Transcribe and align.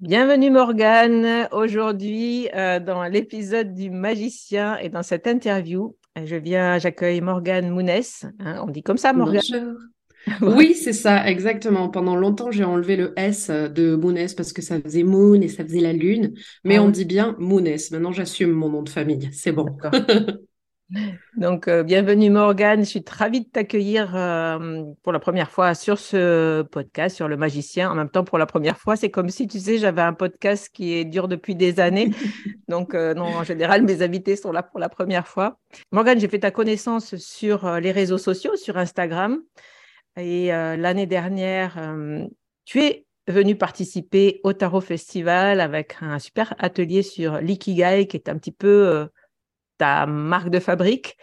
Bienvenue 0.00 0.50
Morgane. 0.50 1.48
Aujourd'hui, 1.52 2.50
euh, 2.54 2.78
dans 2.80 3.04
l'épisode 3.04 3.72
du 3.72 3.88
magicien 3.88 4.76
et 4.76 4.90
dans 4.90 5.02
cette 5.02 5.26
interview, 5.26 5.96
je 6.22 6.36
viens, 6.36 6.76
j'accueille 6.78 7.22
Morgane 7.22 7.70
Mounès. 7.70 8.26
Hein, 8.40 8.62
on 8.62 8.70
dit 8.70 8.82
comme 8.82 8.98
ça, 8.98 9.14
Morgane 9.14 9.40
Oui, 10.42 10.74
c'est 10.74 10.92
ça, 10.92 11.26
exactement. 11.26 11.88
Pendant 11.88 12.14
longtemps, 12.14 12.50
j'ai 12.50 12.64
enlevé 12.64 12.96
le 12.96 13.14
S 13.16 13.48
de 13.48 13.96
Mounès 13.96 14.34
parce 14.34 14.52
que 14.52 14.60
ça 14.60 14.78
faisait 14.82 15.02
Moon 15.02 15.40
et 15.40 15.48
ça 15.48 15.64
faisait 15.64 15.80
la 15.80 15.94
lune. 15.94 16.34
Mais 16.62 16.76
ah 16.76 16.82
on 16.82 16.90
dit 16.90 17.06
bien 17.06 17.34
Mounès. 17.38 17.90
Maintenant, 17.90 18.12
j'assume 18.12 18.50
mon 18.50 18.68
nom 18.68 18.82
de 18.82 18.90
famille. 18.90 19.30
C'est 19.32 19.52
bon. 19.52 19.78
Donc, 21.36 21.66
euh, 21.66 21.82
bienvenue 21.82 22.30
Morgane. 22.30 22.84
Je 22.84 22.90
suis 22.90 23.04
ravie 23.08 23.40
de 23.40 23.48
t'accueillir 23.48 24.14
euh, 24.14 24.84
pour 25.02 25.12
la 25.12 25.18
première 25.18 25.50
fois 25.50 25.74
sur 25.74 25.98
ce 25.98 26.62
podcast, 26.62 27.16
sur 27.16 27.26
le 27.26 27.36
magicien. 27.36 27.90
En 27.90 27.96
même 27.96 28.08
temps, 28.08 28.22
pour 28.22 28.38
la 28.38 28.46
première 28.46 28.78
fois, 28.78 28.94
c'est 28.94 29.10
comme 29.10 29.28
si, 29.28 29.48
tu 29.48 29.58
sais, 29.58 29.78
j'avais 29.78 30.02
un 30.02 30.12
podcast 30.12 30.70
qui 30.72 30.94
est 30.94 31.04
dur 31.04 31.26
depuis 31.26 31.56
des 31.56 31.80
années. 31.80 32.10
Donc, 32.68 32.94
euh, 32.94 33.14
non, 33.14 33.24
en 33.24 33.42
général, 33.42 33.82
mes 33.82 34.02
invités 34.02 34.36
sont 34.36 34.52
là 34.52 34.62
pour 34.62 34.78
la 34.78 34.88
première 34.88 35.26
fois. 35.26 35.58
Morgane, 35.90 36.20
j'ai 36.20 36.28
fait 36.28 36.38
ta 36.38 36.52
connaissance 36.52 37.16
sur 37.16 37.68
les 37.80 37.90
réseaux 37.90 38.18
sociaux, 38.18 38.54
sur 38.56 38.76
Instagram. 38.78 39.40
Et 40.16 40.46
l'année 40.48 41.06
dernière, 41.06 41.94
tu 42.64 42.80
es 42.80 43.06
venu 43.28 43.56
participer 43.56 44.40
au 44.44 44.54
Tarot 44.54 44.80
Festival 44.80 45.60
avec 45.60 45.96
un 46.00 46.18
super 46.18 46.54
atelier 46.58 47.02
sur 47.02 47.38
l'ikigai 47.38 48.06
qui 48.06 48.16
est 48.16 48.30
un 48.30 48.38
petit 48.38 48.52
peu 48.52 49.08
ta 49.78 50.06
marque 50.06 50.50
de 50.50 50.60
fabrique, 50.60 51.16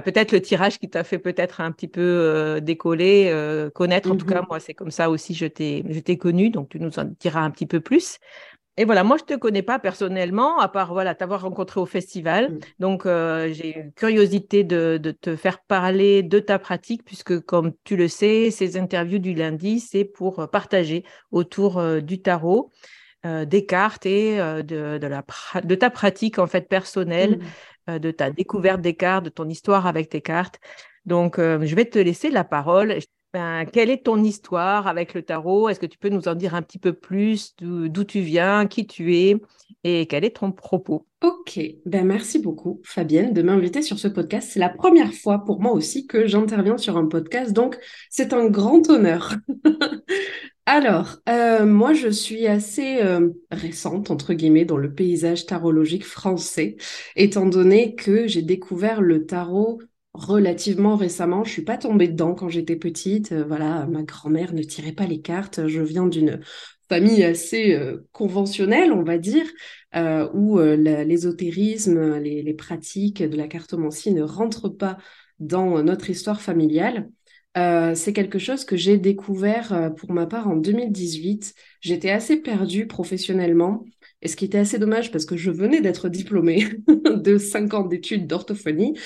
peut-être 0.00 0.32
le 0.32 0.40
tirage 0.40 0.78
qui 0.78 0.88
t'a 0.88 1.04
fait 1.04 1.18
peut-être 1.18 1.60
un 1.60 1.72
petit 1.72 1.88
peu 1.88 2.00
euh, 2.00 2.60
décoller, 2.60 3.28
euh, 3.30 3.70
connaître. 3.70 4.10
En 4.10 4.16
tout 4.16 4.26
cas, 4.26 4.42
mm-hmm. 4.42 4.48
moi, 4.48 4.60
c'est 4.60 4.74
comme 4.74 4.90
ça 4.90 5.10
aussi, 5.10 5.34
je 5.34 5.46
t'ai 5.46 6.16
connu, 6.16 6.50
donc 6.50 6.68
tu 6.68 6.80
nous 6.80 6.98
en 6.98 7.04
diras 7.18 7.40
un 7.40 7.50
petit 7.50 7.66
peu 7.66 7.80
plus. 7.80 8.18
Et 8.78 8.86
voilà, 8.86 9.04
moi, 9.04 9.18
je 9.18 9.24
ne 9.24 9.36
te 9.36 9.38
connais 9.38 9.62
pas 9.62 9.78
personnellement, 9.78 10.58
à 10.58 10.66
part 10.66 10.94
voilà, 10.94 11.14
t'avoir 11.14 11.42
rencontré 11.42 11.78
au 11.78 11.84
festival. 11.84 12.52
Mm. 12.52 12.58
Donc, 12.78 13.04
euh, 13.04 13.52
j'ai 13.52 13.78
une 13.78 13.92
curiosité 13.92 14.64
de, 14.64 14.98
de, 15.02 15.10
te 15.10 15.36
faire 15.36 15.58
parler 15.62 16.22
de 16.22 16.38
ta 16.38 16.58
pratique, 16.58 17.04
puisque, 17.04 17.38
comme 17.40 17.72
tu 17.84 17.96
le 17.96 18.08
sais, 18.08 18.50
ces 18.50 18.78
interviews 18.78 19.18
du 19.18 19.34
lundi, 19.34 19.78
c'est 19.78 20.04
pour 20.04 20.48
partager 20.48 21.04
autour 21.32 21.82
du 22.00 22.22
tarot. 22.22 22.70
Euh, 23.24 23.44
des 23.44 23.66
cartes 23.66 24.04
et 24.04 24.40
euh, 24.40 24.64
de, 24.64 24.98
la 25.06 25.24
de, 25.62 25.74
ta 25.76 25.90
pratique 25.90 26.40
en 26.40 26.48
fait 26.48 26.68
personnelle, 26.68 27.38
mmh. 27.38 27.90
euh, 27.90 27.98
de 28.00 28.10
ta 28.10 28.32
découverte 28.32 28.80
des 28.80 28.94
cartes, 28.94 29.24
de 29.24 29.30
ton 29.30 29.48
histoire 29.48 29.86
avec 29.86 30.08
tes 30.08 30.20
cartes. 30.20 30.58
Donc, 31.06 31.36
je 31.38 31.74
vais 31.74 31.84
te 31.84 31.98
laisser 31.98 32.30
la 32.30 32.44
parole. 32.44 32.98
Ben, 33.32 33.64
quelle 33.64 33.90
est 33.90 34.04
ton 34.04 34.22
histoire 34.22 34.86
avec 34.86 35.14
le 35.14 35.22
tarot? 35.22 35.68
Est-ce 35.68 35.80
que 35.80 35.86
tu 35.86 35.98
peux 35.98 36.10
nous 36.10 36.28
en 36.28 36.34
dire 36.34 36.54
un 36.54 36.62
petit 36.62 36.78
peu 36.78 36.92
plus 36.92 37.56
d'où 37.60 38.04
tu 38.04 38.20
viens, 38.20 38.66
qui 38.66 38.86
tu 38.86 39.16
es 39.16 39.36
et 39.82 40.06
quel 40.06 40.24
est 40.24 40.36
ton 40.36 40.52
propos? 40.52 41.06
Ok, 41.24 41.58
ben 41.86 42.06
merci 42.06 42.38
beaucoup 42.38 42.80
Fabienne 42.84 43.32
de 43.32 43.42
m'inviter 43.42 43.82
sur 43.82 43.98
ce 43.98 44.06
podcast. 44.06 44.50
C'est 44.52 44.60
la 44.60 44.68
première 44.68 45.12
fois 45.12 45.44
pour 45.44 45.60
moi 45.60 45.72
aussi 45.72 46.06
que 46.06 46.26
j'interviens 46.26 46.78
sur 46.78 46.96
un 46.96 47.06
podcast, 47.06 47.52
donc 47.52 47.78
c'est 48.10 48.32
un 48.32 48.46
grand 48.46 48.88
honneur. 48.90 49.34
Alors, 50.64 51.16
euh, 51.28 51.66
moi, 51.66 51.92
je 51.92 52.08
suis 52.08 52.46
assez 52.46 53.02
euh, 53.02 53.30
récente, 53.50 54.10
entre 54.12 54.32
guillemets, 54.32 54.64
dans 54.64 54.76
le 54.76 54.94
paysage 54.94 55.44
tarologique 55.46 56.04
français, 56.04 56.76
étant 57.16 57.46
donné 57.46 57.96
que 57.96 58.28
j'ai 58.28 58.42
découvert 58.42 59.00
le 59.02 59.26
tarot 59.26 59.80
relativement 60.14 60.94
récemment. 60.96 61.42
Je 61.42 61.50
suis 61.50 61.64
pas 61.64 61.78
tombée 61.78 62.06
dedans 62.06 62.34
quand 62.34 62.48
j'étais 62.48 62.76
petite. 62.76 63.32
Euh, 63.32 63.44
voilà, 63.44 63.86
ma 63.86 64.04
grand-mère 64.04 64.54
ne 64.54 64.62
tirait 64.62 64.92
pas 64.92 65.06
les 65.06 65.20
cartes. 65.20 65.66
Je 65.66 65.80
viens 65.80 66.06
d'une 66.06 66.40
famille 66.88 67.24
assez 67.24 67.78
conventionnelle, 68.12 68.92
on 68.92 69.02
va 69.02 69.16
dire, 69.16 69.46
où 70.34 70.58
l'ésotérisme, 70.58 72.18
les, 72.18 72.42
les 72.42 72.54
pratiques 72.54 73.22
de 73.22 73.34
la 73.34 73.48
cartomancie 73.48 74.12
ne 74.12 74.22
rentrent 74.22 74.68
pas 74.68 74.98
dans 75.38 75.82
notre 75.82 76.10
histoire 76.10 76.42
familiale. 76.42 77.08
Euh, 77.58 77.94
c'est 77.94 78.14
quelque 78.14 78.38
chose 78.38 78.64
que 78.64 78.76
j'ai 78.76 78.96
découvert 78.96 79.72
euh, 79.72 79.90
pour 79.90 80.12
ma 80.12 80.26
part 80.26 80.48
en 80.48 80.56
2018. 80.56 81.54
J'étais 81.80 82.10
assez 82.10 82.36
perdue 82.36 82.86
professionnellement, 82.86 83.84
et 84.22 84.28
ce 84.28 84.36
qui 84.36 84.46
était 84.46 84.58
assez 84.58 84.78
dommage 84.78 85.10
parce 85.12 85.26
que 85.26 85.36
je 85.36 85.50
venais 85.50 85.80
d'être 85.80 86.08
diplômée 86.08 86.66
de 86.88 87.38
5 87.38 87.74
ans 87.74 87.84
d'études 87.84 88.26
d'orthophonie. 88.26 88.98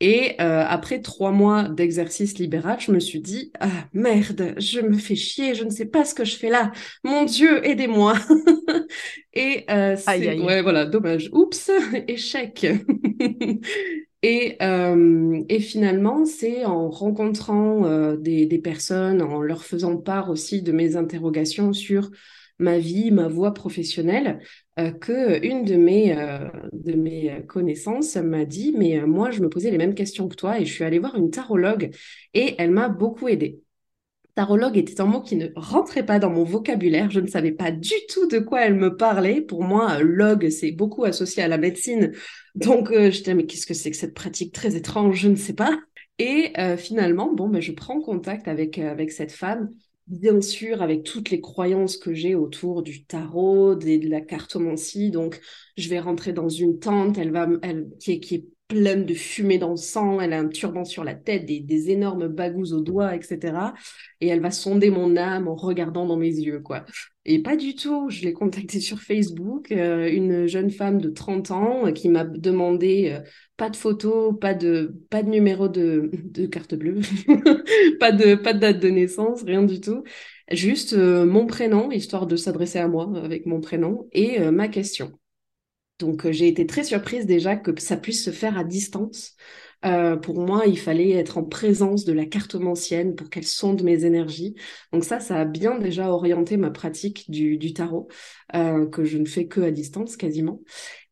Et 0.00 0.32
euh, 0.40 0.64
après 0.68 1.00
trois 1.00 1.30
mois 1.30 1.68
d'exercice 1.68 2.36
libéral, 2.36 2.78
je 2.80 2.90
me 2.90 2.98
suis 2.98 3.20
dit 3.20 3.52
ah 3.60 3.70
merde, 3.94 4.54
je 4.58 4.80
me 4.80 4.98
fais 4.98 5.14
chier, 5.14 5.54
je 5.54 5.64
ne 5.64 5.70
sais 5.70 5.86
pas 5.86 6.04
ce 6.04 6.14
que 6.14 6.24
je 6.24 6.36
fais 6.36 6.50
là. 6.50 6.72
Mon 7.04 7.24
Dieu, 7.24 7.64
aidez-moi. 7.64 8.14
et 9.32 9.64
c'est 9.68 10.40
ouais 10.40 10.62
voilà, 10.62 10.84
dommage. 10.84 11.30
Oups, 11.32 11.70
échec. 12.08 12.66
Et, 14.26 14.56
euh, 14.62 15.44
et, 15.50 15.60
finalement, 15.60 16.24
c'est 16.24 16.64
en 16.64 16.88
rencontrant 16.88 17.84
euh, 17.84 18.16
des, 18.16 18.46
des, 18.46 18.58
personnes, 18.58 19.20
en 19.20 19.42
leur 19.42 19.64
faisant 19.64 19.98
part 19.98 20.30
aussi 20.30 20.62
de 20.62 20.72
mes 20.72 20.96
interrogations 20.96 21.74
sur 21.74 22.10
ma 22.58 22.78
vie, 22.78 23.10
ma 23.10 23.28
voie 23.28 23.52
professionnelle, 23.52 24.40
euh, 24.78 24.92
que 24.92 25.44
une 25.44 25.66
de 25.66 25.74
mes, 25.76 26.16
euh, 26.16 26.48
de 26.72 26.94
mes 26.94 27.44
connaissances 27.46 28.16
m'a 28.16 28.46
dit, 28.46 28.74
mais 28.78 28.98
moi, 29.06 29.30
je 29.30 29.42
me 29.42 29.50
posais 29.50 29.70
les 29.70 29.76
mêmes 29.76 29.94
questions 29.94 30.26
que 30.26 30.36
toi 30.36 30.58
et 30.58 30.64
je 30.64 30.72
suis 30.72 30.84
allée 30.84 31.00
voir 31.00 31.16
une 31.16 31.30
tarologue 31.30 31.90
et 32.32 32.54
elle 32.56 32.70
m'a 32.70 32.88
beaucoup 32.88 33.28
aidée. 33.28 33.63
Tarologue 34.34 34.76
était 34.76 35.00
un 35.00 35.06
mot 35.06 35.20
qui 35.20 35.36
ne 35.36 35.48
rentrait 35.54 36.04
pas 36.04 36.18
dans 36.18 36.30
mon 36.30 36.44
vocabulaire. 36.44 37.10
Je 37.10 37.20
ne 37.20 37.26
savais 37.26 37.52
pas 37.52 37.70
du 37.70 37.94
tout 38.08 38.26
de 38.26 38.38
quoi 38.38 38.62
elle 38.62 38.74
me 38.74 38.96
parlait. 38.96 39.40
Pour 39.40 39.62
moi, 39.62 40.00
log, 40.02 40.48
c'est 40.50 40.72
beaucoup 40.72 41.04
associé 41.04 41.42
à 41.42 41.48
la 41.48 41.58
médecine. 41.58 42.12
Donc, 42.54 42.92
je 42.92 43.10
j'étais, 43.10 43.34
mais 43.34 43.46
qu'est-ce 43.46 43.66
que 43.66 43.74
c'est 43.74 43.90
que 43.90 43.96
cette 43.96 44.14
pratique 44.14 44.52
très 44.52 44.74
étrange? 44.76 45.16
Je 45.16 45.28
ne 45.28 45.36
sais 45.36 45.54
pas. 45.54 45.78
Et 46.18 46.52
finalement, 46.76 47.32
bon, 47.32 47.48
ben, 47.48 47.60
je 47.60 47.72
prends 47.72 48.00
contact 48.00 48.48
avec, 48.48 48.78
avec 48.78 49.12
cette 49.12 49.32
femme 49.32 49.70
bien 50.06 50.40
sûr 50.40 50.82
avec 50.82 51.02
toutes 51.02 51.30
les 51.30 51.40
croyances 51.40 51.96
que 51.96 52.12
j'ai 52.12 52.34
autour 52.34 52.82
du 52.82 53.04
tarot, 53.04 53.74
de 53.74 54.08
la 54.08 54.20
cartomancie. 54.20 55.10
Donc, 55.10 55.40
je 55.76 55.88
vais 55.88 56.00
rentrer 56.00 56.32
dans 56.32 56.48
une 56.48 56.78
tente, 56.78 57.18
elle 57.18 57.30
va, 57.30 57.48
elle, 57.62 57.88
qui, 58.00 58.12
est, 58.12 58.20
qui 58.20 58.34
est 58.34 58.44
pleine 58.68 59.04
de 59.04 59.14
fumée 59.14 59.58
dans 59.58 59.72
le 59.72 59.76
sang, 59.76 60.20
elle 60.20 60.32
a 60.32 60.38
un 60.38 60.48
turban 60.48 60.84
sur 60.84 61.04
la 61.04 61.14
tête, 61.14 61.44
des, 61.44 61.90
énormes 61.90 62.28
bagous 62.28 62.72
aux 62.72 62.80
doigts, 62.80 63.14
etc. 63.14 63.74
Et 64.20 64.28
elle 64.28 64.40
va 64.40 64.50
sonder 64.50 64.90
mon 64.90 65.16
âme 65.16 65.48
en 65.48 65.54
regardant 65.54 66.06
dans 66.06 66.16
mes 66.16 66.34
yeux, 66.34 66.60
quoi. 66.60 66.84
Et 67.26 67.42
pas 67.42 67.56
du 67.56 67.74
tout, 67.74 68.08
je 68.10 68.22
l'ai 68.22 68.32
contactée 68.32 68.80
sur 68.80 69.00
Facebook, 69.00 69.70
euh, 69.72 70.10
une 70.10 70.46
jeune 70.46 70.70
femme 70.70 71.00
de 71.00 71.10
30 71.10 71.50
ans 71.50 71.86
euh, 71.86 71.90
qui 71.92 72.08
m'a 72.08 72.24
demandé 72.24 73.12
euh, 73.14 73.20
pas 73.56 73.70
de 73.70 73.76
photo, 73.76 74.32
pas 74.32 74.54
de, 74.54 74.94
pas 75.10 75.22
de 75.22 75.28
numéro 75.30 75.68
de, 75.68 76.10
de 76.12 76.46
carte 76.46 76.74
bleue, 76.74 77.00
pas, 78.00 78.12
de, 78.12 78.34
pas 78.34 78.52
de 78.52 78.58
date 78.58 78.80
de 78.80 78.88
naissance, 78.88 79.42
rien 79.42 79.62
du 79.62 79.80
tout. 79.80 80.04
Juste 80.50 80.94
mon 80.94 81.46
prénom, 81.46 81.90
histoire 81.90 82.26
de 82.26 82.36
s'adresser 82.36 82.78
à 82.78 82.88
moi 82.88 83.10
avec 83.16 83.46
mon 83.46 83.60
prénom, 83.62 84.06
et 84.12 84.38
ma 84.50 84.68
question. 84.68 85.18
Donc 85.98 86.28
j'ai 86.30 86.48
été 86.48 86.66
très 86.66 86.84
surprise 86.84 87.26
déjà 87.26 87.56
que 87.56 87.80
ça 87.80 87.96
puisse 87.96 88.24
se 88.24 88.30
faire 88.30 88.58
à 88.58 88.64
distance. 88.64 89.36
Euh, 89.84 90.16
pour 90.16 90.40
moi, 90.40 90.64
il 90.66 90.78
fallait 90.78 91.10
être 91.10 91.38
en 91.38 91.44
présence 91.44 92.04
de 92.04 92.12
la 92.12 92.24
cartomancienne 92.24 93.14
pour 93.14 93.28
qu'elle 93.28 93.46
sonde 93.46 93.82
mes 93.82 94.04
énergies. 94.04 94.54
Donc 94.92 95.04
ça, 95.04 95.20
ça 95.20 95.40
a 95.40 95.44
bien 95.44 95.78
déjà 95.78 96.10
orienté 96.10 96.56
ma 96.56 96.70
pratique 96.70 97.30
du, 97.30 97.72
tarot, 97.74 98.08
euh, 98.54 98.86
que 98.86 99.04
je 99.04 99.18
ne 99.18 99.26
fais 99.26 99.46
que 99.46 99.60
à 99.60 99.70
distance 99.70 100.16
quasiment. 100.16 100.62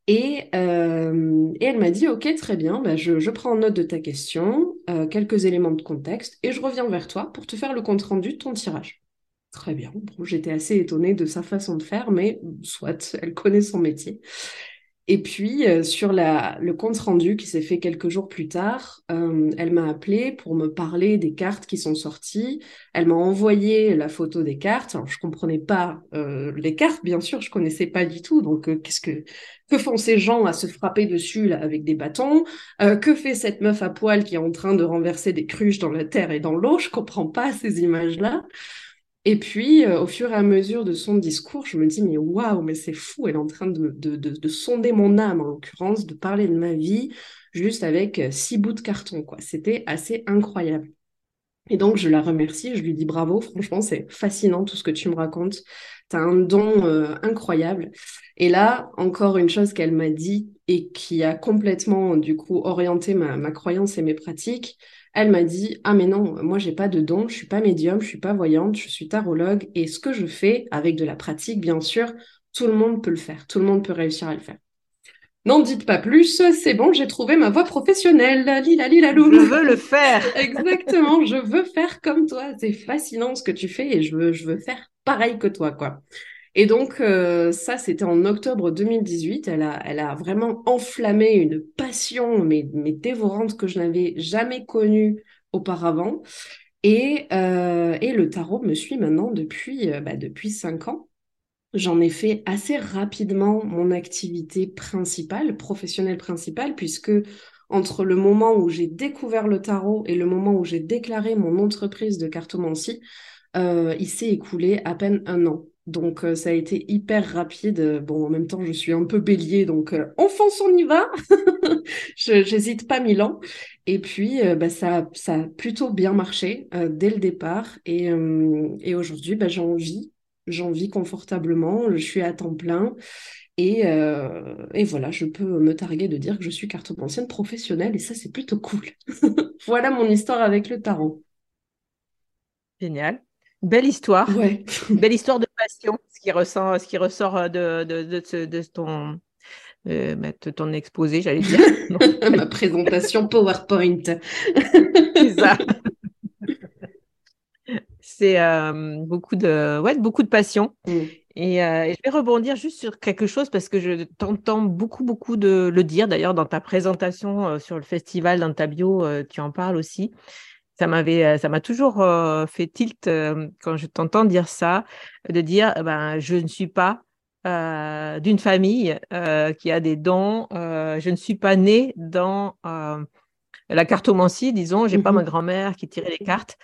Et, 0.08 0.44
euh, 0.54 1.52
elle 1.60 1.78
m'a 1.78 1.90
dit, 1.90 2.08
OK, 2.08 2.28
très 2.36 2.56
bien, 2.56 2.80
bah, 2.80 2.96
je, 2.96 3.20
je, 3.20 3.30
prends 3.30 3.54
note 3.54 3.74
de 3.74 3.82
ta 3.84 4.00
question, 4.00 4.74
quelques 5.10 5.44
éléments 5.44 5.70
de 5.70 5.82
contexte, 5.82 6.38
et 6.42 6.50
je 6.50 6.60
reviens 6.60 6.88
vers 6.88 7.06
toi 7.06 7.32
pour 7.32 7.46
te 7.46 7.54
faire 7.54 7.72
le 7.72 7.82
compte-rendu 7.82 8.32
de 8.32 8.38
ton 8.38 8.52
tirage. 8.52 9.02
Très 9.52 9.74
bien. 9.74 9.92
J'étais 10.24 10.50
assez 10.50 10.76
étonnée 10.76 11.14
de 11.14 11.26
sa 11.26 11.42
façon 11.42 11.76
de 11.76 11.82
faire, 11.82 12.10
mais 12.10 12.40
soit, 12.62 13.14
elle 13.20 13.34
connaît 13.34 13.60
son 13.60 13.78
métier. 13.78 14.20
Et 15.08 15.20
puis, 15.20 15.66
euh, 15.66 15.82
sur 15.82 16.12
la, 16.12 16.56
le 16.60 16.74
compte 16.74 16.96
rendu 16.98 17.36
qui 17.36 17.46
s'est 17.46 17.60
fait 17.60 17.80
quelques 17.80 18.08
jours 18.08 18.28
plus 18.28 18.46
tard, 18.46 19.00
euh, 19.10 19.50
elle 19.58 19.72
m'a 19.72 19.88
appelé 19.88 20.30
pour 20.30 20.54
me 20.54 20.68
parler 20.68 21.18
des 21.18 21.34
cartes 21.34 21.66
qui 21.66 21.76
sont 21.76 21.96
sorties. 21.96 22.62
Elle 22.94 23.06
m'a 23.06 23.16
envoyé 23.16 23.96
la 23.96 24.08
photo 24.08 24.44
des 24.44 24.58
cartes. 24.58 24.94
Alors, 24.94 25.08
je 25.08 25.18
comprenais 25.18 25.58
pas 25.58 26.00
euh, 26.14 26.52
les 26.56 26.76
cartes, 26.76 27.02
bien 27.02 27.20
sûr, 27.20 27.40
je 27.40 27.50
connaissais 27.50 27.88
pas 27.88 28.06
du 28.06 28.22
tout. 28.22 28.42
Donc, 28.42 28.66
qu'est-ce 28.82 29.00
que 29.00 29.24
que 29.68 29.78
font 29.78 29.96
ces 29.96 30.18
gens 30.18 30.44
à 30.44 30.52
se 30.52 30.66
frapper 30.66 31.06
dessus 31.06 31.48
là, 31.48 31.58
avec 31.60 31.82
des 31.82 31.94
bâtons? 31.94 32.44
Que 32.78 33.14
fait 33.14 33.34
cette 33.34 33.62
meuf 33.62 33.80
à 33.82 33.88
poil 33.88 34.22
qui 34.22 34.34
est 34.34 34.38
en 34.38 34.50
train 34.50 34.74
de 34.74 34.84
renverser 34.84 35.32
des 35.32 35.46
cruches 35.46 35.78
dans 35.78 35.90
la 35.90 36.04
terre 36.04 36.30
et 36.30 36.40
dans 36.40 36.54
l'eau? 36.54 36.78
Je 36.78 36.90
comprends 36.90 37.26
pas 37.26 37.52
ces 37.52 37.80
images-là. 37.80 38.42
Et 39.24 39.38
puis, 39.38 39.84
euh, 39.84 40.00
au 40.00 40.06
fur 40.08 40.30
et 40.30 40.34
à 40.34 40.42
mesure 40.42 40.84
de 40.84 40.92
son 40.94 41.16
discours, 41.16 41.64
je 41.66 41.78
me 41.78 41.86
dis, 41.86 42.02
mais 42.02 42.16
waouh, 42.18 42.60
mais 42.62 42.74
c'est 42.74 42.92
fou, 42.92 43.28
elle 43.28 43.36
est 43.36 43.38
en 43.38 43.46
train 43.46 43.68
de, 43.68 43.88
de, 43.96 44.16
de, 44.16 44.48
sonder 44.48 44.90
mon 44.92 45.16
âme, 45.18 45.40
en 45.40 45.44
l'occurrence, 45.44 46.06
de 46.06 46.14
parler 46.14 46.48
de 46.48 46.56
ma 46.56 46.72
vie, 46.74 47.12
juste 47.52 47.84
avec 47.84 48.18
euh, 48.18 48.32
six 48.32 48.58
bouts 48.58 48.72
de 48.72 48.80
carton, 48.80 49.22
quoi. 49.22 49.38
C'était 49.40 49.84
assez 49.86 50.24
incroyable. 50.26 50.90
Et 51.70 51.76
donc, 51.76 51.96
je 51.96 52.08
la 52.08 52.22
remercie, 52.22 52.76
je 52.76 52.82
lui 52.82 52.94
dis 52.94 53.04
bravo, 53.04 53.40
franchement, 53.40 53.80
c'est 53.80 54.06
fascinant 54.10 54.64
tout 54.64 54.76
ce 54.76 54.82
que 54.82 54.90
tu 54.90 55.08
me 55.08 55.14
racontes. 55.14 55.62
Tu 56.10 56.16
as 56.16 56.20
un 56.20 56.34
don 56.36 56.84
euh, 56.86 57.14
incroyable. 57.22 57.92
Et 58.36 58.48
là, 58.48 58.90
encore 58.96 59.38
une 59.38 59.48
chose 59.48 59.72
qu'elle 59.72 59.92
m'a 59.92 60.10
dit 60.10 60.52
et 60.68 60.88
qui 60.90 61.22
a 61.22 61.34
complètement, 61.34 62.16
du 62.16 62.36
coup, 62.36 62.58
orienté 62.64 63.14
ma, 63.14 63.36
ma 63.36 63.52
croyance 63.52 63.98
et 63.98 64.02
mes 64.02 64.14
pratiques, 64.14 64.78
elle 65.14 65.30
m'a 65.30 65.44
dit 65.44 65.78
ah 65.84 65.94
mais 65.94 66.06
non 66.06 66.42
moi 66.42 66.58
j'ai 66.58 66.72
pas 66.72 66.88
de 66.88 67.00
don 67.00 67.28
je 67.28 67.34
suis 67.34 67.46
pas 67.46 67.60
médium 67.60 68.00
je 68.00 68.06
suis 68.06 68.20
pas 68.20 68.32
voyante 68.32 68.76
je 68.76 68.88
suis 68.88 69.08
tarologue 69.08 69.68
et 69.74 69.86
ce 69.86 69.98
que 69.98 70.12
je 70.12 70.26
fais 70.26 70.66
avec 70.70 70.96
de 70.96 71.04
la 71.04 71.16
pratique 71.16 71.60
bien 71.60 71.80
sûr 71.80 72.12
tout 72.54 72.66
le 72.66 72.74
monde 72.74 73.02
peut 73.02 73.10
le 73.10 73.16
faire 73.16 73.46
tout 73.46 73.58
le 73.58 73.64
monde 73.64 73.84
peut 73.84 73.92
réussir 73.92 74.28
à 74.28 74.34
le 74.34 74.40
faire 74.40 74.56
N'en 75.44 75.58
dites 75.58 75.86
pas 75.86 75.98
plus, 75.98 76.40
c'est 76.52 76.74
bon, 76.74 76.92
j'ai 76.92 77.08
trouvé 77.08 77.34
ma 77.34 77.50
voie 77.50 77.64
professionnelle. 77.64 78.44
Lila, 78.64 78.86
lila, 78.86 79.12
Je 79.12 79.40
veux 79.40 79.64
le 79.64 79.74
faire. 79.74 80.22
Exactement, 80.36 81.24
je 81.26 81.34
veux 81.34 81.64
faire 81.64 82.00
comme 82.00 82.26
toi. 82.26 82.52
C'est 82.60 82.72
fascinant 82.72 83.34
ce 83.34 83.42
que 83.42 83.50
tu 83.50 83.66
fais 83.66 83.96
et 83.96 84.02
je 84.02 84.14
veux, 84.14 84.32
je 84.32 84.46
veux 84.46 84.58
faire 84.58 84.88
pareil 85.04 85.38
que 85.40 85.48
toi, 85.48 85.72
quoi. 85.72 86.00
Et 86.54 86.66
donc, 86.66 87.00
euh, 87.00 87.50
ça, 87.50 87.78
c'était 87.78 88.04
en 88.04 88.24
octobre 88.26 88.70
2018. 88.70 89.48
Elle 89.48 89.62
a, 89.62 89.80
elle 89.86 90.04
vraiment 90.18 90.62
enflammé 90.66 91.32
une 91.32 91.62
passion, 91.62 92.44
mais, 92.44 92.62
dévorante, 92.62 93.56
que 93.56 93.66
je 93.66 93.78
n'avais 93.78 94.14
jamais 94.18 94.66
connue 94.66 95.22
auparavant. 95.52 96.22
Et, 96.82 97.26
euh, 97.32 97.96
le 97.98 98.28
tarot 98.28 98.60
me 98.62 98.74
suit 98.74 98.98
maintenant 98.98 99.30
depuis, 99.30 99.90
euh, 99.90 100.00
bah, 100.00 100.16
depuis 100.16 100.50
cinq 100.50 100.88
ans. 100.88 101.08
J'en 101.72 102.00
ai 102.02 102.10
fait 102.10 102.42
assez 102.44 102.76
rapidement 102.76 103.64
mon 103.64 103.90
activité 103.90 104.66
principale, 104.66 105.56
professionnelle 105.56 106.18
principale, 106.18 106.74
puisque 106.74 107.12
entre 107.70 108.04
le 108.04 108.16
moment 108.16 108.54
où 108.54 108.68
j'ai 108.68 108.88
découvert 108.88 109.48
le 109.48 109.62
tarot 109.62 110.04
et 110.06 110.14
le 110.16 110.26
moment 110.26 110.52
où 110.52 110.64
j'ai 110.66 110.80
déclaré 110.80 111.34
mon 111.34 111.58
entreprise 111.58 112.18
de 112.18 112.28
cartomancie, 112.28 113.00
il 113.54 114.08
s'est 114.08 114.28
écoulé 114.28 114.82
à 114.84 114.94
peine 114.94 115.22
un 115.24 115.46
an. 115.46 115.64
Donc 115.86 116.24
euh, 116.24 116.34
ça 116.36 116.50
a 116.50 116.52
été 116.52 116.84
hyper 116.90 117.32
rapide. 117.32 118.02
Bon, 118.04 118.26
en 118.26 118.30
même 118.30 118.46
temps, 118.46 118.64
je 118.64 118.72
suis 118.72 118.92
un 118.92 119.04
peu 119.04 119.18
bélier, 119.18 119.64
donc 119.64 119.92
euh, 119.92 120.06
on 120.16 120.28
fonce, 120.28 120.60
on 120.60 120.76
y 120.76 120.84
va. 120.84 121.10
J'hésite 122.16 122.86
pas 122.86 123.00
mille 123.00 123.20
ans. 123.22 123.40
Et 123.86 123.98
puis, 123.98 124.40
euh, 124.42 124.54
bah, 124.54 124.70
ça, 124.70 125.08
ça 125.12 125.34
a 125.34 125.42
plutôt 125.44 125.92
bien 125.92 126.12
marché 126.12 126.68
dès 126.90 127.10
le 127.10 127.18
départ. 127.18 127.78
Et, 127.84 128.10
et 128.80 128.94
aujourd'hui, 128.94 129.34
bah, 129.34 129.48
j'en 129.48 129.74
vis. 129.74 130.12
J'en 130.48 130.70
vis 130.70 130.88
confortablement. 130.88 131.90
Je 131.90 131.96
suis 131.96 132.22
à 132.22 132.32
temps 132.32 132.54
plein. 132.54 132.94
Et, 133.56 133.82
et, 133.82 134.84
voilà, 134.84 135.10
je 135.10 135.24
peux 135.26 135.44
me 135.44 135.74
targuer 135.74 136.08
de 136.08 136.16
dire 136.16 136.38
que 136.38 136.44
je 136.44 136.50
suis 136.50 136.68
cartomancienne 136.68 137.28
professionnelle. 137.28 137.94
Et 137.94 138.00
ça, 138.00 138.14
c'est 138.14 138.32
plutôt 138.32 138.58
cool. 138.58 138.86
voilà 139.66 139.90
mon 139.90 140.08
histoire 140.08 140.42
avec 140.42 140.68
le 140.68 140.80
tarot. 140.80 141.22
Génial. 142.80 143.22
Belle 143.62 143.86
histoire. 143.86 144.28
Belle 144.90 145.12
histoire 145.12 145.38
de 145.38 145.46
passion, 145.62 145.98
ce 146.12 146.20
qui 146.20 146.30
ressort, 146.30 146.80
ce 146.80 146.86
qui 146.86 146.98
ressort 146.98 147.36
euh, 147.36 147.48
de, 147.48 147.84
de, 147.84 148.04
de, 148.04 148.44
de 148.44 148.62
ton, 148.62 149.20
euh, 149.88 150.14
bah, 150.14 150.32
ton 150.32 150.72
exposé, 150.72 151.22
j'allais 151.22 151.40
dire. 151.40 151.60
Ma 152.36 152.46
présentation 152.46 153.28
PowerPoint. 153.28 154.02
C'est 155.16 155.34
ça. 155.38 155.58
C'est 158.00 158.40
euh, 158.40 158.96
beaucoup, 159.06 159.36
de, 159.36 159.80
ouais, 159.80 159.96
beaucoup 159.96 160.22
de 160.22 160.28
passion. 160.28 160.74
Mm. 160.86 160.98
Et, 161.34 161.56
je 161.56 161.96
vais 162.04 162.10
rebondir 162.10 162.56
juste 162.56 162.78
sur 162.78 162.98
quelque 162.98 163.26
chose 163.26 163.48
parce 163.48 163.70
que 163.70 163.80
je 163.80 164.04
t'entends 164.18 164.60
beaucoup, 164.60 165.02
beaucoup 165.02 165.38
de 165.38 165.70
le 165.72 165.84
dire. 165.84 166.06
D'ailleurs, 166.06 166.34
dans 166.34 166.44
ta 166.44 166.60
présentation 166.60 167.58
sur 167.58 167.76
le 167.76 167.82
festival, 167.82 168.40
dans 168.40 168.52
ta 168.52 168.66
bio, 168.66 169.06
tu 169.30 169.40
en 169.40 169.50
parles 169.50 169.76
aussi 169.76 170.12
ça 170.82 170.88
m'avait, 170.88 171.24
euh, 171.24 171.38
ça 171.38 171.48
m'a 171.48 171.60
toujours 171.60 172.00
euh, 172.00 172.44
fait 172.46 172.66
tilt 172.66 173.06
euh, 173.06 173.46
quand 173.62 173.76
je 173.76 173.86
t'entends 173.86 174.24
dire 174.24 174.48
ça, 174.48 174.84
de 175.28 175.40
dire, 175.40 175.72
ben, 175.84 176.18
je 176.18 176.34
ne 176.34 176.48
suis 176.48 176.66
pas 176.66 177.02
d'une 177.44 178.38
famille 178.38 178.98
qui 179.58 179.72
a 179.72 179.80
des 179.80 179.96
dons, 179.96 180.46
je 180.52 181.10
ne 181.10 181.16
suis 181.16 181.34
pas 181.34 181.56
née 181.56 181.92
dans 181.96 182.56
la 183.68 183.84
cartomancie, 183.84 184.52
disons, 184.52 184.86
j'ai 184.86 184.96
n'ai 184.96 185.02
pas 185.02 185.10
ma 185.10 185.22
mmh 185.22 185.24
grand-mère 185.24 185.76
qui 185.76 185.88
tirait 185.88 186.10
les 186.10 186.24
cartes. 186.24 186.56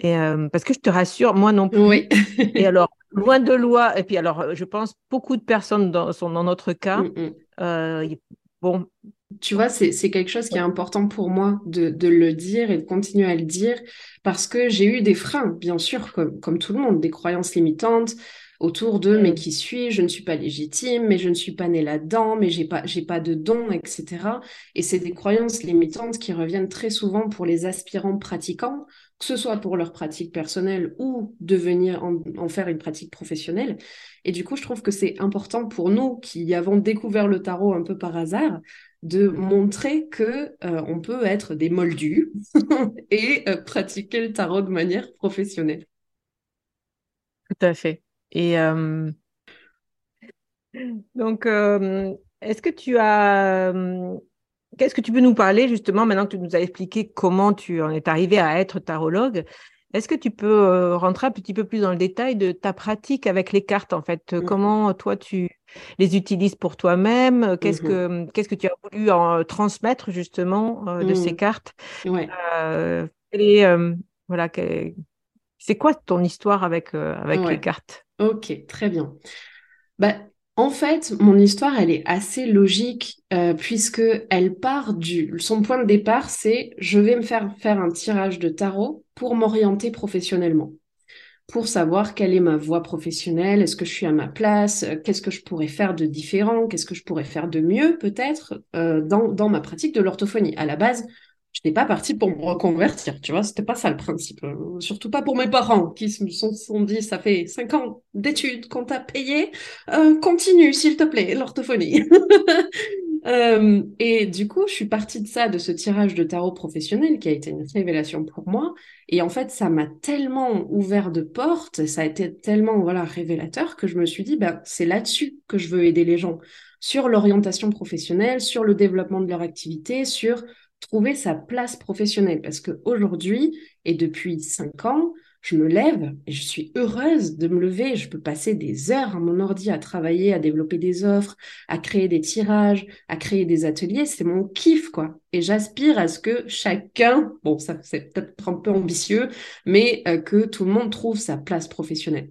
Et, 0.00 0.14
parce 0.52 0.62
que 0.62 0.72
je 0.72 0.78
te 0.78 0.88
rassure, 0.88 1.34
moi 1.34 1.50
non 1.50 1.68
plus. 1.68 1.84
Oui. 1.84 2.08
et 2.38 2.64
alors, 2.66 2.90
loin 3.10 3.40
de 3.40 3.52
loi, 3.52 3.98
et 3.98 4.04
puis 4.04 4.16
alors, 4.16 4.54
je 4.54 4.64
pense 4.64 4.94
beaucoup 5.10 5.36
de 5.36 5.42
personnes 5.42 5.92
sont 6.12 6.30
dans 6.30 6.44
notre 6.44 6.72
cas. 6.72 7.02
Mmh 7.02 8.14
bon, 8.62 8.86
tu 9.40 9.54
vois, 9.54 9.68
c'est 9.68 10.10
quelque 10.10 10.28
chose 10.28 10.48
qui 10.48 10.56
est 10.56 10.60
important 10.60 11.06
pour 11.06 11.30
moi 11.30 11.60
de, 11.64 12.08
le 12.08 12.32
dire 12.32 12.70
et 12.70 12.78
de 12.78 12.82
continuer 12.82 13.30
à 13.30 13.36
le 13.36 13.44
dire 13.44 13.80
parce 14.22 14.46
que 14.46 14.68
j'ai 14.68 14.86
eu 14.86 15.02
des 15.02 15.14
freins, 15.14 15.46
bien 15.46 15.78
sûr, 15.78 16.12
comme, 16.12 16.40
comme 16.40 16.58
tout 16.58 16.72
le 16.72 16.80
monde, 16.80 17.00
des 17.00 17.10
croyances 17.10 17.54
limitantes 17.54 18.14
autour 18.58 19.00
de 19.00 19.16
mais 19.16 19.32
qui 19.34 19.52
suis 19.52 19.90
je 19.90 20.02
ne 20.02 20.08
suis 20.08 20.22
pas 20.22 20.34
légitime, 20.34 21.06
mais 21.06 21.16
je 21.16 21.30
ne 21.30 21.34
suis 21.34 21.52
pas 21.52 21.68
née 21.68 21.80
là-dedans, 21.80 22.36
mais 22.36 22.50
j'ai 22.50 22.66
pas 22.66 22.84
j'ai 22.84 23.02
pas 23.02 23.20
de 23.20 23.32
don, 23.34 23.70
etc. 23.70 24.40
Et 24.74 24.82
c'est 24.82 24.98
des 24.98 25.12
croyances 25.12 25.62
limitantes 25.62 26.18
qui 26.18 26.32
reviennent 26.32 26.68
très 26.68 26.90
souvent 26.90 27.28
pour 27.28 27.46
les 27.46 27.64
aspirants 27.66 28.18
pratiquants, 28.18 28.84
que 29.18 29.24
ce 29.24 29.36
soit 29.36 29.56
pour 29.58 29.76
leur 29.76 29.92
pratique 29.92 30.32
personnelle 30.32 30.94
ou 30.98 31.34
devenir 31.40 32.04
en, 32.04 32.20
en 32.36 32.48
faire 32.48 32.68
une 32.68 32.78
pratique 32.78 33.10
professionnelle. 33.10 33.78
Et 34.24 34.32
du 34.32 34.44
coup, 34.44 34.56
je 34.56 34.62
trouve 34.62 34.82
que 34.82 34.90
c'est 34.90 35.18
important 35.20 35.66
pour 35.66 35.88
nous 35.88 36.16
qui 36.18 36.52
avons 36.52 36.76
découvert 36.76 37.28
le 37.28 37.40
tarot 37.40 37.72
un 37.72 37.82
peu 37.82 37.96
par 37.96 38.16
hasard 38.16 38.60
de 39.02 39.28
montrer 39.28 40.08
que 40.08 40.54
euh, 40.64 40.82
on 40.86 41.00
peut 41.00 41.24
être 41.24 41.54
des 41.54 41.70
moldus 41.70 42.32
et 43.10 43.48
euh, 43.48 43.56
pratiquer 43.56 44.26
le 44.26 44.32
tarot 44.32 44.62
de 44.62 44.68
manière 44.68 45.12
professionnelle. 45.14 45.86
Tout 47.48 47.66
à 47.66 47.74
fait. 47.74 48.02
Et 48.32 48.58
euh, 48.58 49.10
donc, 51.14 51.46
est-ce 51.46 52.62
que 52.62 52.70
tu 52.70 52.98
as... 52.98 53.72
Qu'est-ce 54.78 54.94
que 54.94 55.00
tu 55.00 55.10
peux 55.12 55.20
nous 55.20 55.34
parler 55.34 55.66
justement, 55.66 56.06
maintenant 56.06 56.26
que 56.26 56.36
tu 56.36 56.38
nous 56.38 56.54
as 56.54 56.60
expliqué 56.60 57.10
comment 57.10 57.52
tu 57.52 57.82
en 57.82 57.90
es 57.90 58.08
arrivé 58.08 58.38
à 58.38 58.60
être 58.60 58.78
tarologue, 58.78 59.44
est-ce 59.92 60.08
que 60.08 60.14
tu 60.14 60.30
peux 60.30 60.46
euh, 60.48 60.96
rentrer 60.96 61.26
un 61.26 61.30
petit 61.30 61.54
peu 61.54 61.64
plus 61.64 61.80
dans 61.80 61.90
le 61.90 61.96
détail 61.96 62.36
de 62.36 62.52
ta 62.52 62.72
pratique 62.72 63.26
avec 63.26 63.52
les 63.52 63.64
cartes 63.64 63.92
en 63.92 64.02
fait? 64.02 64.32
Euh, 64.34 64.40
Mhm, 64.40 64.42
Comment 64.42 64.92
toi 64.94 65.16
tu 65.16 65.48
les 65.98 66.16
utilises 66.16 66.54
pour 66.56 66.76
toi-même? 66.76 67.44
Euh, 67.44 67.56
Qu'est-ce 67.56 67.82
mhm, 67.82 67.82
que 67.82 68.26
qu'est-ce 68.32 68.48
que 68.48 68.54
tu 68.54 68.66
as 68.68 68.74
voulu 68.92 69.10
en 69.10 69.44
transmettre 69.44 70.10
justement 70.10 70.86
euh, 70.88 71.04
de 71.04 71.14
ces 71.14 71.34
cartes? 71.34 71.74
Ouais, 72.04 72.38
Euh, 72.54 73.06
euh, 73.34 73.96
voilà, 74.28 74.48
c'est 75.58 75.76
quoi 75.78 75.94
ton 75.94 76.24
histoire 76.24 76.64
avec, 76.64 76.94
euh, 76.94 77.14
avec 77.16 77.48
les 77.48 77.58
cartes? 77.60 78.04
Ok, 78.18 78.66
très 78.68 78.90
bien. 78.90 79.16
Bah, 79.98 80.16
en 80.60 80.70
fait, 80.70 81.14
mon 81.20 81.38
histoire, 81.38 81.78
elle 81.78 81.90
est 81.90 82.02
assez 82.06 82.46
logique 82.46 83.22
euh, 83.32 83.54
puisque 83.54 84.02
elle 84.30 84.54
part 84.54 84.94
du... 84.94 85.34
Son 85.38 85.62
point 85.62 85.80
de 85.80 85.86
départ, 85.86 86.28
c'est 86.28 86.70
je 86.78 86.98
vais 86.98 87.16
me 87.16 87.22
faire 87.22 87.50
faire 87.58 87.80
un 87.80 87.88
tirage 87.88 88.38
de 88.38 88.48
tarot 88.48 89.04
pour 89.14 89.34
m'orienter 89.34 89.90
professionnellement, 89.90 90.72
pour 91.46 91.66
savoir 91.66 92.14
quelle 92.14 92.34
est 92.34 92.40
ma 92.40 92.56
voie 92.56 92.82
professionnelle, 92.82 93.62
est-ce 93.62 93.76
que 93.76 93.84
je 93.84 93.92
suis 93.92 94.06
à 94.06 94.12
ma 94.12 94.28
place, 94.28 94.82
euh, 94.82 94.96
qu'est-ce 94.96 95.22
que 95.22 95.30
je 95.30 95.42
pourrais 95.42 95.68
faire 95.68 95.94
de 95.94 96.06
différent, 96.06 96.66
qu'est-ce 96.66 96.86
que 96.86 96.94
je 96.94 97.04
pourrais 97.04 97.24
faire 97.24 97.48
de 97.48 97.60
mieux 97.60 97.98
peut-être 97.98 98.62
euh, 98.76 99.00
dans, 99.00 99.28
dans 99.28 99.48
ma 99.48 99.60
pratique 99.60 99.94
de 99.94 100.02
l'orthophonie. 100.02 100.54
À 100.56 100.66
la 100.66 100.76
base, 100.76 101.06
je 101.52 101.60
n'étais 101.64 101.74
pas 101.74 101.84
partie 101.84 102.14
pour 102.14 102.30
me 102.30 102.42
reconvertir, 102.42 103.20
tu 103.20 103.32
vois, 103.32 103.42
c'était 103.42 103.64
pas 103.64 103.74
ça 103.74 103.90
le 103.90 103.96
principe. 103.96 104.42
Euh, 104.44 104.78
surtout 104.78 105.10
pas 105.10 105.22
pour 105.22 105.36
mes 105.36 105.48
parents 105.48 105.90
qui 105.90 106.08
se 106.08 106.26
sont, 106.28 106.80
dit, 106.82 107.02
ça 107.02 107.18
fait 107.18 107.46
cinq 107.46 107.74
ans 107.74 108.02
d'études 108.14 108.68
qu'on 108.68 108.84
t'a 108.84 109.00
payé, 109.00 109.50
euh, 109.90 110.18
continue 110.20 110.72
s'il 110.72 110.96
te 110.96 111.04
plaît, 111.04 111.34
l'orthophonie. 111.34 112.02
Euh, 113.26 113.82
et 113.98 114.24
du 114.24 114.48
coup, 114.48 114.64
je 114.66 114.72
suis 114.72 114.86
partie 114.86 115.20
de 115.20 115.28
ça, 115.28 115.48
de 115.50 115.58
ce 115.58 115.72
tirage 115.72 116.14
de 116.14 116.24
tarot 116.24 116.52
professionnel 116.52 117.18
qui 117.18 117.28
a 117.28 117.32
été 117.32 117.50
une 117.50 117.66
révélation 117.74 118.24
pour 118.24 118.48
moi. 118.48 118.72
Et 119.08 119.20
en 119.20 119.28
fait, 119.28 119.50
ça 119.50 119.68
m'a 119.68 119.86
tellement 120.00 120.66
ouvert 120.70 121.10
de 121.10 121.20
portes, 121.20 121.84
ça 121.84 122.00
a 122.00 122.04
été 122.06 122.34
tellement 122.34 122.80
voilà 122.80 123.04
révélateur 123.04 123.76
que 123.76 123.86
je 123.86 123.98
me 123.98 124.06
suis 124.06 124.24
dit, 124.24 124.38
ben, 124.38 124.62
c'est 124.64 124.86
là-dessus 124.86 125.36
que 125.48 125.58
je 125.58 125.68
veux 125.68 125.84
aider 125.84 126.06
les 126.06 126.16
gens, 126.16 126.38
sur 126.80 127.08
l'orientation 127.10 127.68
professionnelle, 127.68 128.40
sur 128.40 128.64
le 128.64 128.74
développement 128.74 129.20
de 129.20 129.28
leur 129.28 129.42
activité, 129.42 130.06
sur 130.06 130.42
trouver 130.80 131.14
sa 131.14 131.34
place 131.34 131.76
professionnelle. 131.76 132.40
Parce 132.42 132.60
qu'aujourd'hui, 132.60 133.58
et 133.84 133.94
depuis 133.94 134.40
cinq 134.40 134.84
ans, 134.84 135.12
je 135.42 135.56
me 135.56 135.66
lève 135.66 136.14
et 136.26 136.32
je 136.32 136.42
suis 136.42 136.70
heureuse 136.76 137.36
de 137.36 137.48
me 137.48 137.60
lever. 137.60 137.96
Je 137.96 138.08
peux 138.08 138.20
passer 138.20 138.54
des 138.54 138.90
heures 138.90 139.16
à 139.16 139.20
mon 139.20 139.40
ordi 139.40 139.70
à 139.70 139.78
travailler, 139.78 140.34
à 140.34 140.38
développer 140.38 140.76
des 140.78 141.04
offres, 141.04 141.36
à 141.68 141.78
créer 141.78 142.08
des 142.08 142.20
tirages, 142.20 142.86
à 143.08 143.16
créer 143.16 143.46
des 143.46 143.64
ateliers. 143.64 144.04
C'est 144.04 144.24
mon 144.24 144.44
kiff, 144.44 144.90
quoi. 144.90 145.18
Et 145.32 145.40
j'aspire 145.40 145.98
à 145.98 146.08
ce 146.08 146.18
que 146.18 146.44
chacun, 146.46 147.32
bon, 147.42 147.58
ça 147.58 147.78
c'est 147.82 148.12
peut-être 148.12 148.48
un 148.48 148.54
peu 148.54 148.70
ambitieux, 148.70 149.28
mais 149.64 150.02
euh, 150.06 150.18
que 150.18 150.44
tout 150.44 150.64
le 150.64 150.72
monde 150.72 150.92
trouve 150.92 151.18
sa 151.18 151.36
place 151.38 151.68
professionnelle. 151.68 152.30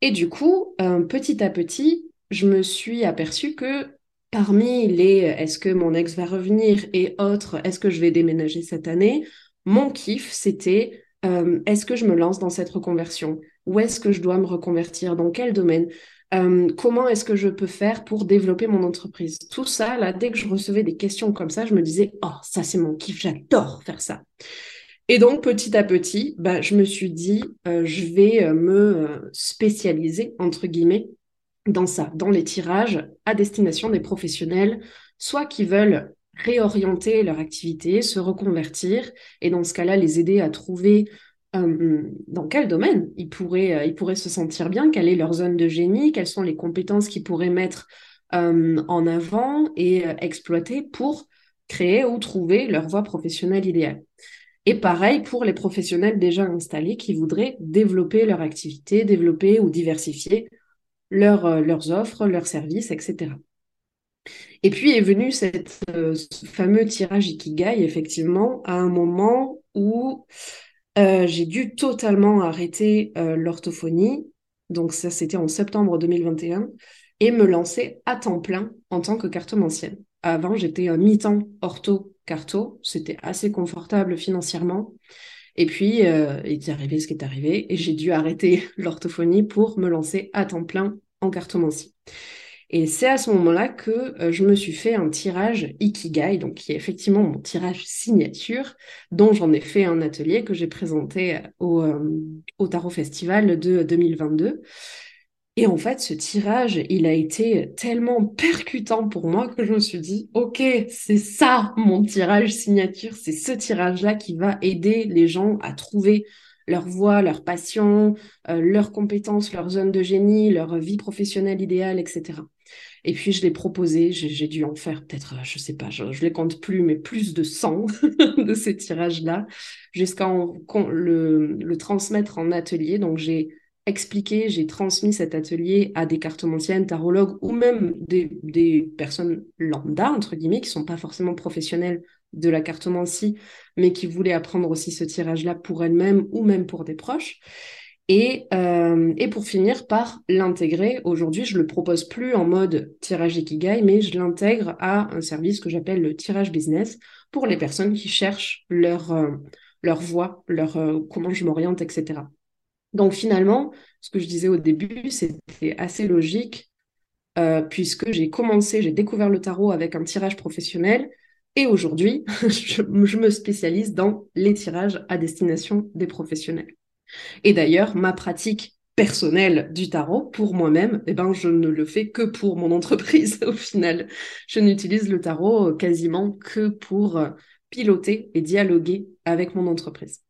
Et 0.00 0.12
du 0.12 0.28
coup, 0.28 0.76
euh, 0.80 1.02
petit 1.02 1.42
à 1.42 1.50
petit, 1.50 2.04
je 2.30 2.46
me 2.46 2.62
suis 2.62 3.04
aperçue 3.04 3.54
que 3.56 3.97
parmi 4.30 4.88
les 4.88 5.24
euh, 5.24 5.36
est-ce 5.36 5.58
que 5.58 5.68
mon 5.68 5.94
ex 5.94 6.14
va 6.14 6.24
revenir 6.24 6.84
et 6.92 7.14
autres, 7.18 7.60
est-ce 7.64 7.78
que 7.78 7.90
je 7.90 8.00
vais 8.00 8.10
déménager 8.10 8.62
cette 8.62 8.88
année, 8.88 9.26
mon 9.64 9.90
kiff, 9.90 10.30
c'était 10.32 11.02
euh, 11.24 11.60
est-ce 11.66 11.86
que 11.86 11.96
je 11.96 12.06
me 12.06 12.14
lance 12.14 12.38
dans 12.38 12.50
cette 12.50 12.70
reconversion? 12.70 13.40
Où 13.66 13.80
est-ce 13.80 14.00
que 14.00 14.12
je 14.12 14.20
dois 14.20 14.38
me 14.38 14.46
reconvertir? 14.46 15.16
Dans 15.16 15.30
quel 15.30 15.52
domaine? 15.52 15.88
Euh, 16.34 16.68
Comment 16.76 17.08
est-ce 17.08 17.24
que 17.24 17.36
je 17.36 17.48
peux 17.48 17.66
faire 17.66 18.04
pour 18.04 18.24
développer 18.24 18.66
mon 18.66 18.82
entreprise? 18.84 19.38
Tout 19.50 19.64
ça, 19.64 19.98
là, 19.98 20.12
dès 20.12 20.30
que 20.30 20.38
je 20.38 20.48
recevais 20.48 20.82
des 20.82 20.96
questions 20.96 21.32
comme 21.32 21.50
ça, 21.50 21.66
je 21.66 21.74
me 21.74 21.82
disais, 21.82 22.12
oh, 22.22 22.32
ça 22.42 22.62
c'est 22.62 22.78
mon 22.78 22.94
kiff, 22.94 23.20
j'adore 23.20 23.82
faire 23.84 24.00
ça. 24.00 24.22
Et 25.08 25.18
donc, 25.18 25.42
petit 25.42 25.74
à 25.76 25.82
petit, 25.82 26.34
bah, 26.38 26.60
je 26.60 26.76
me 26.76 26.84
suis 26.84 27.10
dit, 27.10 27.42
je 27.64 28.14
vais 28.14 28.52
me 28.52 29.30
spécialiser, 29.32 30.34
entre 30.38 30.66
guillemets, 30.66 31.08
dans 31.72 31.86
ça, 31.86 32.10
dans 32.14 32.30
les 32.30 32.44
tirages 32.44 33.06
à 33.24 33.34
destination 33.34 33.90
des 33.90 34.00
professionnels, 34.00 34.80
soit 35.18 35.46
qui 35.46 35.64
veulent 35.64 36.14
réorienter 36.34 37.22
leur 37.22 37.38
activité, 37.38 38.02
se 38.02 38.18
reconvertir, 38.20 39.10
et 39.40 39.50
dans 39.50 39.64
ce 39.64 39.74
cas-là, 39.74 39.96
les 39.96 40.20
aider 40.20 40.40
à 40.40 40.50
trouver 40.50 41.10
euh, 41.56 42.02
dans 42.26 42.46
quel 42.46 42.68
domaine 42.68 43.10
ils 43.16 43.28
pourraient, 43.28 43.74
euh, 43.74 43.84
ils 43.84 43.94
pourraient 43.94 44.14
se 44.14 44.28
sentir 44.28 44.68
bien, 44.70 44.90
quelle 44.90 45.08
est 45.08 45.16
leur 45.16 45.32
zone 45.32 45.56
de 45.56 45.68
génie, 45.68 46.12
quelles 46.12 46.26
sont 46.26 46.42
les 46.42 46.56
compétences 46.56 47.08
qu'ils 47.08 47.24
pourraient 47.24 47.50
mettre 47.50 47.88
euh, 48.34 48.82
en 48.86 49.06
avant 49.06 49.68
et 49.76 50.04
exploiter 50.20 50.82
pour 50.82 51.26
créer 51.66 52.04
ou 52.04 52.18
trouver 52.18 52.66
leur 52.66 52.86
voie 52.88 53.02
professionnelle 53.02 53.66
idéale. 53.66 54.02
Et 54.66 54.74
pareil 54.74 55.22
pour 55.22 55.44
les 55.44 55.54
professionnels 55.54 56.18
déjà 56.18 56.42
installés 56.42 56.96
qui 56.96 57.14
voudraient 57.14 57.56
développer 57.60 58.26
leur 58.26 58.42
activité, 58.42 59.04
développer 59.04 59.60
ou 59.60 59.70
diversifier 59.70 60.48
leur, 61.10 61.46
euh, 61.46 61.60
leurs 61.60 61.90
offres, 61.90 62.26
leurs 62.26 62.46
services, 62.46 62.90
etc. 62.90 63.32
Et 64.62 64.70
puis 64.70 64.92
est 64.92 65.00
venu 65.00 65.32
cette, 65.32 65.80
euh, 65.90 66.14
ce 66.14 66.46
fameux 66.46 66.84
tirage 66.86 67.28
Ikigai, 67.28 67.82
effectivement, 67.82 68.62
à 68.64 68.74
un 68.74 68.88
moment 68.88 69.58
où 69.74 70.26
euh, 70.98 71.26
j'ai 71.26 71.46
dû 71.46 71.74
totalement 71.74 72.42
arrêter 72.42 73.12
l'orthophonie. 73.14 74.26
Donc 74.68 74.92
ça, 74.92 75.10
c'était 75.10 75.36
en 75.36 75.48
septembre 75.48 75.96
2021, 75.96 76.68
et 77.20 77.30
me 77.30 77.46
lancer 77.46 78.00
à 78.06 78.16
temps 78.16 78.40
plein 78.40 78.72
en 78.90 79.00
tant 79.00 79.16
que 79.16 79.26
cartomancienne. 79.26 79.98
Avant, 80.22 80.56
j'étais 80.56 80.88
un 80.88 80.96
mi-temps 80.96 81.40
ortho-carto. 81.62 82.80
C'était 82.82 83.16
assez 83.22 83.52
confortable 83.52 84.16
financièrement. 84.16 84.92
Et 85.58 85.66
puis, 85.66 86.06
euh, 86.06 86.40
il 86.44 86.52
est 86.52 86.68
arrivé 86.70 87.00
ce 87.00 87.08
qui 87.08 87.14
est 87.14 87.24
arrivé, 87.24 87.72
et 87.72 87.76
j'ai 87.76 87.92
dû 87.92 88.12
arrêter 88.12 88.62
l'orthophonie 88.76 89.42
pour 89.42 89.76
me 89.78 89.88
lancer 89.88 90.30
à 90.32 90.46
temps 90.46 90.62
plein 90.62 90.96
en 91.20 91.30
cartomancie. 91.30 91.96
Et 92.70 92.86
c'est 92.86 93.08
à 93.08 93.18
ce 93.18 93.30
moment-là 93.32 93.68
que 93.68 93.90
euh, 94.22 94.30
je 94.30 94.44
me 94.44 94.54
suis 94.54 94.72
fait 94.72 94.94
un 94.94 95.08
tirage 95.10 95.74
Ikigai, 95.80 96.38
donc 96.38 96.54
qui 96.54 96.72
est 96.72 96.76
effectivement 96.76 97.24
mon 97.24 97.40
tirage 97.40 97.84
signature, 97.86 98.76
dont 99.10 99.32
j'en 99.32 99.52
ai 99.52 99.60
fait 99.60 99.84
un 99.84 100.00
atelier 100.00 100.44
que 100.44 100.54
j'ai 100.54 100.68
présenté 100.68 101.40
au, 101.58 101.82
euh, 101.82 102.08
au 102.58 102.68
Tarot 102.68 102.90
Festival 102.90 103.58
de 103.58 103.82
2022. 103.82 104.62
Et 105.58 105.66
en 105.66 105.76
fait, 105.76 105.98
ce 105.98 106.14
tirage, 106.14 106.80
il 106.88 107.04
a 107.04 107.12
été 107.12 107.72
tellement 107.74 108.24
percutant 108.24 109.08
pour 109.08 109.26
moi 109.26 109.48
que 109.48 109.64
je 109.64 109.72
me 109.72 109.80
suis 109.80 109.98
dit, 109.98 110.30
OK, 110.32 110.62
c'est 110.88 111.16
ça 111.16 111.74
mon 111.76 112.04
tirage 112.04 112.52
signature, 112.52 113.16
c'est 113.16 113.32
ce 113.32 113.50
tirage-là 113.50 114.14
qui 114.14 114.36
va 114.36 114.58
aider 114.62 115.02
les 115.02 115.26
gens 115.26 115.58
à 115.60 115.72
trouver 115.72 116.26
leur 116.68 116.86
voie, 116.86 117.22
leur 117.22 117.42
passion, 117.42 118.14
euh, 118.48 118.60
leurs 118.60 118.92
compétences, 118.92 119.52
leur 119.52 119.68
zone 119.68 119.90
de 119.90 120.00
génie, 120.00 120.50
leur 120.50 120.78
vie 120.78 120.96
professionnelle 120.96 121.60
idéale, 121.60 121.98
etc. 121.98 122.38
Et 123.02 123.12
puis 123.12 123.32
je 123.32 123.42
l'ai 123.42 123.50
proposé, 123.50 124.12
j'ai 124.12 124.46
dû 124.46 124.62
en 124.62 124.76
faire 124.76 125.04
peut-être, 125.04 125.34
euh, 125.34 125.42
je 125.42 125.58
sais 125.58 125.74
pas, 125.74 125.90
je, 125.90 126.12
je 126.12 126.22
les 126.22 126.30
compte 126.30 126.60
plus, 126.60 126.82
mais 126.82 126.94
plus 126.94 127.34
de 127.34 127.42
100 127.42 127.86
de 128.38 128.54
ces 128.54 128.76
tirages-là, 128.76 129.48
jusqu'à 129.90 130.32
le, 130.88 131.46
le 131.46 131.76
transmettre 131.76 132.38
en 132.38 132.52
atelier. 132.52 133.00
Donc 133.00 133.18
j'ai 133.18 133.48
expliqué, 133.88 134.48
j'ai 134.48 134.66
transmis 134.66 135.12
cet 135.12 135.34
atelier 135.34 135.92
à 135.94 136.06
des 136.06 136.18
cartomanciennes, 136.18 136.86
tarologues 136.86 137.36
ou 137.42 137.52
même 137.52 137.94
des, 138.06 138.92
personnes 138.96 139.44
lambda, 139.58 140.10
entre 140.10 140.36
guillemets, 140.36 140.60
qui 140.60 140.70
sont 140.70 140.84
pas 140.84 140.96
forcément 140.96 141.34
professionnelles 141.34 142.02
de 142.32 142.50
la 142.50 142.60
cartomancie, 142.60 143.36
mais 143.76 143.92
qui 143.92 144.06
voulaient 144.06 144.32
apprendre 144.32 144.70
aussi 144.70 144.92
ce 144.92 145.04
tirage-là 145.04 145.54
pour 145.54 145.82
elles-mêmes 145.84 146.26
ou 146.32 146.44
même 146.44 146.66
pour 146.66 146.84
des 146.84 146.94
proches. 146.94 147.40
Et, 148.08 148.46
euh, 148.54 149.28
pour 149.30 149.44
finir 149.44 149.86
par 149.86 150.20
l'intégrer, 150.28 151.00
aujourd'hui, 151.04 151.44
je 151.44 151.58
le 151.58 151.66
propose 151.66 152.04
plus 152.08 152.34
en 152.34 152.44
mode 152.46 152.94
tirage 153.00 153.36
Ikigai, 153.36 153.82
mais 153.82 154.00
je 154.00 154.18
l'intègre 154.18 154.76
à 154.80 155.14
un 155.14 155.20
service 155.20 155.60
que 155.60 155.68
j'appelle 155.68 156.00
le 156.00 156.16
tirage 156.16 156.50
business 156.50 156.98
pour 157.30 157.46
les 157.46 157.58
personnes 157.58 157.92
qui 157.92 158.08
cherchent 158.08 158.64
leur, 158.70 159.12
euh, 159.12 159.28
leur 159.82 160.00
voie, 160.00 160.42
leur, 160.48 160.78
euh, 160.78 161.00
comment 161.10 161.30
je 161.30 161.44
m'oriente, 161.44 161.82
etc. 161.82 162.22
Donc 162.98 163.12
finalement, 163.12 163.72
ce 164.00 164.10
que 164.10 164.18
je 164.18 164.26
disais 164.26 164.48
au 164.48 164.56
début, 164.56 165.10
c'était 165.10 165.76
assez 165.78 166.08
logique, 166.08 166.68
euh, 167.38 167.62
puisque 167.62 168.10
j'ai 168.10 168.28
commencé, 168.28 168.82
j'ai 168.82 168.90
découvert 168.90 169.30
le 169.30 169.40
tarot 169.40 169.70
avec 169.70 169.94
un 169.94 170.02
tirage 170.02 170.36
professionnel, 170.36 171.08
et 171.54 171.66
aujourd'hui, 171.66 172.24
je, 172.48 172.82
me 172.82 173.30
spécialise 173.30 173.94
dans 173.94 174.26
les 174.34 174.52
tirages 174.52 175.04
à 175.08 175.16
destination 175.16 175.88
des 175.94 176.08
professionnels. 176.08 176.74
Et 177.44 177.52
d'ailleurs, 177.52 177.94
ma 177.94 178.12
pratique 178.12 178.74
personnelle 178.96 179.70
du 179.72 179.88
tarot 179.88 180.22
pour 180.22 180.54
moi-même, 180.54 181.04
eh 181.06 181.14
ben, 181.14 181.32
je 181.32 181.48
ne 181.48 181.68
le 181.68 181.84
fais 181.84 182.10
que 182.10 182.22
pour 182.22 182.56
mon 182.56 182.72
entreprise 182.72 183.38
au 183.46 183.52
final. 183.52 184.08
Je 184.48 184.58
n'utilise 184.58 185.08
le 185.08 185.20
tarot 185.20 185.72
quasiment 185.74 186.32
que 186.32 186.66
pour 186.68 187.22
piloter 187.70 188.32
et 188.34 188.40
dialoguer 188.40 189.06
avec 189.24 189.54
mon 189.54 189.68
entreprise. 189.68 190.24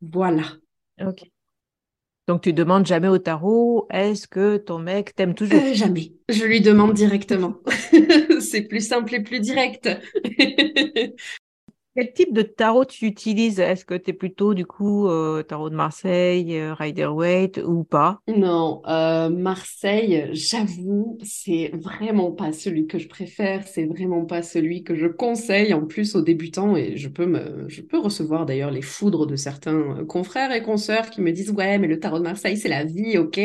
Voilà. 0.00 0.54
Ok. 1.00 1.33
Donc, 2.26 2.40
tu 2.42 2.52
demandes 2.54 2.86
jamais 2.86 3.08
au 3.08 3.18
tarot, 3.18 3.86
est-ce 3.90 4.26
que 4.26 4.56
ton 4.56 4.78
mec 4.78 5.14
t'aime 5.14 5.34
toujours? 5.34 5.60
euh, 5.60 5.74
Jamais. 5.74 6.12
Je 6.30 6.44
lui 6.44 6.60
demande 6.62 6.94
directement. 6.94 7.56
c'est 8.40 8.62
plus 8.62 8.86
simple 8.86 9.14
et 9.14 9.22
plus 9.22 9.40
direct. 9.40 9.88
Quel 11.96 12.12
type 12.12 12.32
de 12.32 12.42
tarot 12.42 12.84
tu 12.84 13.06
utilises? 13.06 13.58
Est-ce 13.60 13.84
que 13.84 13.94
tu 13.94 14.10
es 14.10 14.12
plutôt 14.12 14.54
du 14.54 14.66
coup 14.66 15.08
euh, 15.08 15.42
tarot 15.42 15.70
de 15.70 15.74
Marseille, 15.76 16.56
euh, 16.58 16.74
Rider-Waite 16.74 17.58
ou 17.64 17.84
pas? 17.84 18.20
Non, 18.26 18.80
euh, 18.86 19.28
Marseille, 19.28 20.30
j'avoue, 20.32 21.18
c'est 21.22 21.70
vraiment 21.74 22.32
pas 22.32 22.54
celui 22.54 22.86
que 22.86 22.98
je 22.98 23.06
préfère, 23.06 23.68
c'est 23.68 23.84
vraiment 23.84 24.24
pas 24.24 24.40
celui 24.40 24.82
que 24.82 24.94
je 24.94 25.06
conseille 25.06 25.74
en 25.74 25.84
plus 25.84 26.16
aux 26.16 26.22
débutants 26.22 26.74
et 26.74 26.96
je 26.96 27.08
peux 27.10 27.68
je 27.68 27.82
peux 27.82 27.98
recevoir 27.98 28.46
d'ailleurs 28.46 28.70
les 28.70 28.80
foudres 28.80 29.26
de 29.26 29.36
certains 29.36 30.06
confrères 30.06 30.52
et 30.52 30.62
consoeurs 30.62 31.10
qui 31.10 31.20
me 31.20 31.32
disent 31.32 31.50
ouais 31.50 31.78
mais 31.78 31.86
le 31.86 32.00
tarot 32.00 32.16
de 32.18 32.24
Marseille 32.24 32.56
c'est 32.56 32.70
la 32.70 32.84
vie, 32.84 33.18
ok. 33.18 33.38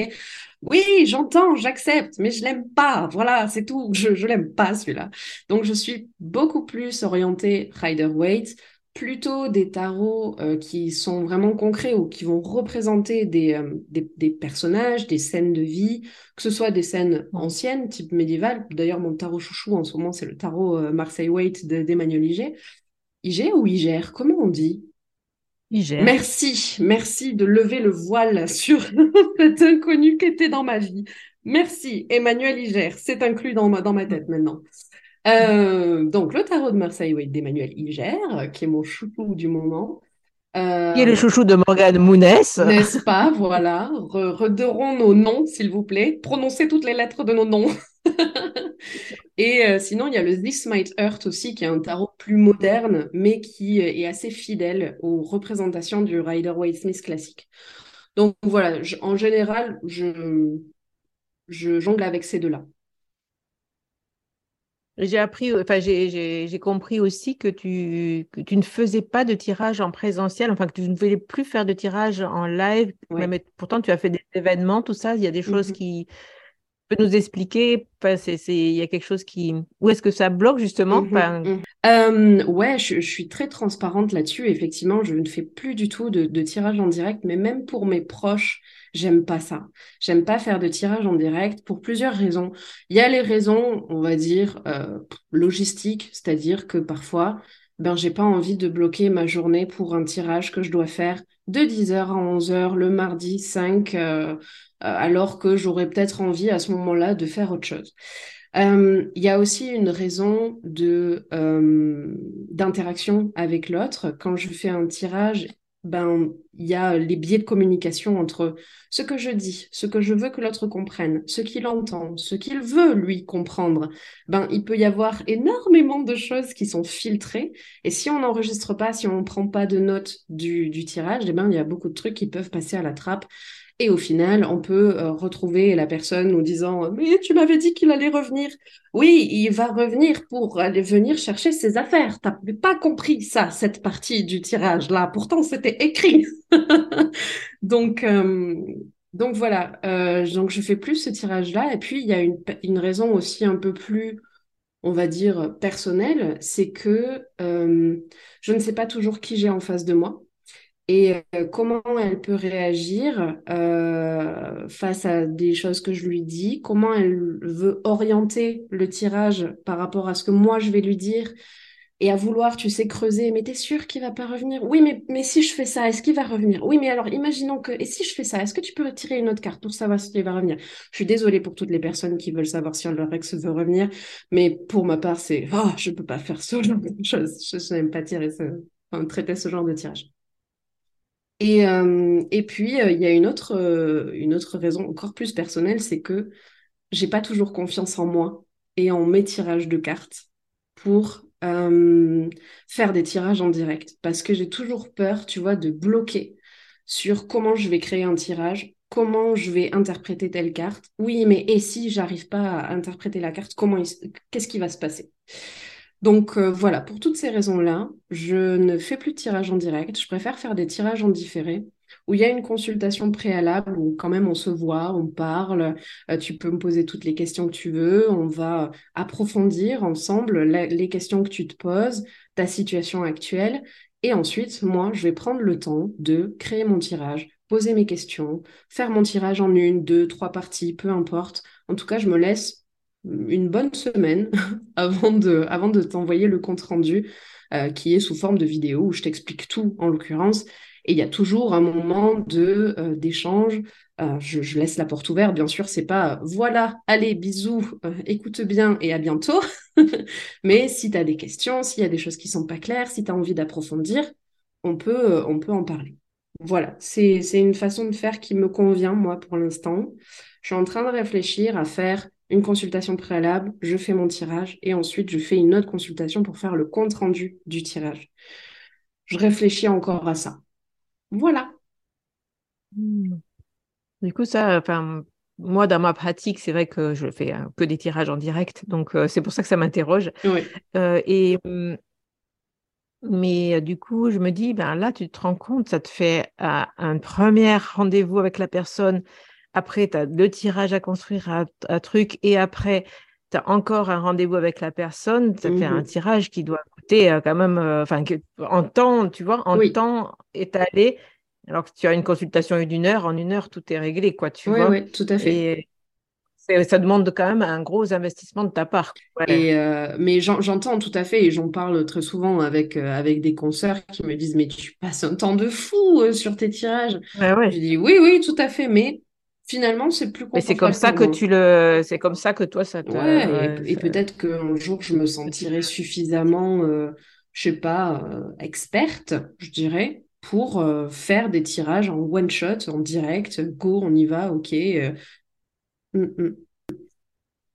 Oui, 0.62 1.06
j'entends, 1.06 1.56
j'accepte, 1.56 2.20
mais 2.20 2.32
je 2.32 2.44
l'aime 2.44 2.70
pas. 2.72 3.08
Voilà, 3.12 3.48
c'est 3.48 3.64
tout. 3.66 3.90
Je, 3.94 4.14
je 4.14 4.28
l'aime 4.28 4.54
pas 4.54 4.74
celui-là. 4.76 5.10
Donc, 5.48 5.64
je 5.64 5.72
suis 5.74 6.10
beaucoup 6.20 6.66
plus 6.66 7.04
orientée 7.04 7.70
Rider-Waite, 7.76 8.58
plutôt 8.94 9.48
des 9.48 9.72
tarots 9.72 10.36
euh, 10.42 10.58
qui 10.58 10.92
sont 10.92 11.24
vraiment 11.24 11.56
concrets 11.56 11.94
ou 11.94 12.08
qui 12.10 12.26
vont 12.26 12.42
représenter 12.42 13.26
des, 13.26 13.54
euh, 13.54 13.76
des, 13.88 14.12
des, 14.18 14.30
personnages, 14.32 15.08
des 15.08 15.18
scènes 15.18 15.54
de 15.54 15.62
vie, 15.62 16.02
que 16.36 16.42
ce 16.42 16.50
soit 16.50 16.72
des 16.72 16.84
scènes 16.84 17.30
anciennes, 17.32 17.88
type 17.88 18.12
médiéval. 18.12 18.68
D'ailleurs, 18.72 19.00
mon 19.00 19.16
tarot 19.16 19.40
chouchou 19.40 19.78
en 19.78 19.86
ce 19.86 19.96
moment, 19.96 20.12
c'est 20.12 20.26
le 20.26 20.36
tarot 20.36 20.78
euh, 20.78 20.92
Marseille-Waite 20.92 21.68
d'Emmanuel 21.68 22.26
Iger. 22.26 22.56
Iger 23.24 23.54
ou 23.54 23.68
Iger 23.68 24.02
Comment 24.14 24.38
on 24.40 24.48
dit? 24.48 24.89
Merci, 25.72 26.78
merci 26.80 27.36
de 27.36 27.46
lever 27.46 27.80
le 27.80 27.92
voile 27.92 28.50
sur 28.50 28.82
cet 29.38 29.62
inconnu 29.62 30.18
qui 30.18 30.26
était 30.26 30.50
dans 30.50 30.64
ma 30.64 30.80
vie. 30.80 31.06
Merci, 31.44 32.08
Emmanuel 32.10 32.58
Iger, 32.60 32.92
c'est 32.98 33.24
inclus 33.24 33.54
dans 33.54 33.70
ma, 33.70 33.82
dans 33.82 33.94
ma 33.94 34.06
tête 34.06 34.28
maintenant. 34.30 34.62
Euh, 35.28 36.06
donc, 36.06 36.34
le 36.34 36.44
tarot 36.44 36.72
de 36.72 36.78
Marseille 36.78 37.28
d'Emmanuel 37.28 37.72
Iger, 37.76 38.18
qui 38.52 38.66
est 38.66 38.68
mon 38.68 38.84
chouchou 38.84 39.36
du 39.36 39.48
moment. 39.48 40.02
Euh, 40.58 40.94
qui 40.94 41.02
est 41.02 41.06
le 41.06 41.16
chouchou 41.16 41.44
de 41.44 41.56
Morgane 41.56 42.00
Mounès. 42.00 42.58
N'est-ce 42.58 43.00
pas? 43.00 43.32
Voilà. 43.36 43.92
Redorons 44.10 44.98
nos 44.98 45.14
noms, 45.14 45.46
s'il 45.46 45.70
vous 45.70 45.84
plaît. 45.84 46.20
Prononcez 46.24 46.68
toutes 46.68 46.86
les 46.86 46.94
lettres 46.94 47.24
de 47.24 47.34
nos 47.34 47.46
noms. 47.46 47.68
Et 49.38 49.66
euh, 49.66 49.80
sinon, 49.80 50.08
il 50.08 50.14
y 50.14 50.18
a 50.18 50.24
le 50.24 50.42
This 50.42 50.66
Might 50.66 50.94
Hurt 50.98 51.26
aussi, 51.26 51.56
qui 51.56 51.64
est 51.64 51.68
un 51.68 51.80
tarot 51.80 52.10
plus 52.18 52.36
moderne, 52.36 53.10
mais 53.14 53.40
qui 53.42 53.80
est 53.80 54.06
assez 54.06 54.32
fidèle 54.32 54.98
aux 55.02 55.22
représentations 55.22 56.02
du 56.02 56.20
Rider-Waite-Smith 56.20 57.02
classique. 57.02 57.50
Donc 58.16 58.36
voilà, 58.44 58.82
en 59.02 59.16
général, 59.16 59.80
je, 59.86 60.58
je 61.48 61.80
jongle 61.80 62.04
avec 62.04 62.24
ces 62.24 62.40
deux-là. 62.40 62.66
J'ai 64.98 65.18
appris, 65.18 65.54
enfin, 65.54 65.80
j'ai 65.80 66.60
compris 66.62 67.00
aussi 67.00 67.38
que 67.38 67.48
tu, 67.48 68.28
que 68.34 68.42
tu 68.42 68.58
ne 68.58 68.62
faisais 68.62 69.02
pas 69.02 69.24
de 69.24 69.34
tirage 69.34 69.80
en 69.80 69.92
présentiel, 69.92 70.52
enfin, 70.52 70.68
que 70.68 70.74
tu 70.74 70.82
ne 70.82 70.96
voulais 70.98 71.16
plus 71.16 71.46
faire 71.46 71.66
de 71.66 71.72
tirage 71.72 72.20
en 72.20 72.46
live. 72.46 72.92
Mais 73.10 73.46
pourtant, 73.56 73.80
tu 73.80 73.92
as 73.92 73.98
fait 73.98 74.10
des 74.10 74.26
événements, 74.34 74.82
tout 74.82 74.94
ça. 74.94 75.16
Il 75.16 75.22
y 75.22 75.28
a 75.28 75.32
des 75.32 75.42
choses 75.42 75.70
mm-hmm. 75.70 75.74
qui, 75.74 76.08
peux 76.90 77.04
nous 77.04 77.16
expliquer 77.16 77.88
Il 78.04 78.72
y 78.72 78.82
a 78.82 78.88
quelque 78.88 79.06
chose 79.06 79.24
qui... 79.24 79.54
Où 79.80 79.90
est-ce 79.90 80.02
que 80.02 80.12
ça 80.12 80.30
bloque 80.30 80.60
justement? 80.60 81.02
Mmh 81.02 81.44
mmh. 81.44 81.62
Euh, 81.86 82.44
Ouais, 82.46 82.78
je, 82.80 83.00
suis 83.00 83.28
très 83.28 83.48
transparente 83.48 84.12
là-dessus. 84.12 84.48
Effectivement, 84.48 85.04
je 85.04 85.16
ne 85.16 85.28
fais 85.28 85.44
plus 85.44 85.76
du 85.76 85.88
tout 85.88 86.10
de, 86.10 86.42
tirage 86.42 86.80
en 86.80 86.88
direct, 86.88 87.22
mais 87.24 87.36
même 87.36 87.66
pour 87.66 87.86
mes 87.86 88.02
proches, 88.02 88.62
j'aime 88.94 89.24
pas 89.24 89.40
ça. 89.40 89.68
J'aime 90.00 90.26
pas 90.26 90.40
faire 90.40 90.60
de 90.60 90.68
tirage 90.68 91.06
en 91.06 91.14
direct 91.14 91.64
pour 91.64 91.82
plusieurs 91.82 92.14
raisons. 92.14 92.52
Il 92.90 92.98
y 92.98 93.00
a 93.00 93.08
les 93.08 93.22
raisons, 93.22 93.86
on 93.90 94.02
va 94.02 94.16
dire, 94.16 94.62
euh, 94.68 95.00
logistiques, 95.32 96.10
c'est-à-dire 96.12 96.68
que 96.68 96.78
parfois, 96.78 97.42
ben, 97.78 97.96
j'ai 97.96 98.12
pas 98.12 98.24
envie 98.24 98.58
de 98.58 98.68
bloquer 98.68 99.10
ma 99.10 99.26
journée 99.26 99.66
pour 99.66 99.96
un 99.96 100.04
tirage 100.04 100.52
que 100.52 100.64
je 100.64 100.72
dois 100.72 100.88
faire 100.88 101.22
de 101.50 101.62
10h 101.62 102.12
à 102.12 102.14
11h 102.14 102.76
le 102.76 102.90
mardi 102.90 103.40
5 103.40 103.96
euh, 103.96 104.36
alors 104.80 105.40
que 105.40 105.58
j'aurais 105.58 105.90
peut-être 105.90 106.22
envie 106.22 106.50
à 106.50 106.60
ce 106.60 106.72
moment-là 106.72 107.16
de 107.16 107.26
faire 107.26 107.52
autre 107.52 107.68
chose. 107.68 107.94
Euh, 108.56 109.12
il 109.16 109.24
y 109.24 109.30
a 109.30 109.40
aussi 109.40 109.68
une 109.68 109.90
raison 109.90 110.60
de 110.64 111.28
euh, 111.34 112.16
d'interaction 112.50 113.32
avec 113.36 113.70
l'autre. 113.70 114.16
Quand 114.20 114.36
je 114.36 114.50
fais 114.50 114.70
un 114.70 114.88
tirage, 114.88 115.48
ben 115.84 116.34
il 116.58 116.68
y 116.68 116.76
a 116.76 116.98
les 116.98 117.16
biais 117.16 117.38
de 117.38 117.44
communication 117.44 118.20
entre 118.20 118.56
ce 118.90 119.02
que 119.02 119.18
je 119.18 119.30
dis, 119.30 119.68
ce 119.72 119.86
que 119.86 120.02
je 120.02 120.14
veux 120.14 120.30
que 120.30 120.42
l'autre 120.42 120.68
comprenne, 120.68 121.24
ce 121.26 121.42
qu'il 121.42 121.68
entend, 121.68 122.18
ce 122.18 122.36
qu'il 122.36 122.60
veut 122.60 122.94
lui 122.94 123.26
comprendre. 123.26 123.90
Ben 124.28 124.48
il 124.52 124.66
peut 124.66 124.78
y 124.78 124.84
avoir 124.86 125.22
énormément 125.28 126.02
de 126.02 126.16
choses 126.16 126.54
qui 126.54 126.66
sont 126.66 126.84
filtrées. 126.84 127.54
Et 127.84 127.92
si 127.92 128.10
on 128.10 128.20
n'enregistre 128.20 128.74
pas, 128.74 128.92
si 128.94 129.08
on 129.08 129.20
ne 129.20 129.24
prend 129.24 129.48
pas 129.48 129.66
de 129.66 129.80
notes 129.80 130.20
du, 130.28 130.70
du 130.70 130.86
tirage, 130.86 131.24
eh 131.28 131.34
ben 131.34 131.50
il 131.50 131.56
y 131.56 131.60
a 131.60 131.64
beaucoup 131.64 131.90
de 131.90 131.94
trucs 131.94 132.16
qui 132.16 132.28
peuvent 132.28 132.50
passer 132.50 132.76
à 132.78 132.82
la 132.82 132.94
trappe 132.94 133.26
et 133.82 133.90
au 133.90 133.96
final, 133.96 134.44
on 134.44 134.60
peut 134.62 134.98
euh, 134.98 135.12
retrouver 135.12 135.74
la 135.74 135.88
personne 135.88 136.30
nous 136.30 136.42
disant 136.42 136.92
Mais 136.92 137.18
tu 137.22 137.34
m'avais 137.34 137.58
dit 137.58 137.74
qu'il 137.74 137.92
allait 137.92 138.10
revenir. 138.10 138.50
Oui, 138.94 139.28
il 139.32 139.50
va 139.52 139.68
revenir 139.68 140.28
pour 140.28 140.60
aller 140.60 140.82
venir 140.82 141.18
chercher 141.18 141.54
ses 141.54 141.78
affaires. 141.78 142.20
T'as 142.20 142.36
pas 142.62 142.76
compris 142.76 143.22
ça, 143.22 143.52
cette 143.52 143.82
partie 143.82 144.26
du 144.26 144.42
tirage 144.42 144.90
là. 144.90 145.08
Pourtant, 145.08 145.44
c'était 145.44 145.78
écrit. 145.80 146.26
donc, 147.62 148.04
euh, 148.04 148.56
donc 149.14 149.36
voilà. 149.36 149.80
Euh, 149.86 150.28
donc 150.28 150.50
je 150.50 150.62
fais 150.62 150.76
plus 150.76 150.96
ce 150.98 151.10
tirage 151.10 151.54
là. 151.54 151.74
Et 151.74 151.78
puis 151.78 152.02
il 152.02 152.08
y 152.08 152.14
a 152.14 152.20
une, 152.22 152.38
une 152.64 152.80
raison 152.80 153.14
aussi 153.14 153.46
un 153.46 153.56
peu 153.56 153.74
plus 153.74 154.20
on 154.84 154.92
va 154.94 155.08
dire 155.08 155.58
personnelle, 155.60 156.38
c'est 156.40 156.72
que 156.72 157.22
je 157.40 158.54
ne 158.54 158.60
sais 158.60 158.74
pas 158.74 158.86
toujours 158.86 159.20
qui 159.20 159.36
j'ai 159.36 159.50
en 159.50 159.60
face 159.60 159.84
de 159.84 159.94
moi 159.94 160.22
et 160.90 161.14
euh, 161.36 161.46
comment 161.46 161.84
elle 162.00 162.20
peut 162.20 162.34
réagir 162.34 163.38
euh, 163.48 164.68
face 164.70 165.06
à 165.06 165.28
des 165.28 165.54
choses 165.54 165.82
que 165.82 165.94
je 165.94 166.08
lui 166.08 166.24
dis, 166.24 166.62
comment 166.64 166.96
elle 166.96 167.16
veut 167.44 167.80
orienter 167.84 168.66
le 168.72 168.90
tirage 168.90 169.54
par 169.66 169.78
rapport 169.78 170.10
à 170.10 170.16
ce 170.16 170.24
que 170.24 170.32
moi 170.32 170.58
je 170.58 170.72
vais 170.72 170.82
lui 170.82 170.98
dire? 170.98 171.32
Et 172.00 172.10
à 172.10 172.16
vouloir, 172.16 172.56
tu 172.56 172.70
sais, 172.72 172.88
creuser, 172.88 173.30
mais 173.32 173.44
t'es 173.44 173.54
sûr 173.54 173.86
qu'il 173.86 174.02
va 174.02 174.10
pas 174.10 174.26
revenir? 174.26 174.64
Oui, 174.64 174.82
mais, 174.82 175.04
mais 175.10 175.22
si 175.22 175.44
je 175.44 175.54
fais 175.54 175.66
ça, 175.66 175.90
est-ce 175.90 176.02
qu'il 176.02 176.16
va 176.16 176.24
revenir? 176.24 176.66
Oui, 176.66 176.80
mais 176.80 176.90
alors 176.90 177.10
imaginons 177.10 177.60
que, 177.60 177.74
et 177.74 177.86
si 177.86 178.04
je 178.04 178.16
fais 178.16 178.24
ça, 178.24 178.42
est-ce 178.42 178.54
que 178.56 178.62
tu 178.62 178.74
peux 178.74 178.86
retirer 178.86 179.20
une 179.20 179.30
autre 179.30 179.42
carte 179.42 179.62
pour 179.62 179.74
savoir 179.74 180.00
s'il 180.00 180.24
va 180.24 180.34
revenir? 180.34 180.58
Je 180.92 180.96
suis 180.96 181.06
désolée 181.06 181.40
pour 181.40 181.54
toutes 181.54 181.70
les 181.70 181.80
personnes 181.80 182.18
qui 182.18 182.32
veulent 182.32 182.48
savoir 182.48 182.74
si 182.74 182.88
leur 182.88 183.14
ex 183.14 183.36
veut 183.36 183.52
revenir, 183.52 183.90
mais 184.32 184.58
pour 184.70 184.86
ma 184.86 184.98
part, 184.98 185.20
c'est, 185.20 185.50
oh, 185.54 185.70
je 185.78 185.92
peux 185.92 186.06
pas 186.06 186.18
faire 186.18 186.42
ce 186.42 186.64
genre 186.64 186.80
de 186.80 187.04
choses, 187.04 187.48
je, 187.52 187.74
n'aime 187.76 187.92
pas 187.92 188.02
tirer 188.02 188.30
enfin, 188.92 189.06
traiter 189.06 189.36
ce 189.36 189.50
genre 189.50 189.66
de 189.66 189.74
tirage. 189.74 190.10
Et, 191.40 191.66
euh, 191.68 192.24
et 192.32 192.44
puis, 192.46 192.82
euh, 192.82 192.92
il 192.92 193.00
y 193.02 193.06
a 193.06 193.12
une 193.12 193.26
autre, 193.26 193.54
euh, 193.56 194.12
une 194.14 194.34
autre 194.34 194.58
raison 194.58 194.88
encore 194.90 195.14
plus 195.14 195.32
personnelle, 195.34 195.82
c'est 195.82 196.02
que 196.02 196.30
j'ai 196.92 197.08
pas 197.08 197.22
toujours 197.22 197.54
confiance 197.54 198.00
en 198.00 198.06
moi 198.08 198.46
et 198.78 198.92
en 198.92 199.06
mes 199.06 199.24
tirages 199.24 199.68
de 199.68 199.78
cartes 199.78 200.26
pour 200.76 201.24
faire 202.68 202.94
des 202.94 203.04
tirages 203.04 203.42
en 203.42 203.50
direct. 203.50 203.96
Parce 204.02 204.24
que 204.24 204.34
j'ai 204.34 204.50
toujours 204.50 204.94
peur, 204.94 205.26
tu 205.26 205.40
vois, 205.40 205.56
de 205.56 205.72
bloquer 205.72 206.36
sur 206.86 207.28
comment 207.28 207.56
je 207.56 207.70
vais 207.70 207.80
créer 207.80 208.04
un 208.04 208.16
tirage, 208.16 208.74
comment 208.90 209.36
je 209.36 209.52
vais 209.52 209.74
interpréter 209.76 210.32
telle 210.32 210.54
carte. 210.54 210.86
Oui, 210.98 211.26
mais 211.26 211.46
et 211.48 211.60
si 211.60 211.90
j'arrive 211.90 212.28
pas 212.28 212.60
à 212.60 212.74
interpréter 212.74 213.20
la 213.20 213.32
carte, 213.32 213.54
comment 213.56 213.82
qu'est-ce 214.32 214.48
qui 214.48 214.60
va 214.60 214.70
se 214.70 214.78
passer? 214.78 215.12
Donc 216.02 216.38
euh, 216.38 216.50
voilà, 216.52 216.82
pour 216.82 217.00
toutes 217.00 217.18
ces 217.18 217.30
raisons-là, 217.30 217.90
je 218.10 218.58
ne 218.58 218.78
fais 218.78 218.98
plus 218.98 219.12
de 219.12 219.18
tirage 219.18 219.52
en 219.52 219.58
direct. 219.58 220.00
Je 220.00 220.08
préfère 220.08 220.40
faire 220.40 220.56
des 220.56 220.68
tirages 220.68 221.04
en 221.04 221.10
différé 221.10 221.66
où 222.08 222.14
il 222.14 222.20
y 222.20 222.24
a 222.24 222.30
une 222.30 222.44
consultation 222.44 223.12
préalable, 223.12 223.78
où 223.78 223.96
quand 223.98 224.10
même 224.10 224.28
on 224.28 224.36
se 224.36 224.50
voit, 224.50 224.94
on 224.94 225.08
parle, 225.08 225.76
euh, 226.12 226.18
tu 226.18 226.38
peux 226.38 226.52
me 226.52 226.60
poser 226.60 226.86
toutes 226.86 227.04
les 227.04 227.16
questions 227.16 227.48
que 227.48 227.52
tu 227.52 227.72
veux, 227.72 228.10
on 228.12 228.28
va 228.28 228.72
approfondir 228.96 229.84
ensemble 229.84 230.44
les 230.44 230.90
questions 230.90 231.24
que 231.24 231.30
tu 231.30 231.48
te 231.48 231.56
poses, 231.56 232.04
ta 232.36 232.48
situation 232.48 233.04
actuelle, 233.04 233.64
et 234.04 234.14
ensuite, 234.14 234.62
moi, 234.64 234.92
je 234.94 235.04
vais 235.04 235.12
prendre 235.12 235.42
le 235.42 235.60
temps 235.60 235.92
de 236.00 236.36
créer 236.40 236.64
mon 236.64 236.80
tirage, 236.80 237.30
poser 237.50 237.74
mes 237.74 237.86
questions, 237.86 238.44
faire 238.70 238.90
mon 238.92 239.04
tirage 239.04 239.42
en 239.42 239.54
une, 239.54 239.84
deux, 239.84 240.08
trois 240.08 240.32
parties, 240.32 240.74
peu 240.74 240.90
importe. 240.90 241.44
En 241.68 241.76
tout 241.76 241.86
cas, 241.86 241.98
je 241.98 242.08
me 242.08 242.18
laisse 242.18 242.59
une 243.06 243.50
bonne 243.50 243.74
semaine 243.74 244.30
avant 244.76 245.12
de, 245.12 245.46
avant 245.50 245.70
de 245.70 245.82
t'envoyer 245.82 246.28
le 246.28 246.40
compte 246.40 246.62
rendu 246.62 247.12
euh, 247.54 247.70
qui 247.72 247.96
est 247.96 248.00
sous 248.00 248.14
forme 248.14 248.38
de 248.38 248.46
vidéo 248.46 248.82
où 248.82 248.92
je 248.92 249.02
t'explique 249.02 249.48
tout 249.48 249.76
en 249.80 249.88
l'occurrence. 249.88 250.46
Et 250.86 250.94
il 250.94 250.98
y 250.98 251.02
a 251.02 251.08
toujours 251.08 251.54
un 251.54 251.62
moment 251.62 252.20
de 252.20 252.76
euh, 252.78 252.96
d'échange. 252.96 253.62
Euh, 254.02 254.20
je, 254.20 254.58
laisse 254.58 254.78
la 254.78 254.86
porte 254.86 255.10
ouverte, 255.10 255.34
bien 255.34 255.48
sûr, 255.48 255.68
c'est 255.68 255.86
pas 255.86 256.20
voilà, 256.24 256.78
allez, 256.88 257.16
bisous, 257.16 257.70
écoute 258.06 258.42
bien 258.42 258.78
et 258.82 258.94
à 258.94 258.98
bientôt. 258.98 259.42
Mais 260.44 260.68
si 260.68 260.90
tu 260.92 260.98
as 260.98 261.04
des 261.04 261.18
questions, 261.18 261.64
s'il 261.64 261.84
y 261.84 261.86
a 261.86 261.90
des 261.90 261.98
choses 261.98 262.18
qui 262.18 262.28
sont 262.28 262.46
pas 262.46 262.60
claires, 262.60 262.88
si 262.90 263.04
tu 263.04 263.12
as 263.12 263.16
envie 263.16 263.34
d'approfondir, 263.34 264.10
on 264.64 264.78
peut, 264.78 265.24
on 265.28 265.40
peut 265.40 265.52
en 265.52 265.64
parler. 265.64 265.96
voilà, 266.40 266.76
c'est 266.80 267.20
une 267.34 267.56
façon 267.56 267.86
de 267.86 267.96
faire 267.96 268.20
qui 268.20 268.36
me 268.36 268.48
convient, 268.48 268.94
moi, 268.94 269.20
pour 269.20 269.38
l'instant. 269.38 269.94
Je 270.42 270.50
suis 270.50 270.56
en 270.56 270.64
train 270.64 270.84
de 270.84 270.96
réfléchir 270.96 271.58
à 271.58 271.66
faire 271.66 272.08
une 272.30 272.42
consultation 272.42 272.96
préalable, 272.96 273.54
je 273.62 273.78
fais 273.78 273.94
mon 273.94 274.08
tirage 274.08 274.60
et 274.62 274.74
ensuite 274.74 275.10
je 275.10 275.18
fais 275.18 275.38
une 275.38 275.56
autre 275.56 275.70
consultation 275.70 276.24
pour 276.24 276.38
faire 276.38 276.56
le 276.56 276.66
compte 276.66 276.94
rendu 276.94 277.40
du 277.46 277.64
tirage. 277.64 278.12
Je 279.06 279.18
réfléchis 279.18 279.68
encore 279.68 280.08
à 280.08 280.16
ça. 280.16 280.40
Voilà. 281.12 281.52
Hmm. 282.76 283.18
Du 284.02 284.14
coup, 284.14 284.26
ça, 284.26 284.58
enfin, 284.58 285.04
moi, 285.40 285.68
dans 285.68 285.80
ma 285.80 285.94
pratique, 285.94 286.40
c'est 286.40 286.52
vrai 286.52 286.68
que 286.68 286.94
je 286.94 287.10
fais 287.10 287.34
euh, 287.34 287.46
que 287.58 287.64
des 287.64 287.78
tirages 287.78 288.10
en 288.10 288.18
direct, 288.18 288.64
donc 288.68 288.96
euh, 288.96 289.08
c'est 289.08 289.22
pour 289.22 289.34
ça 289.34 289.42
que 289.42 289.48
ça 289.48 289.58
m'interroge. 289.58 290.12
Euh, 290.76 291.02
et 291.06 291.38
hmm, 291.44 291.76
mais 293.02 293.62
du 293.62 293.78
coup, 293.80 294.12
je 294.12 294.20
me 294.20 294.32
dis, 294.32 294.54
ben 294.54 294.76
là, 294.76 294.92
tu 294.92 295.10
te 295.10 295.22
rends 295.22 295.36
compte, 295.36 295.70
ça 295.70 295.80
te 295.80 295.88
fait 295.88 296.34
un 296.38 296.98
premier 296.98 297.56
rendez-vous 297.56 298.20
avec 298.20 298.38
la 298.38 298.50
personne. 298.50 299.04
Après, 299.54 299.88
tu 299.88 299.98
as 299.98 300.06
le 300.06 300.30
tirage 300.30 300.74
à 300.74 300.80
construire, 300.80 301.30
un, 301.30 301.80
truc, 301.80 302.20
et 302.22 302.38
après, 302.38 302.86
tu 303.32 303.38
as 303.38 303.50
encore 303.50 303.90
un 303.90 304.00
rendez-vous 304.00 304.36
avec 304.36 304.62
la 304.62 304.72
personne. 304.72 305.36
Ça 305.38 305.50
fait 305.50 305.66
un 305.66 305.82
mmh 305.82 305.84
tirage 305.84 306.30
qui 306.30 306.44
doit 306.44 306.62
coûter 306.72 307.20
quand 307.24 307.36
même, 307.36 307.58
enfin, 307.58 308.04
en 308.38 308.64
temps, 308.64 309.10
tu 309.10 309.24
vois, 309.24 309.48
en 309.48 309.58
temps 309.70 310.16
étalé. 310.34 310.98
Alors 311.48 311.66
que 311.66 311.72
tu 311.76 311.88
as 311.88 311.94
une 311.94 312.04
consultation 312.04 312.62
d'une 312.64 312.86
heure, 312.86 313.06
en 313.06 313.18
une 313.18 313.32
heure, 313.32 313.50
tout 313.50 313.64
est 313.74 313.80
réglé, 313.80 314.16
quoi, 314.16 314.30
tu 314.30 314.50
vois. 314.50 314.70
Oui, 314.70 314.92
tout 314.92 315.06
à 315.10 315.18
fait 315.18 315.68
ça 316.64 316.80
demande 316.80 317.12
quand 317.16 317.28
même 317.28 317.42
un 317.42 317.62
gros 317.62 317.94
investissement 317.94 318.44
de 318.44 318.50
ta 318.50 318.66
part. 318.66 318.94
Et 319.28 319.56
euh, 319.56 319.96
mais 320.00 320.20
j'entends 320.20 320.80
tout 320.80 320.92
à 320.94 321.04
fait 321.04 321.26
et 321.26 321.32
j'en 321.32 321.50
parle 321.50 321.86
très 321.86 322.02
souvent 322.02 322.40
avec, 322.40 322.76
euh, 322.78 322.92
avec 322.92 323.22
des 323.22 323.36
consoeurs 323.36 323.86
qui 323.86 324.04
me 324.04 324.16
disent 324.16 324.36
Mais 324.36 324.48
tu 324.48 324.76
passes 324.80 325.04
un 325.04 325.16
temps 325.16 325.36
de 325.36 325.48
fou 325.48 326.02
euh, 326.02 326.14
sur 326.14 326.36
tes 326.36 326.50
tirages. 326.50 327.00
Je 327.16 327.60
dis 327.60 327.78
Oui, 327.78 327.98
oui, 328.02 328.22
tout 328.26 328.36
à 328.38 328.48
fait, 328.48 328.68
mais 328.68 329.02
finalement, 329.50 329.90
c'est 329.90 330.12
plus 330.12 330.26
Mais 330.34 330.42
c'est 330.42 330.56
comme 330.56 330.74
ça 330.74 330.92
que 330.92 331.04
tu 331.04 331.28
le. 331.28 331.82
C'est 331.84 332.00
comme 332.00 332.16
ça 332.16 332.34
que 332.34 332.44
toi, 332.44 332.64
ça 332.64 332.84
te. 332.84 333.66
et, 333.66 333.76
peut-être 333.76 334.18
qu'un 334.18 334.56
jour, 334.56 334.82
je 334.82 334.96
me 334.96 335.06
sentirai 335.06 335.62
suffisamment, 335.62 336.64
je 337.34 337.42
sais 337.42 337.54
pas, 337.54 338.10
experte, 338.40 339.14
je 339.40 339.50
dirais, 339.52 340.04
pour 340.22 340.64
faire 340.90 341.30
des 341.30 341.44
tirages 341.44 341.90
en 341.90 341.98
one 341.98 342.30
shot, 342.30 342.70
en 342.70 342.80
direct, 342.80 343.42
go, 343.42 343.82
on 343.84 343.96
y 343.96 344.06
va, 344.06 344.32
ok, 344.32 344.54
Mm, 345.94 346.14
mm. 346.18 346.49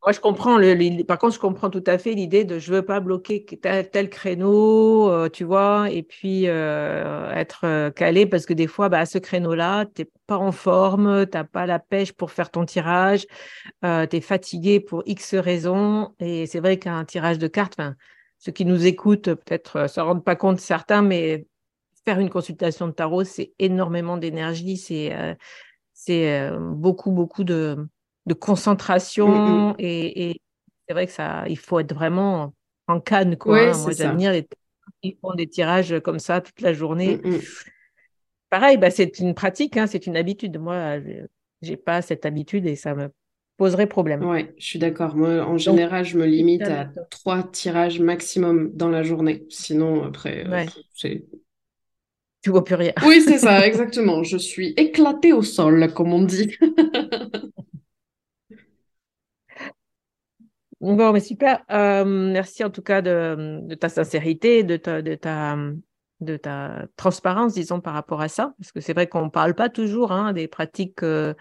Moi, 0.04 0.12
je 0.12 0.20
comprends. 0.20 0.58
Le, 0.58 1.02
par 1.04 1.18
contre, 1.18 1.34
je 1.34 1.38
comprends 1.40 1.70
tout 1.70 1.82
à 1.86 1.96
fait 1.96 2.12
l'idée 2.12 2.44
de 2.44 2.58
je 2.58 2.70
veux 2.74 2.82
pas 2.84 3.00
bloquer 3.00 3.46
tel, 3.46 4.10
créneau, 4.10 5.08
euh, 5.10 5.30
tu 5.30 5.44
vois, 5.44 5.90
et 5.90 6.02
puis 6.02 6.46
euh, 6.46 7.30
être 7.32 7.62
euh, 7.64 7.90
calé 7.90 8.26
parce 8.26 8.44
que 8.44 8.52
des 8.52 8.66
fois, 8.66 8.90
bah, 8.90 8.98
à 9.00 9.06
ce 9.06 9.16
créneau-là, 9.16 9.86
tu 9.94 10.02
n'es 10.02 10.08
pas 10.26 10.36
en 10.36 10.52
forme, 10.52 11.24
tu 11.26 11.38
n'as 11.38 11.44
pas 11.44 11.64
la 11.64 11.78
pêche 11.78 12.12
pour 12.12 12.32
faire 12.32 12.50
ton 12.50 12.66
tirage, 12.66 13.26
tu 13.82 13.88
es 14.16 14.20
fatigué 14.20 14.78
pour 14.80 15.02
X 15.06 15.34
raisons. 15.36 16.14
Et 16.20 16.46
c'est 16.46 16.60
vrai 16.60 16.78
qu'un 16.78 17.04
tirage 17.06 17.38
de 17.38 17.46
cartes, 17.48 17.80
ceux 18.38 18.52
qui 18.52 18.66
nous 18.66 18.86
écoutent, 18.86 19.34
peut-être 19.34 19.82
ne 19.82 19.86
se 19.86 20.00
rendent 20.00 20.24
pas 20.24 20.36
compte 20.36 20.60
certains, 20.60 21.00
mais 21.02 21.46
faire 22.04 22.18
une 22.20 22.30
consultation 22.30 22.88
de 22.88 22.92
tarot, 22.92 23.24
c'est 23.24 23.54
énormément 23.58 24.18
d'énergie, 24.18 24.76
c'est 24.76 25.16
c'est 25.94 26.50
beaucoup, 26.60 27.12
beaucoup 27.12 27.44
de 27.44 27.88
de 28.26 28.34
concentration. 28.34 29.28
Mm, 29.28 29.70
mm. 29.70 29.74
Et, 29.78 30.40
c'est 30.86 30.94
vrai 30.94 31.06
que 31.06 31.12
ça, 31.12 31.44
il 31.48 31.58
faut 31.58 31.80
être 31.80 31.94
vraiment 31.94 32.52
en 32.88 33.00
canne. 33.00 33.36
Quoi, 33.36 33.70
hein. 33.70 33.72
Moi, 33.78 33.92
j'admire 33.92 34.32
les 34.32 34.46
qui 35.02 35.16
font 35.20 35.34
des 35.34 35.46
tirages 35.46 35.98
comme 36.00 36.18
ça 36.18 36.40
toute 36.40 36.60
la 36.60 36.72
journée. 36.72 37.20
Mm, 37.24 37.38
Pareil, 38.50 38.76
bah, 38.76 38.90
c'est 38.90 39.18
une 39.18 39.34
pratique, 39.34 39.76
hein, 39.76 39.86
c'est 39.86 40.06
une 40.06 40.16
habitude. 40.16 40.58
Moi, 40.58 40.98
j'ai 41.62 41.76
pas 41.76 42.02
cette 42.02 42.26
habitude 42.26 42.66
et 42.66 42.76
ça 42.76 42.94
me 42.94 43.08
poserait 43.56 43.86
problème. 43.86 44.24
Oui, 44.24 44.46
je 44.58 44.64
suis 44.64 44.78
d'accord. 44.78 45.16
Moi, 45.16 45.40
en 45.40 45.58
général, 45.58 46.04
je 46.04 46.18
me 46.18 46.26
limite 46.26 46.62
à 46.62 46.90
trois 47.10 47.42
tirages 47.42 48.00
maximum 48.00 48.70
dans 48.74 48.88
la 48.88 49.02
journée. 49.02 49.44
Sinon, 49.48 50.04
après, 50.04 50.46
euh, 50.46 50.64
c'est 50.94 51.24
tu 52.42 52.50
vois 52.50 52.62
plus 52.62 52.74
rien. 52.74 52.92
Oui, 53.06 53.22
c'est 53.22 53.38
ça, 53.38 53.66
exactement. 53.66 54.22
Je 54.22 54.36
suis 54.36 54.74
éclatée 54.76 55.32
au 55.32 55.42
sol, 55.42 55.90
comme 55.94 56.12
on 56.12 56.22
dit. 56.22 56.54
Bon, 60.92 61.12
mais 61.12 61.20
super. 61.20 61.62
Euh, 61.70 62.04
merci 62.04 62.62
en 62.62 62.68
tout 62.68 62.82
cas 62.82 63.00
de, 63.00 63.74
ta 63.80 63.88
sincérité, 63.88 64.64
de 64.64 64.76
ta, 64.76 65.00
de, 65.00 65.14
ta, 65.14 65.56
de 66.20 66.36
ta 66.36 66.86
transparence, 66.96 67.54
disons, 67.54 67.80
par 67.80 67.94
rapport 67.94 68.20
à 68.20 68.28
ça. 68.28 68.54
Parce 68.58 68.70
que 68.70 68.80
c'est 68.80 68.92
vrai 68.92 69.06
qu'on 69.06 69.24
ne 69.24 69.30
parle 69.30 69.54
pas 69.54 69.70
toujours 69.70 70.12
hein, 70.12 70.34
des 70.34 70.46
pratiques 70.46 71.02
euh, 71.02 71.32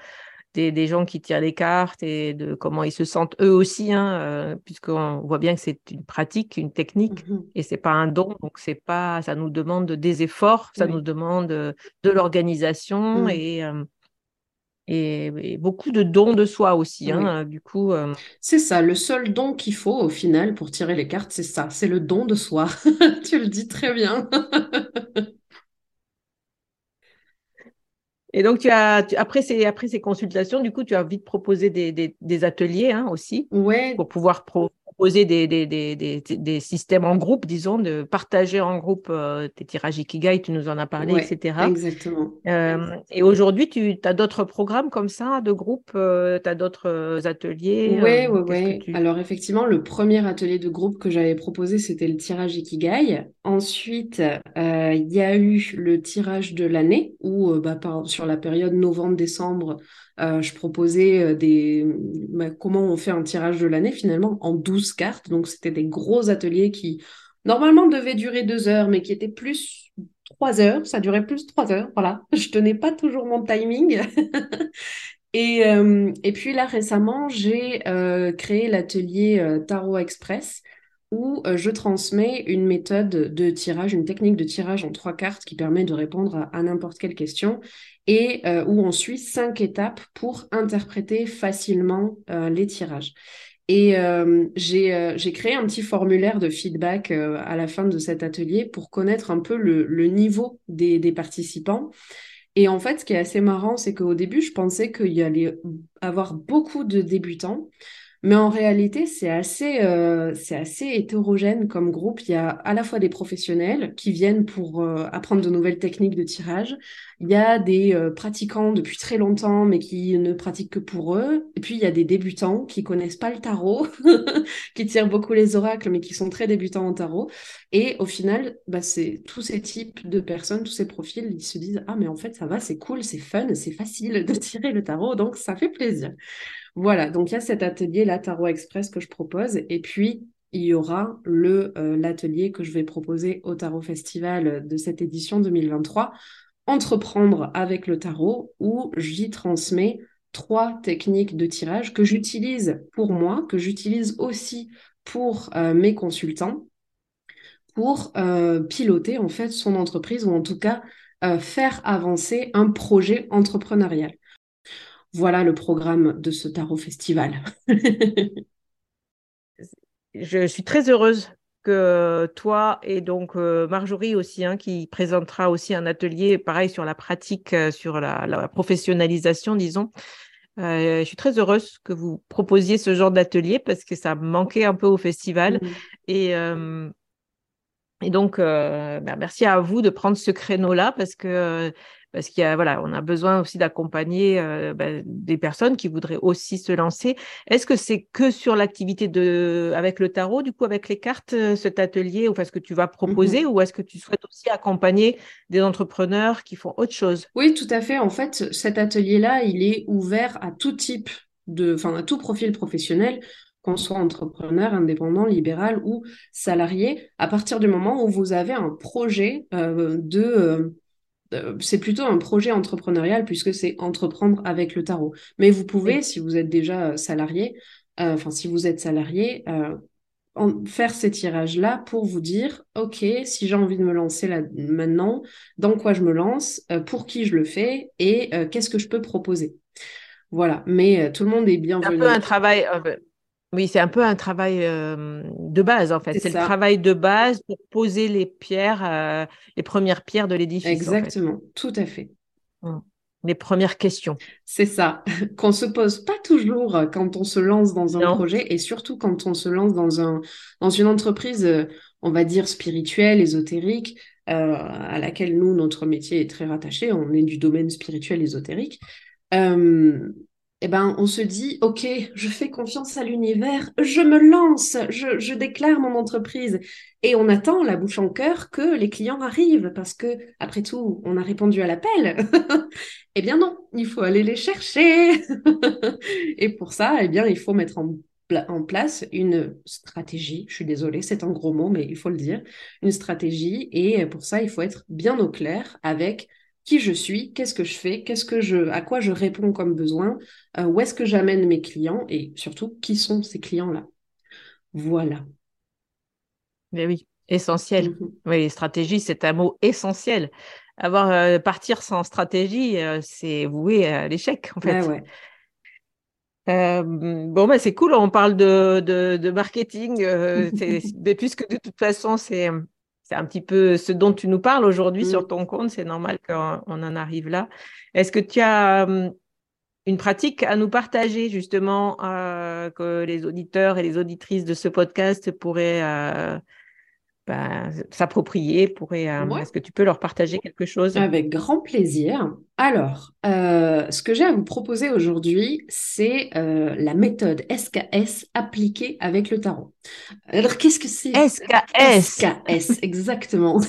des, 0.53 0.71
des, 0.71 0.87
gens 0.87 1.03
qui 1.03 1.19
tirent 1.19 1.41
les 1.41 1.53
cartes 1.53 2.03
et 2.03 2.33
de 2.33 2.53
comment 2.53 2.83
ils 2.83 2.91
se 2.91 3.03
sentent 3.03 3.35
eux 3.41 3.51
aussi, 3.51 3.91
hein, 3.91 4.13
euh, 4.21 4.55
puisqu'on 4.63 5.19
voit 5.25 5.39
bien 5.39 5.55
que 5.55 5.61
c'est 5.61 5.91
une 5.91 6.05
pratique, 6.05 6.55
une 6.55 6.71
technique, 6.71 7.27
mmh 7.27 7.39
et 7.55 7.63
c'est 7.63 7.77
pas 7.77 7.91
un 7.91 8.07
don. 8.07 8.37
Donc, 8.41 8.59
c'est 8.59 8.81
pas, 8.85 9.21
ça 9.23 9.35
nous 9.35 9.49
demande 9.49 9.91
des 9.91 10.23
efforts, 10.23 10.71
ça 10.73 10.87
nous 10.87 11.01
demande 11.01 11.47
de 11.47 12.09
l'organisation 12.09 13.25
mmh. 13.25 13.29
et 13.31 13.63
et, 14.87 15.57
beaucoup 15.57 15.91
de 15.91 16.03
dons 16.03 16.33
de 16.33 16.45
soi 16.45 16.75
aussi. 16.75 17.11
Hein, 17.11 17.45
du 17.45 17.61
coup, 17.61 17.91
euh. 17.93 18.13
c'est 18.41 18.59
ça. 18.59 18.81
Le 18.81 18.95
seul 18.95 19.33
don 19.33 19.53
qu'il 19.53 19.75
faut 19.75 19.97
au 19.97 20.09
final 20.09 20.55
pour 20.55 20.71
tirer 20.71 20.95
les 20.95 21.07
cartes, 21.07 21.31
c'est 21.31 21.43
ça. 21.43 21.67
C'est 21.69 21.87
le 21.87 21.99
don 21.99 22.25
de 22.25 22.35
soi. 22.35 22.67
tu 23.23 23.39
le 23.39 23.47
dis 23.47 23.67
très 23.67 23.93
bien. 23.93 24.29
et 28.33 28.43
donc, 28.43 28.59
tu 28.59 28.69
as, 28.69 29.07
après, 29.17 29.41
ces, 29.41 29.65
après 29.65 29.87
ces 29.87 30.01
consultations, 30.01 30.59
du 30.59 30.71
coup, 30.71 30.83
tu 30.83 30.95
as 30.95 31.03
vite 31.03 31.23
proposé 31.23 31.69
des, 31.69 31.91
des, 31.91 32.17
des 32.19 32.43
ateliers 32.43 32.91
hein, 32.91 33.07
aussi 33.09 33.47
ouais. 33.51 33.95
pour 33.95 34.09
pouvoir 34.09 34.43
pro 34.45 34.71
proposer 34.85 35.25
des, 35.25 35.47
des, 35.47 35.65
des, 35.65 35.95
des, 35.95 36.59
systèmes 36.59 37.05
en 37.05 37.15
groupe, 37.15 37.45
disons, 37.45 37.79
de 37.79 38.03
partager 38.03 38.61
en 38.61 38.77
groupe 38.77 39.07
euh, 39.09 39.47
tes 39.47 39.65
tirages 39.65 39.97
Ikigai, 39.97 40.41
tu 40.41 40.51
nous 40.51 40.69
en 40.69 40.77
as 40.77 40.85
parlé, 40.87 41.15
etc. 41.15 41.57
Exactement. 41.67 42.33
Euh, 42.47 42.95
et 43.11 43.23
aujourd'hui, 43.23 43.69
tu 43.69 43.97
as 44.03 44.13
d'autres 44.13 44.43
programmes 44.43 44.89
comme 44.89 45.09
ça, 45.09 45.41
de 45.41 45.51
groupe, 45.51 45.91
euh, 45.95 46.39
tu 46.43 46.49
as 46.49 46.55
d'autres 46.55 47.21
ateliers 47.25 47.99
Oui, 48.01 48.27
oui, 48.29 48.41
oui. 48.85 48.93
Alors, 48.93 49.17
effectivement, 49.17 49.65
le 49.65 49.83
premier 49.83 50.25
atelier 50.25 50.59
de 50.59 50.69
groupe 50.69 50.99
que 50.99 51.09
j'avais 51.09 51.35
proposé, 51.35 51.77
c'était 51.79 52.07
le 52.07 52.17
tirage 52.17 52.55
Ikigai. 52.55 53.27
Ensuite, 53.43 54.21
il 54.55 55.07
y 55.13 55.21
a 55.21 55.35
eu 55.35 55.73
le 55.77 56.01
tirage 56.01 56.53
de 56.53 56.65
l'année, 56.65 57.15
où 57.21 57.53
bah, 57.55 57.79
sur 58.05 58.25
la 58.25 58.37
période 58.37 58.73
novembre-décembre, 58.73 59.77
je 60.19 60.53
proposais 60.53 61.35
des 61.35 61.85
bah, 62.29 62.51
comment 62.51 62.81
on 62.81 62.97
fait 62.97 63.11
un 63.11 63.23
tirage 63.23 63.59
de 63.59 63.67
l'année 63.67 63.91
finalement 63.91 64.37
en 64.41 64.53
12 64.53 64.72
cartes. 64.93 65.29
Donc 65.29 65.47
c'était 65.47 65.71
des 65.71 65.85
gros 65.85 66.29
ateliers 66.29 66.71
qui 66.71 67.03
normalement 67.45 67.87
devaient 67.87 68.15
durer 68.15 68.43
deux 68.43 68.67
heures, 68.67 68.87
mais 68.87 69.01
qui 69.01 69.11
étaient 69.11 69.27
plus 69.27 69.91
trois 70.23 70.59
heures. 70.59 70.85
Ça 70.85 70.99
durait 70.99 71.25
plus 71.25 71.45
trois 71.45 71.71
heures. 71.71 71.89
Voilà, 71.95 72.21
je 72.33 72.49
tenais 72.49 72.73
pas 72.73 72.91
toujours 72.91 73.25
mon 73.25 73.43
timing. 73.43 74.01
et, 75.33 75.65
euh, 75.65 76.11
et 76.23 76.33
puis 76.33 76.53
là 76.53 76.65
récemment, 76.65 77.29
j'ai 77.29 77.79
créé 78.37 78.67
l'atelier 78.69 79.59
Tarot 79.67 79.97
Express 79.97 80.61
où 81.11 81.43
je 81.45 81.69
transmets 81.69 82.43
une 82.47 82.65
méthode 82.65 83.09
de 83.09 83.49
tirage, 83.51 83.93
une 83.93 84.03
technique 84.03 84.35
de 84.35 84.43
tirage 84.43 84.83
en 84.83 84.91
trois 84.91 85.15
cartes 85.15 85.45
qui 85.45 85.55
permet 85.55 85.83
de 85.83 85.93
répondre 85.93 86.49
à 86.51 86.63
n'importe 86.63 86.97
quelle 86.97 87.13
question 87.13 87.61
et 88.07 88.41
euh, 88.45 88.65
où 88.65 88.81
on 88.81 88.91
suit 88.91 89.17
cinq 89.17 89.61
étapes 89.61 90.01
pour 90.13 90.45
interpréter 90.51 91.25
facilement 91.25 92.17
euh, 92.29 92.49
les 92.49 92.67
tirages. 92.67 93.13
Et 93.69 93.97
euh, 93.97 94.49
j'ai 94.55 95.31
créé 95.33 95.55
un 95.55 95.65
petit 95.65 95.81
formulaire 95.81 96.39
de 96.39 96.49
feedback 96.49 97.11
à 97.11 97.55
la 97.55 97.67
fin 97.67 97.85
de 97.85 97.97
cet 97.97 98.21
atelier 98.21 98.65
pour 98.65 98.89
connaître 98.89 99.31
un 99.31 99.39
peu 99.39 99.55
le, 99.55 99.85
le 99.85 100.07
niveau 100.07 100.59
des, 100.67 100.99
des, 100.99 101.13
participants. 101.13 101.91
Et 102.55 102.67
en 102.67 102.79
fait, 102.79 102.99
ce 102.99 103.05
qui 103.05 103.13
est 103.13 103.17
assez 103.17 103.41
marrant, 103.41 103.77
c'est 103.77 103.93
qu'au 103.93 104.13
début, 104.15 104.41
je 104.41 104.51
pensais 104.51 104.91
qu'il 104.91 105.13
y 105.13 105.23
allait 105.23 105.57
avoir 106.01 106.33
beaucoup 106.33 106.83
de 106.83 107.01
débutants. 107.01 107.69
Mais 108.25 108.35
en 108.35 108.47
réalité, 108.49 109.05
c'est 109.05 109.29
assez, 109.29 109.81
euh, 109.81 110.33
assez 110.51 110.85
hétérogène 110.87 111.67
comme 111.67 111.91
groupe. 111.91 112.21
Il 112.21 112.31
y 112.31 112.35
a 112.35 112.47
à 112.49 112.73
la 112.73 112.85
fois 112.85 112.99
des 112.99 113.09
professionnels 113.09 113.95
qui 113.95 114.13
viennent 114.13 114.45
pour 114.45 114.81
euh, 114.81 115.07
apprendre 115.11 115.41
de 115.41 115.49
nouvelles 115.49 115.77
techniques 115.77 116.15
de 116.15 116.23
tirage. 116.23 116.77
Il 117.19 117.29
y 117.29 117.35
a 117.35 117.59
des 117.59 117.93
euh, 117.93 118.11
pratiquants 118.11 118.71
depuis 118.71 118.95
très 118.95 119.17
longtemps, 119.17 119.65
mais 119.65 119.77
qui 119.79 120.17
ne 120.19 120.31
pratiquent 120.31 120.71
que 120.71 120.79
pour 120.79 121.17
eux. 121.17 121.51
Et 121.57 121.59
puis, 121.59 121.75
il 121.75 121.81
y 121.81 121.85
a 121.85 121.91
des 121.91 122.05
débutants 122.05 122.63
qui 122.63 122.81
connaissent 122.81 123.17
pas 123.17 123.29
le 123.29 123.39
tarot, 123.41 123.87
qui 124.73 124.85
tirent 124.85 125.09
beaucoup 125.09 125.33
les 125.33 125.57
oracles, 125.57 125.89
mais 125.89 125.99
qui 125.99 126.13
sont 126.13 126.29
très 126.29 126.47
débutants 126.47 126.87
en 126.87 126.93
tarot. 126.93 127.29
Et 127.73 127.97
au 127.99 128.05
final, 128.05 128.57
bah, 128.67 128.81
c'est 128.81 129.21
tous 129.27 129.41
ces 129.41 129.61
types 129.61 130.07
de 130.07 130.21
personnes, 130.21 130.63
tous 130.63 130.71
ces 130.71 130.87
profils, 130.87 131.27
ils 131.29 131.43
se 131.43 131.57
disent, 131.57 131.83
ah, 131.87 131.97
mais 131.97 132.07
en 132.07 132.15
fait, 132.15 132.35
ça 132.35 132.45
va, 132.47 132.61
c'est 132.61 132.77
cool, 132.77 133.03
c'est 133.03 133.17
fun, 133.17 133.53
c'est 133.53 133.71
facile 133.73 134.23
de 134.25 134.33
tirer 134.35 134.71
le 134.71 134.81
tarot, 134.81 135.15
donc 135.15 135.35
ça 135.35 135.57
fait 135.57 135.69
plaisir. 135.69 136.13
Voilà, 136.75 137.09
donc 137.09 137.29
il 137.29 137.33
y 137.33 137.37
a 137.37 137.41
cet 137.41 137.61
atelier, 137.61 138.03
la 138.03 138.17
Tarot 138.17 138.47
Express, 138.47 138.89
que 138.89 138.99
je 138.99 139.07
propose. 139.07 139.57
Et 139.69 139.79
puis, 139.79 140.27
il 140.53 140.61
y 140.63 140.73
aura 140.73 141.19
le 141.23 141.73
euh, 141.77 141.97
l'atelier 141.97 142.51
que 142.51 142.63
je 142.63 142.71
vais 142.71 142.83
proposer 142.83 143.41
au 143.43 143.55
Tarot 143.55 143.81
Festival 143.81 144.67
de 144.67 144.77
cette 144.77 145.01
édition 145.01 145.39
2023 145.39 146.13
Entreprendre 146.65 147.51
avec 147.53 147.87
le 147.87 147.99
tarot 147.99 148.53
où 148.61 148.91
j'y 148.95 149.29
transmets 149.29 149.99
trois 150.31 150.79
techniques 150.81 151.35
de 151.35 151.45
tirage 151.45 151.93
que 151.93 152.05
j'utilise 152.05 152.81
pour 152.93 153.11
moi, 153.11 153.45
que 153.49 153.57
j'utilise 153.57 154.15
aussi 154.17 154.69
pour 155.03 155.49
euh, 155.55 155.73
mes 155.73 155.93
consultants, 155.93 156.67
pour 157.75 158.13
euh, 158.15 158.61
piloter 158.61 159.17
en 159.17 159.27
fait 159.27 159.49
son 159.49 159.75
entreprise 159.75 160.23
ou 160.25 160.31
en 160.31 160.41
tout 160.41 160.57
cas 160.57 160.81
faire 161.39 161.79
avancer 161.85 162.51
un 162.53 162.69
projet 162.69 163.27
entrepreneurial. 163.29 164.11
Voilà 165.13 165.43
le 165.43 165.53
programme 165.53 166.19
de 166.19 166.31
ce 166.31 166.47
tarot 166.47 166.77
festival. 166.77 167.43
je 170.15 170.47
suis 170.47 170.63
très 170.63 170.89
heureuse 170.89 171.29
que 171.63 172.31
toi 172.35 172.79
et 172.83 173.01
donc 173.01 173.35
euh, 173.35 173.67
Marjorie 173.67 174.15
aussi, 174.15 174.45
hein, 174.45 174.57
qui 174.57 174.87
présentera 174.87 175.49
aussi 175.49 175.73
un 175.73 175.85
atelier 175.85 176.37
pareil 176.37 176.69
sur 176.69 176.85
la 176.85 176.93
pratique, 176.93 177.53
euh, 177.53 177.71
sur 177.71 177.99
la, 177.99 178.47
professionnalisation, 178.49 179.55
disons. 179.55 179.91
Euh, 180.59 180.99
je 180.99 181.03
suis 181.05 181.15
très 181.15 181.39
heureuse 181.39 181.79
que 181.83 181.93
vous 181.93 182.21
proposiez 182.29 182.77
ce 182.77 182.93
genre 182.93 183.11
d'atelier 183.11 183.59
parce 183.59 183.83
que 183.85 183.95
ça 183.95 184.13
manquait 184.13 184.65
un 184.65 184.75
peu 184.75 184.87
au 184.87 184.97
festival. 184.97 185.59
Mmh. 185.61 185.67
Et, 186.09 186.31
et 188.01 188.09
donc, 188.09 188.37
ben, 188.37 189.15
merci 189.17 189.45
à 189.45 189.59
vous 189.61 189.81
de 189.81 189.89
prendre 189.89 190.17
ce 190.17 190.29
créneau-là 190.29 190.91
parce 190.91 191.15
que 191.15 191.73
parce 192.13 192.29
qu'il 192.29 192.41
y 192.41 192.45
a, 192.45 192.55
voilà, 192.55 192.81
on 192.83 192.93
a 192.93 193.01
besoin 193.01 193.41
aussi 193.41 193.57
d'accompagner 193.57 194.39
euh, 194.39 194.73
bah, 194.73 194.85
des 195.03 195.37
personnes 195.37 195.75
qui 195.75 195.87
voudraient 195.87 196.19
aussi 196.21 196.59
se 196.59 196.71
lancer. 196.71 197.15
Est-ce 197.47 197.65
que 197.65 197.75
c'est 197.75 198.07
que 198.13 198.29
sur 198.29 198.55
l'activité 198.55 199.07
de, 199.07 199.73
avec 199.75 199.99
le 199.99 200.09
tarot, 200.09 200.43
du 200.43 200.53
coup, 200.53 200.63
avec 200.63 200.87
les 200.89 200.99
cartes, 200.99 201.33
euh, 201.33 201.55
cet 201.55 201.79
atelier, 201.79 202.27
ou 202.27 202.33
est-ce 202.39 202.51
que 202.51 202.59
tu 202.59 202.75
vas 202.75 202.87
proposer, 202.87 203.43
mmh 203.43 203.47
ou 203.47 203.61
est-ce 203.61 203.73
que 203.73 203.81
tu 203.81 203.97
souhaites 203.97 204.23
aussi 204.25 204.49
accompagner 204.49 205.17
des 205.49 205.61
entrepreneurs 205.61 206.43
qui 206.43 206.55
font 206.55 206.73
autre 206.77 206.93
chose? 206.93 207.27
Oui, 207.35 207.53
tout 207.53 207.67
à 207.69 207.81
fait. 207.81 207.97
En 207.97 208.09
fait, 208.09 208.53
cet 208.53 208.77
atelier-là, 208.77 209.43
il 209.43 209.63
est 209.63 209.83
ouvert 209.87 210.37
à 210.41 210.51
tout 210.51 210.73
type 210.73 211.09
de, 211.47 211.73
enfin, 211.73 211.95
à 211.95 212.03
tout 212.03 212.19
profil 212.19 212.51
professionnel 212.51 213.19
qu'on 213.63 213.77
soit 213.77 213.97
entrepreneur, 213.97 214.73
indépendant, 214.73 215.25
libéral 215.25 215.81
ou 215.83 216.03
salarié, 216.31 217.09
à 217.17 217.27
partir 217.27 217.59
du 217.59 217.67
moment 217.67 218.03
où 218.03 218.07
vous 218.07 218.33
avez 218.33 218.53
un 218.53 218.69
projet 218.69 219.47
euh, 219.53 219.97
de 219.99 220.75
c'est 221.59 221.79
plutôt 221.79 222.03
un 222.03 222.17
projet 222.17 222.51
entrepreneurial 222.51 223.25
puisque 223.25 223.53
c'est 223.53 223.75
entreprendre 223.79 224.41
avec 224.45 224.75
le 224.75 224.83
tarot. 224.83 225.13
Mais 225.37 225.49
vous 225.51 225.65
pouvez, 225.65 226.01
si 226.01 226.19
vous 226.19 226.37
êtes 226.37 226.49
déjà 226.49 226.91
euh, 226.91 226.97
salarié, 226.97 227.55
euh, 227.99 228.13
enfin 228.13 228.31
si 228.31 228.47
vous 228.47 228.67
êtes 228.67 228.79
salarié, 228.79 229.43
faire 230.65 230.95
ces 230.95 231.11
tirages-là 231.11 231.83
pour 231.85 232.05
vous 232.05 232.19
dire, 232.19 232.63
OK, 232.75 233.05
si 233.23 233.47
j'ai 233.47 233.53
envie 233.53 233.77
de 233.77 233.83
me 233.83 233.93
lancer 233.93 234.27
là 234.27 234.41
maintenant, 234.55 235.21
dans 235.59 235.77
quoi 235.77 235.93
je 235.93 236.01
me 236.01 236.11
lance, 236.11 236.65
pour 236.87 237.05
qui 237.05 237.25
je 237.25 237.35
le 237.35 237.43
fais 237.43 237.91
et 237.99 238.31
qu'est-ce 238.49 238.71
que 238.71 238.79
je 238.79 238.87
peux 238.87 239.01
proposer. 239.01 239.55
Voilà, 240.31 240.63
mais 240.65 241.11
tout 241.11 241.23
le 241.23 241.29
monde 241.29 241.47
est 241.47 241.57
bienvenu. 241.57 241.97
Un 241.97 241.99
peu 241.99 242.09
un 242.09 242.19
travail, 242.19 242.65
oui, 243.53 243.67
c'est 243.67 243.79
un 243.79 243.87
peu 243.87 244.03
un 244.03 244.15
travail 244.15 244.59
de 244.59 245.61
base, 245.61 245.91
en 245.91 245.99
fait. 245.99 246.19
C'est 246.19 246.29
le 246.29 246.39
travail 246.39 246.77
de 246.79 246.93
base 246.93 247.41
pour 247.47 247.57
poser 247.69 248.07
les 248.07 248.25
pierres, 248.25 249.27
les 249.55 249.63
premières 249.63 250.03
pierres 250.03 250.27
de 250.27 250.35
l'édifice. 250.35 250.69
Exactement, 250.69 251.39
tout 251.55 251.73
à 251.75 251.85
fait. 251.85 252.09
Mmh. 252.61 252.79
Les 253.25 253.35
premières 253.35 253.77
questions. 253.77 254.17
C'est 254.43 254.65
ça, 254.65 255.03
qu'on 255.37 255.53
se 255.53 255.65
pose 255.65 256.03
pas 256.03 256.17
toujours 256.23 256.77
quand 256.91 257.15
on 257.15 257.23
se 257.23 257.39
lance 257.39 257.73
dans 257.73 257.95
un 257.95 258.15
projet 258.15 258.47
et 258.49 258.57
surtout 258.57 258.97
quand 258.97 259.25
on 259.27 259.33
se 259.33 259.47
lance 259.47 259.73
dans, 259.73 260.01
un, 260.01 260.19
dans 260.59 260.69
une 260.69 260.87
entreprise, 260.87 261.47
on 262.01 262.11
va 262.11 262.25
dire, 262.25 262.47
spirituelle, 262.47 263.21
ésotérique, 263.21 263.97
à 264.25 264.99
laquelle 264.99 265.37
nous, 265.37 265.53
notre 265.53 265.85
métier 265.85 266.21
est 266.21 266.29
très 266.29 266.45
rattaché. 266.45 266.91
On 266.91 267.13
est 267.13 267.23
du 267.23 267.37
domaine 267.37 267.69
spirituel 267.69 268.21
ésotérique 268.21 268.79
eh 270.65 270.69
ben, 270.69 270.95
on 270.97 271.07
se 271.07 271.19
dit, 271.19 271.57
OK, 271.59 271.85
je 272.15 272.29
fais 272.29 272.49
confiance 272.49 272.95
à 272.95 273.03
l'univers, 273.03 273.69
je 273.81 273.99
me 273.99 274.17
lance, 274.17 274.77
je, 274.87 275.33
déclare 275.33 275.77
mon 275.81 275.95
entreprise. 275.97 276.61
Et 277.01 277.15
on 277.15 277.27
attend 277.27 277.65
la 277.65 277.75
bouche 277.75 277.99
en 277.99 278.07
cœur 278.07 278.49
que 278.49 278.73
les 278.73 278.89
clients 278.89 279.19
arrivent 279.19 279.73
parce 279.75 279.93
que, 279.93 280.07
après 280.39 280.61
tout, 280.63 281.01
on 281.03 281.17
a 281.17 281.21
répondu 281.21 281.61
à 281.61 281.67
l'appel. 281.67 282.29
eh 283.15 283.21
bien 283.21 283.37
non, 283.37 283.57
il 283.73 283.85
faut 283.85 284.03
aller 284.03 284.23
les 284.23 284.37
chercher. 284.37 285.21
et 286.37 286.55
pour 286.55 286.71
ça, 286.71 286.99
eh 287.01 287.09
bien, 287.09 287.25
il 287.25 287.37
faut 287.37 287.53
mettre 287.53 287.77
en, 287.77 287.95
place 288.65 289.05
une 289.11 289.57
stratégie. 289.65 290.45
Je 290.47 290.55
suis 290.55 290.65
désolée, 290.65 291.01
c'est 291.01 291.25
un 291.25 291.31
gros 291.31 291.53
mot, 291.53 291.67
mais 291.67 291.85
il 291.85 291.97
faut 291.97 292.09
le 292.09 292.15
dire. 292.15 292.41
Une 292.81 292.91
stratégie. 292.91 293.67
Et 293.73 294.05
pour 294.05 294.23
ça, 294.23 294.41
il 294.41 294.49
faut 294.49 294.61
être 294.61 294.85
bien 294.87 295.19
au 295.19 295.29
clair 295.29 295.77
avec 295.83 296.29
qui 296.65 296.79
je 296.79 296.91
suis, 296.91 297.33
qu'est-ce 297.33 297.53
que 297.53 297.63
je 297.63 297.75
fais, 297.75 298.03
qu'est-ce 298.03 298.25
que 298.25 298.41
je, 298.41 298.69
à 298.69 298.81
quoi 298.81 299.01
je 299.01 299.11
réponds 299.11 299.51
comme 299.51 299.75
besoin, 299.75 300.17
euh, 300.57 300.65
où 300.65 300.79
est-ce 300.79 300.93
que 300.93 301.05
j'amène 301.05 301.47
mes 301.47 301.61
clients 301.61 302.05
et 302.09 302.33
surtout 302.35 302.77
qui 302.81 302.95
sont 302.95 303.23
ces 303.23 303.39
clients-là? 303.39 303.85
Voilà. 304.73 305.25
Mais 306.71 306.85
oui, 306.85 307.07
essentiel. 307.27 307.89
Mm-hmm. 307.89 308.11
Oui, 308.25 308.49
stratégie, 308.49 308.99
c'est 308.99 309.23
un 309.23 309.33
mot 309.33 309.57
essentiel. 309.61 310.29
Avoir 310.77 311.11
euh, 311.11 311.39
partir 311.39 311.81
sans 311.83 312.03
stratégie, 312.03 312.77
euh, 312.77 312.99
c'est 313.01 313.45
voué 313.45 313.85
à 313.85 314.07
l'échec 314.07 314.51
en 314.55 314.61
fait. 314.61 314.81
bon, 316.83 317.47
bah, 317.47 317.59
c'est 317.59 317.73
cool, 317.73 317.93
on 317.93 318.09
parle 318.09 318.35
de, 318.35 318.79
de, 318.79 319.31
marketing, 319.31 319.97
mais 321.03 321.15
puisque 321.15 321.47
de 321.49 321.57
toute 321.57 321.77
façon, 321.77 322.17
c'est 322.17 322.49
c'est 323.03 323.15
un 323.15 323.25
petit 323.25 323.41
peu 323.41 323.77
ce 323.77 323.91
dont 323.91 324.13
tu 324.13 324.27
nous 324.27 324.39
parles 324.39 324.65
aujourd'hui 324.65 325.05
sur 325.05 325.23
mm. 325.23 325.27
ton 325.27 325.45
compte. 325.45 325.69
C'est 325.69 325.83
normal 325.83 326.19
qu'on 326.27 326.61
en 326.65 326.95
arrive 326.95 327.27
là. 327.27 327.49
Est-ce 327.93 328.11
que 328.11 328.19
tu 328.19 328.39
as 328.39 328.85
hum, 328.87 329.13
une 329.85 329.97
pratique 329.97 330.43
à 330.43 330.55
nous 330.55 330.69
partager 330.69 331.29
justement 331.29 331.97
euh, 332.03 332.69
que 332.69 333.03
les 333.03 333.25
auditeurs 333.25 333.77
et 333.77 333.83
les 333.83 333.97
auditrices 333.97 334.45
de 334.45 334.53
ce 334.53 334.69
podcast 334.69 335.31
pourraient 335.31 335.83
euh, 335.83 336.39
bah, 337.27 337.69
s'approprier 337.91 338.69
pourrait, 338.69 339.09
euh, 339.09 339.35
Est-ce 339.37 339.51
que 339.51 339.59
tu 339.59 339.73
peux 339.73 339.83
leur 339.83 339.99
partager 339.99 340.39
quelque 340.39 340.65
chose? 340.65 340.95
Avec 340.95 341.29
grand 341.29 341.59
plaisir. 341.59 342.33
Alors, 342.55 343.11
ce 343.23 344.01
que 344.01 344.13
j'ai 344.13 344.23
à 344.23 344.31
vous 344.31 344.43
proposer 344.43 344.89
aujourd'hui, 344.89 345.65
c'est 345.67 346.29
la 346.33 346.93
méthode 346.93 347.43
SKS 347.51 348.27
appliquée 348.33 348.97
avec 349.01 349.29
le 349.31 349.41
tarot. 349.41 349.73
Alors, 350.27 350.57
qu'est-ce 350.57 350.79
que 350.79 350.87
c'est? 350.87 351.11
SKS 351.11 352.01
SKS, 352.01 352.79
exactement. 352.81 353.59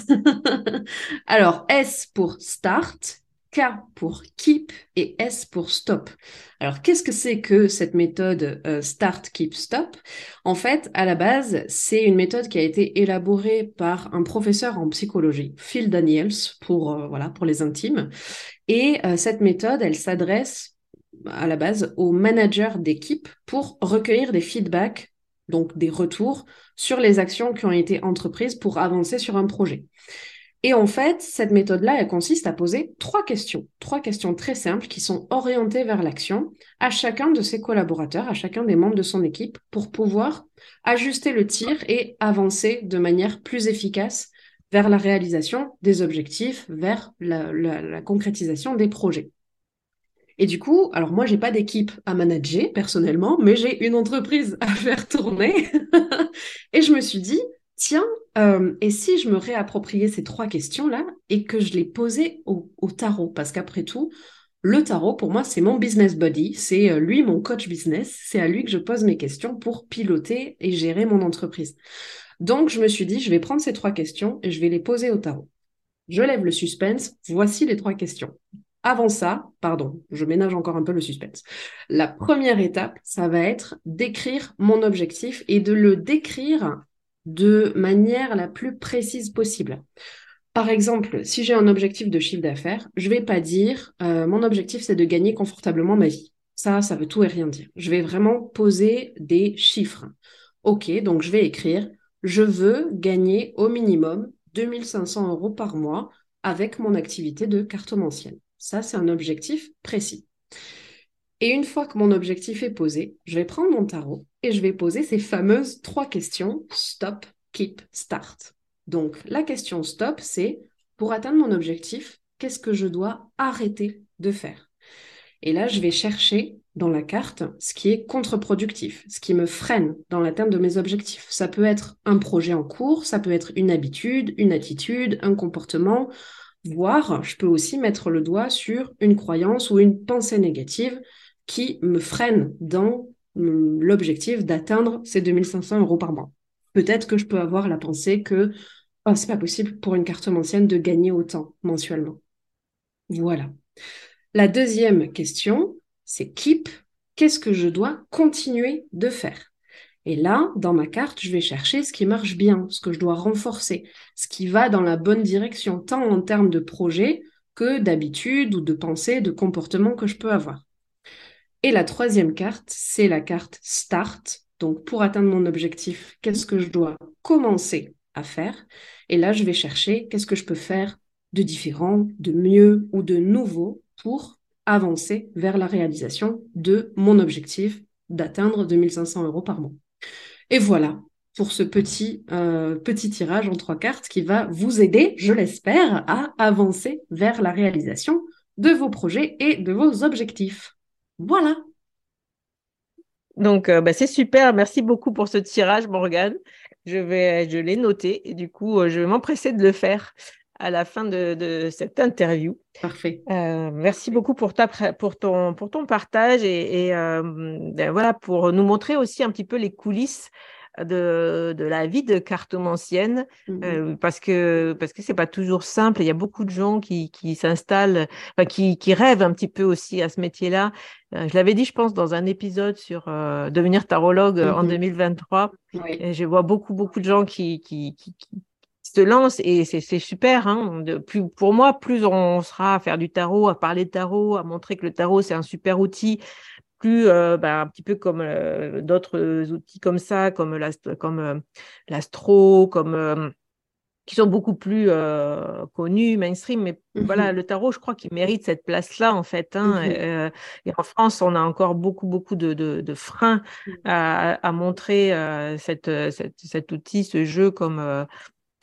Alors, 1.27 1.64
S 1.68 2.09
pour 2.12 2.37
start, 2.40 3.23
K 3.55 3.61
pour 3.95 4.25
keep 4.37 4.73
et 4.97 5.14
S 5.23 5.47
pour 5.47 5.71
stop. 5.71 6.11
Alors, 6.59 6.83
qu'est-ce 6.83 7.05
que 7.05 7.12
c'est 7.12 7.40
que 7.40 7.69
cette 7.69 7.95
méthode 7.95 8.61
euh, 8.67 8.83
start, 8.83 9.31
keep, 9.31 9.55
stop? 9.55 9.97
En 10.45 10.57
fait, 10.57 10.90
à 10.93 11.05
la 11.05 11.14
base, 11.14 11.64
c'est 11.69 12.03
une 12.03 12.17
méthode 12.17 12.49
qui 12.49 12.59
a 12.59 12.62
été 12.62 13.01
élaborée 13.01 13.73
par 13.77 14.12
un 14.12 14.25
professeur 14.25 14.79
en 14.79 14.88
psychologie, 14.88 15.55
Phil 15.57 15.88
Daniels, 15.88 16.33
pour, 16.61 16.93
euh, 16.93 17.07
voilà, 17.07 17.31
pour 17.31 17.47
les 17.47 17.62
intimes. 17.62 18.11
Et 18.67 18.99
euh, 19.07 19.17
cette 19.17 19.40
méthode, 19.40 19.83
elle 19.83 19.95
s'adresse 19.95 20.77
à 21.27 21.47
la 21.47 21.57
base 21.57 21.95
aux 21.97 22.11
managers 22.11 22.77
d'équipe 22.79 23.29
pour 23.47 23.79
recueillir 23.81 24.33
des 24.33 24.40
feedbacks, 24.40 25.12
donc 25.49 25.79
des 25.79 25.90
retours 25.90 26.45
sur 26.75 26.99
les 26.99 27.21
actions 27.21 27.53
qui 27.53 27.67
ont 27.67 27.71
été 27.71 28.03
entreprises 28.03 28.57
pour 28.57 28.79
avancer 28.79 29.19
sur 29.19 29.37
un 29.37 29.47
projet. 29.47 29.85
Et 30.64 30.72
en 30.72 30.87
fait, 30.87 31.20
cette 31.20 31.50
méthode-là, 31.50 31.96
elle 32.00 32.09
consiste 32.09 32.46
à 32.46 32.53
poser 32.55 32.94
trois 32.98 33.22
questions, 33.22 33.68
trois 33.81 34.00
questions 34.00 34.35
très 34.35 34.55
simples 34.55 34.87
qui 34.87 34.98
sont 34.98 35.27
orientées 35.29 35.85
vers 35.85 36.03
l'action 36.03 36.53
à 36.81 36.88
chacun 36.88 37.31
de 37.31 37.42
ses 37.42 37.61
collaborateurs, 37.61 38.31
à 38.31 38.33
chacun 38.33 38.64
des 38.64 38.74
membres 38.74 38.94
de 38.94 39.03
son 39.03 39.22
équipe 39.22 39.59
pour 39.70 39.90
pouvoir 39.90 40.46
ajuster 40.83 41.33
le 41.33 41.46
tir 41.46 41.85
et 41.87 42.16
avancer 42.18 42.81
de 42.83 42.96
manière 42.96 43.42
plus 43.42 43.66
efficace 43.66 44.31
vers 44.72 44.88
la 44.88 44.96
réalisation 44.96 45.72
des 45.83 46.00
objectifs, 46.00 46.64
vers 46.70 47.12
la, 47.20 48.00
concrétisation 48.00 48.74
des 48.74 48.88
projets. 48.88 49.29
Et 50.38 50.46
du 50.46 50.59
coup, 50.59 50.90
alors 50.94 51.12
moi, 51.12 51.27
j'ai 51.27 51.37
pas 51.37 51.50
d'équipe 51.50 51.92
à 52.07 52.14
manager 52.14 52.72
personnellement, 52.72 53.37
mais 53.38 53.55
j'ai 53.55 53.85
une 53.87 53.94
entreprise 53.94 54.57
à 54.61 54.68
faire 54.68 55.09
tourner. 55.09 55.68
et 56.72 56.81
je 56.81 56.90
me 56.90 57.03
suis 57.03 57.20
dit, 57.20 57.40
tiens, 57.76 58.04
euh, 58.38 58.74
et 58.80 58.90
si 58.90 59.18
je 59.18 59.28
me 59.28 59.37
réappropriais 59.37 60.08
ces 60.08 60.24
trois 60.24 60.46
questions-là 60.46 61.06
et 61.28 61.44
que 61.44 61.60
je 61.60 61.72
les 61.74 61.84
posais 61.84 62.42
au, 62.46 62.70
tarot? 62.96 63.28
Parce 63.28 63.52
qu'après 63.52 63.84
tout, 63.84 64.10
le 64.62 64.82
tarot, 64.82 65.14
pour 65.14 65.30
moi, 65.30 65.44
c'est 65.44 65.60
mon 65.60 65.78
business 65.78 66.16
buddy, 66.16 66.54
c'est 66.54 66.90
euh, 66.90 66.98
lui 66.98 67.22
mon 67.22 67.40
coach 67.40 67.68
business, 67.68 68.18
c'est 68.24 68.40
à 68.40 68.48
lui 68.48 68.64
que 68.64 68.70
je 68.70 68.78
pose 68.78 69.04
mes 69.04 69.16
questions 69.16 69.56
pour 69.56 69.87
piloter 69.87 70.56
et 70.60 70.72
gérer 70.72 71.04
mon 71.04 71.22
entreprise. 71.22 71.76
Donc, 72.40 72.68
je 72.68 72.80
me 72.80 72.88
suis 72.88 73.06
dit, 73.06 73.20
je 73.20 73.30
vais 73.30 73.40
prendre 73.40 73.60
ces 73.60 73.72
trois 73.72 73.92
questions 73.92 74.40
et 74.42 74.50
je 74.50 74.60
vais 74.60 74.68
les 74.68 74.80
poser 74.80 75.10
au 75.10 75.18
tarot. 75.18 75.48
Je 76.08 76.22
lève 76.22 76.44
le 76.44 76.50
suspense, 76.50 77.14
voici 77.28 77.64
les 77.66 77.76
trois 77.76 77.94
questions. 77.94 78.34
Avant 78.82 79.08
ça, 79.08 79.46
pardon, 79.62 80.02
je 80.10 80.26
ménage 80.26 80.54
encore 80.54 80.76
un 80.76 80.82
peu 80.82 80.92
le 80.92 81.00
suspense. 81.00 81.42
La 81.88 82.06
première 82.06 82.60
étape, 82.60 82.98
ça 83.02 83.28
va 83.28 83.40
être 83.40 83.76
d'écrire 83.87 84.54
mon 84.58 84.82
objectif 84.82 85.42
et 85.48 85.60
de 85.60 85.72
le 85.72 85.96
décrire 85.96 86.82
de 87.26 87.72
manière 87.76 88.37
la 88.37 88.48
plus 88.48 88.78
précise 88.78 89.30
possible. 89.30 89.82
Par 90.52 90.68
exemple, 90.68 91.24
si 91.24 91.42
j'ai 91.42 91.54
un 91.54 91.66
objectif 91.66 92.10
de 92.10 92.18
chiffre 92.20 92.42
d'affaires, 92.42 92.88
je 92.96 93.08
vais 93.08 93.22
pas 93.22 93.40
dire 93.40 93.92
euh, 94.02 94.26
mon 94.26 94.42
objectif 94.42 94.82
c'est 94.82 94.96
de 94.96 95.04
gagner 95.04 95.34
confortablement 95.34 95.96
ma 95.96 96.08
vie. 96.08 96.32
Ça, 96.54 96.82
ça 96.82 96.94
veut 96.94 97.06
tout 97.06 97.24
et 97.24 97.28
rien 97.28 97.48
dire. 97.48 97.68
Je 97.74 97.90
vais 97.90 98.02
vraiment 98.02 98.40
poser 98.40 99.14
des 99.18 99.56
chiffres. 99.56 100.06
Ok, 100.62 100.90
donc 101.02 101.22
je 101.22 101.30
vais 101.30 101.44
écrire 101.44 101.88
je 102.24 102.42
veux 102.42 102.88
gagner 102.90 103.52
au 103.56 103.68
minimum 103.68 104.32
2500 104.54 105.28
euros 105.28 105.50
par 105.50 105.76
mois 105.76 106.10
avec 106.42 106.78
mon 106.78 106.94
activité 106.94 107.46
de 107.46 107.62
cartomancienne. 107.62 108.38
Ça, 108.58 108.82
c'est 108.82 108.96
un 108.96 109.08
objectif 109.08 109.68
précis. 109.82 110.26
Et 111.44 111.50
une 111.50 111.64
fois 111.64 111.87
que 111.87 111.98
mon 111.98 112.11
objectif 112.11 112.62
est 112.62 112.70
posé, 112.70 113.18
je 113.26 113.35
vais 113.35 113.44
prendre 113.44 113.70
mon 113.70 113.85
tarot 113.85 114.24
et 114.42 114.50
je 114.50 114.62
vais 114.62 114.72
poser 114.72 115.02
ces 115.02 115.18
fameuses 115.18 115.83
trois 115.83 116.07
questions 116.07 116.64
stop, 116.70 117.26
keep, 117.52 117.83
start. 117.92 118.54
Donc, 118.87 119.18
la 119.26 119.42
question 119.42 119.83
stop, 119.83 120.20
c'est 120.22 120.61
pour 120.96 121.12
atteindre 121.12 121.37
mon 121.37 121.52
objectif, 121.52 122.18
qu'est-ce 122.38 122.59
que 122.59 122.72
je 122.72 122.87
dois 122.87 123.28
arrêter 123.37 124.00
de 124.20 124.33
faire? 124.33 124.70
Et 125.42 125.52
là, 125.52 125.68
je 125.68 125.80
vais 125.80 125.90
chercher 125.90 126.57
dans 126.76 126.88
la 126.88 127.02
carte 127.02 127.42
ce 127.59 127.74
qui 127.74 127.90
est 127.90 128.07
contre-productif, 128.07 129.04
ce 129.11 129.20
qui 129.20 129.35
me 129.35 129.44
freine 129.44 129.96
dans 130.09 130.20
l'atteinte 130.20 130.48
de 130.48 130.57
mes 130.57 130.78
objectifs. 130.78 131.26
Ça 131.28 131.46
peut 131.46 131.64
être 131.64 131.98
un 132.07 132.16
projet 132.16 132.54
en 132.54 132.64
cours, 132.64 133.04
ça 133.04 133.18
peut 133.18 133.33
être 133.33 133.52
une 133.54 133.70
habitude, 133.70 134.33
une 134.38 134.54
attitude, 134.54 135.18
un 135.20 135.35
comportement, 135.35 136.09
voire 136.64 137.22
je 137.22 137.37
peux 137.37 137.46
aussi 137.46 137.76
mettre 137.76 138.09
le 138.09 138.22
doigt 138.22 138.48
sur 138.48 138.94
une 138.98 139.14
croyance 139.14 139.68
ou 139.68 139.78
une 139.78 140.07
pensée 140.07 140.38
négative 140.38 140.98
qui 141.46 141.78
me 141.83 141.98
freine 141.98 142.54
dans 142.61 143.09
l'objectif 143.35 144.44
d'atteindre 144.44 145.00
ces 145.04 145.20
2500 145.20 145.80
euros 145.80 145.96
par 145.96 146.12
mois. 146.12 146.30
Peut-être 146.72 147.07
que 147.07 147.18
je 147.18 147.26
peux 147.26 147.38
avoir 147.38 147.68
la 147.68 147.76
pensée 147.76 148.22
que 148.22 148.52
oh, 149.07 149.14
c'est 149.14 149.26
pas 149.26 149.37
possible 149.37 149.78
pour 149.78 149.94
une 149.94 150.04
carte 150.04 150.28
mensuelle 150.28 150.66
de 150.66 150.76
gagner 150.76 151.11
autant 151.11 151.54
mensuellement. 151.62 152.20
Voilà. 153.09 153.50
La 154.35 154.48
deuxième 154.48 155.12
question, 155.12 155.76
c'est 156.04 156.30
keep. 156.30 156.68
Qu'est-ce 157.16 157.38
que 157.38 157.52
je 157.52 157.68
dois 157.68 158.04
continuer 158.11 158.87
de 158.92 159.09
faire? 159.09 159.52
Et 160.07 160.16
là, 160.16 160.52
dans 160.57 160.74
ma 160.74 160.87
carte, 160.87 161.20
je 161.20 161.30
vais 161.30 161.40
chercher 161.40 161.83
ce 161.83 161.92
qui 161.92 162.04
marche 162.07 162.37
bien, 162.37 162.66
ce 162.68 162.80
que 162.80 162.92
je 162.92 162.98
dois 162.98 163.14
renforcer, 163.14 163.85
ce 164.16 164.28
qui 164.28 164.46
va 164.48 164.68
dans 164.68 164.83
la 164.83 164.96
bonne 164.96 165.22
direction, 165.22 165.80
tant 165.80 166.02
en 166.02 166.20
termes 166.20 166.50
de 166.50 166.59
projet 166.59 167.22
que 167.54 167.78
d'habitude 167.78 168.54
ou 168.54 168.61
de 168.61 168.74
pensée, 168.74 169.20
de 169.20 169.30
comportement 169.30 169.94
que 169.94 170.07
je 170.07 170.16
peux 170.16 170.33
avoir. 170.33 170.63
Et 171.64 171.70
la 171.70 171.83
troisième 171.83 172.35
carte, 172.35 172.68
c'est 172.68 173.09
la 173.09 173.22
carte 173.22 173.59
Start. 173.62 174.42
Donc, 174.61 174.85
pour 174.85 175.00
atteindre 175.00 175.31
mon 175.31 175.46
objectif, 175.46 176.18
qu'est-ce 176.20 176.44
que 176.44 176.59
je 176.59 176.68
dois 176.68 176.98
commencer 177.22 177.94
à 178.12 178.22
faire? 178.22 178.66
Et 179.09 179.16
là, 179.16 179.33
je 179.33 179.44
vais 179.44 179.55
chercher 179.55 180.07
qu'est-ce 180.09 180.27
que 180.27 180.37
je 180.37 180.44
peux 180.44 180.55
faire 180.55 180.98
de 181.33 181.42
différent, 181.42 182.07
de 182.18 182.33
mieux 182.33 182.87
ou 182.92 183.03
de 183.03 183.16
nouveau 183.16 183.81
pour 184.03 184.38
avancer 184.66 185.31
vers 185.37 185.57
la 185.57 185.66
réalisation 185.66 186.42
de 186.55 186.92
mon 186.96 187.18
objectif 187.18 187.83
d'atteindre 188.11 188.66
2500 188.66 189.24
euros 189.24 189.40
par 189.40 189.62
mois. 189.62 189.72
Et 190.50 190.59
voilà 190.59 191.00
pour 191.35 191.50
ce 191.50 191.62
petit, 191.62 192.27
euh, 192.31 192.74
petit 192.77 193.09
tirage 193.09 193.48
en 193.48 193.55
trois 193.55 193.79
cartes 193.79 194.09
qui 194.09 194.20
va 194.20 194.48
vous 194.50 194.83
aider, 194.83 195.14
je 195.16 195.33
l'espère, 195.33 196.05
à 196.09 196.35
avancer 196.37 197.00
vers 197.09 197.40
la 197.40 197.53
réalisation 197.53 198.20
de 198.59 198.68
vos 198.68 198.90
projets 198.90 199.37
et 199.40 199.57
de 199.57 199.72
vos 199.72 200.05
objectifs. 200.05 200.74
Voilà. 201.18 201.57
Donc, 203.37 203.68
euh, 203.68 203.81
bah, 203.81 203.92
c'est 203.92 204.07
super. 204.07 204.53
Merci 204.55 204.83
beaucoup 204.83 205.12
pour 205.12 205.29
ce 205.29 205.38
tirage, 205.38 205.88
Morgane. 205.88 206.35
Je 206.87 206.98
vais, 206.98 207.48
je 207.48 207.59
l'ai 207.59 207.77
noté 207.77 208.29
et 208.29 208.35
du 208.35 208.50
coup, 208.50 208.81
euh, 208.81 208.88
je 208.88 209.00
vais 209.00 209.07
m'empresser 209.07 209.53
de 209.53 209.62
le 209.62 209.72
faire 209.72 210.14
à 210.61 210.70
la 210.70 210.85
fin 210.85 211.05
de, 211.05 211.68
cette 211.72 211.98
interview. 211.98 212.59
Parfait. 212.81 213.22
Euh, 213.31 213.70
merci 213.72 214.11
beaucoup 214.11 214.35
pour, 214.35 214.55
ta, 214.55 214.68
pour, 214.68 215.16
ton, 215.18 215.53
pour 215.55 215.68
ton 215.68 215.85
partage 215.85 216.44
et, 216.44 216.90
ben 216.90 217.90
voilà, 217.90 218.14
pour 218.14 218.53
nous 218.53 218.62
montrer 218.62 218.96
aussi 218.96 219.24
un 219.24 219.31
petit 219.31 219.44
peu 219.44 219.57
les 219.57 219.72
coulisses 219.72 220.31
de, 220.82 221.54
de 221.56 221.64
la 221.64 221.87
vie 221.87 222.02
de 222.02 222.18
cartomancienne 222.18 223.26
mmh 223.48 223.60
euh, 223.64 223.96
parce 223.96 224.20
que 224.20 224.72
parce 224.78 224.92
que 224.92 225.02
c'est 225.02 225.14
pas 225.14 225.26
toujours 225.26 225.62
simple. 225.62 226.02
Il 226.02 226.06
y 226.06 226.10
a 226.10 226.14
beaucoup 226.14 226.44
de 226.44 226.50
gens 226.50 226.80
qui, 226.80 227.10
qui 227.10 227.34
s'installent, 227.34 228.08
qui, 228.48 228.76
qui 228.78 228.94
rêvent 228.94 229.22
un 229.22 229.32
petit 229.32 229.48
peu 229.48 229.62
aussi 229.62 230.02
à 230.02 230.08
ce 230.08 230.20
métier-là. 230.20 230.72
Euh, 231.14 231.28
je 231.28 231.34
l'avais 231.34 231.54
dit, 231.54 231.64
je 231.64 231.72
pense, 231.72 231.94
dans 231.94 232.14
un 232.14 232.26
épisode 232.26 232.76
sur 232.76 233.04
euh, 233.08 233.50
devenir 233.50 233.87
tarologue 233.87 234.40
en 234.40 234.64
2023. 234.64 235.46
Mmh 235.46 235.80
et 235.87 236.12
je 236.12 236.24
vois 236.24 236.42
beaucoup 236.42 236.72
beaucoup 236.72 237.00
de 237.00 237.04
gens 237.04 237.24
qui, 237.24 237.58
qui, 237.58 237.96
qui, 237.96 238.14
se 238.82 239.00
lancent 239.00 239.40
et 239.40 239.64
c'est 239.64 239.98
super. 239.98 240.46
Hein. 240.46 240.80
De, 240.82 240.98
plus, 240.98 241.28
pour 241.28 241.52
moi, 241.52 241.80
plus 241.80 242.04
on 242.04 242.42
sera 242.42 242.76
à 242.76 242.78
faire 242.78 242.98
du 242.98 243.10
tarot, 243.10 243.48
à 243.48 243.58
parler 243.58 243.84
de 243.84 243.90
tarot, 243.90 244.37
à 244.37 244.44
montrer 244.44 244.76
que 244.76 244.87
le 244.87 244.92
tarot 244.92 245.22
c'est 245.22 245.34
un 245.34 245.42
super 245.42 245.80
outil 245.80 246.20
plus 246.85 247.09
euh, 247.09 247.38
bah, 247.38 247.62
un 247.62 247.66
petit 247.66 247.81
peu 247.81 247.94
comme 247.94 248.20
euh, 248.20 248.83
d'autres 248.83 249.51
outils 249.51 249.81
comme 249.81 249.99
ça, 249.99 250.31
comme 250.31 250.55
l'astro, 250.55 250.94
comme, 250.97 251.18
euh, 251.18 251.40
l'astro, 251.88 252.68
comme 252.68 253.33
qui 254.05 254.16
sont 254.16 254.27
beaucoup 254.27 254.53
plus 254.53 254.90
connus, 255.73 256.18
mainstream. 256.18 256.61
Mais 256.61 256.79
voilà, 256.94 257.33
mmh 257.33 257.37
le 257.37 257.42
tarot, 257.42 257.73
je 257.73 257.79
crois 257.79 257.94
qu'il 257.94 258.12
mérite 258.12 258.44
cette 258.44 258.62
place-là, 258.66 259.14
en 259.14 259.23
fait. 259.23 259.57
Hein, 259.57 259.81
mmh 259.81 260.31
et, 260.66 260.73
en 260.77 260.83
France, 260.83 261.23
on 261.23 261.35
a 261.35 261.40
encore 261.40 261.75
beaucoup, 261.75 262.07
beaucoup 262.07 262.37
de, 262.37 262.53
de, 262.53 262.94
freins 262.94 263.40
mmh. 263.66 263.73
à, 263.87 264.47
à, 264.47 264.53
montrer 264.53 265.09
cette, 265.57 265.90
cette, 266.11 266.35
cet 266.37 266.70
outil, 266.70 267.05
ce 267.05 267.25
jeu 267.25 267.51
comme 267.51 268.07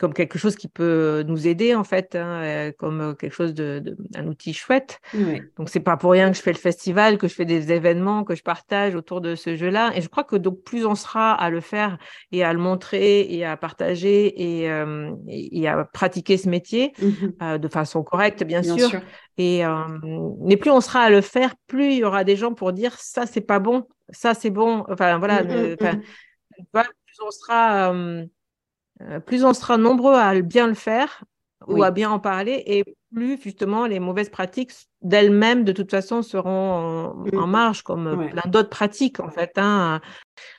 comme 0.02 0.14
quelque 0.14 0.36
chose 0.36 0.56
qui 0.56 0.66
peut 0.66 1.22
nous 1.28 1.46
aider 1.46 1.76
en 1.76 1.84
fait, 1.84 2.16
hein, 2.16 2.42
euh, 2.42 2.72
comme 2.76 3.00
euh, 3.00 3.14
quelque 3.14 3.34
chose 3.34 3.54
de, 3.54 3.96
un 4.16 4.26
outil 4.26 4.52
chouette. 4.52 5.00
Donc 5.56 5.68
c'est 5.68 5.78
pas 5.78 5.96
pour 5.96 6.10
rien 6.10 6.28
que 6.32 6.36
je 6.36 6.42
fais 6.42 6.50
le 6.50 6.58
festival, 6.58 7.18
que 7.18 7.28
je 7.28 7.34
fais 7.34 7.44
des 7.44 7.70
événements, 7.70 8.24
que 8.24 8.34
je 8.34 8.42
partage 8.42 8.96
autour 8.96 9.20
de 9.20 9.36
ce 9.36 9.54
jeu-là. 9.54 9.92
Et 9.94 10.00
je 10.00 10.08
crois 10.08 10.24
que 10.24 10.34
donc 10.34 10.64
plus 10.64 10.84
on 10.86 10.96
sera 10.96 11.32
à 11.32 11.50
le 11.50 11.60
faire 11.60 11.98
et 12.32 12.42
à 12.42 12.52
le 12.52 12.58
montrer 12.58 13.32
et 13.32 13.44
à 13.44 13.56
partager 13.56 14.62
et, 14.62 14.68
euh, 14.68 15.12
et, 15.28 15.68
à 15.68 15.84
pratiquer 15.84 16.36
ce 16.36 16.48
métier 16.48 16.92
mmh 17.00 17.58
de 17.58 17.68
façon 17.68 18.02
correcte 18.02 18.42
bien, 18.42 18.64
sûr. 18.64 18.90
Et 19.38 19.62
mais 20.40 20.56
plus 20.56 20.70
on 20.70 20.80
sera 20.80 21.02
à 21.02 21.10
le 21.10 21.20
faire, 21.20 21.54
plus 21.68 21.92
il 21.92 21.98
y 21.98 22.04
aura 22.04 22.24
des 22.24 22.34
gens 22.34 22.54
pour 22.54 22.72
dire 22.72 22.98
ça 22.98 23.26
c'est 23.26 23.40
pas 23.40 23.60
bon, 23.60 23.86
ça 24.08 24.34
c'est 24.34 24.50
bon. 24.50 24.84
Enfin 24.88 25.18
voilà, 25.18 25.44
mmh 25.44 25.76
plus 26.72 27.20
on 27.24 27.30
sera 27.30 27.92
euh, 29.08 29.20
plus 29.20 29.44
on 29.44 29.52
sera 29.54 29.76
nombreux 29.76 30.14
à 30.14 30.40
bien 30.40 30.66
le 30.66 30.74
faire 30.74 31.24
ou 31.68 31.82
à 31.82 31.92
bien 31.92 32.10
en 32.10 32.18
parler, 32.18 32.62
et 32.66 32.84
plus 33.14 33.40
justement 33.40 33.86
les 33.86 34.00
mauvaises 34.00 34.30
pratiques 34.30 34.72
d'elles-mêmes, 35.00 35.64
de 35.64 35.72
toute 35.72 35.90
façon, 35.90 36.22
seront 36.22 36.50
en, 36.50 37.14
mm. 37.14 37.50
marge, 37.50 37.82
comme 37.82 38.28
plein 38.30 38.50
d'autres 38.50 38.68
pratiques, 38.68 39.20
en 39.20 39.28
fait. 39.28 39.52
Hein. 39.56 40.00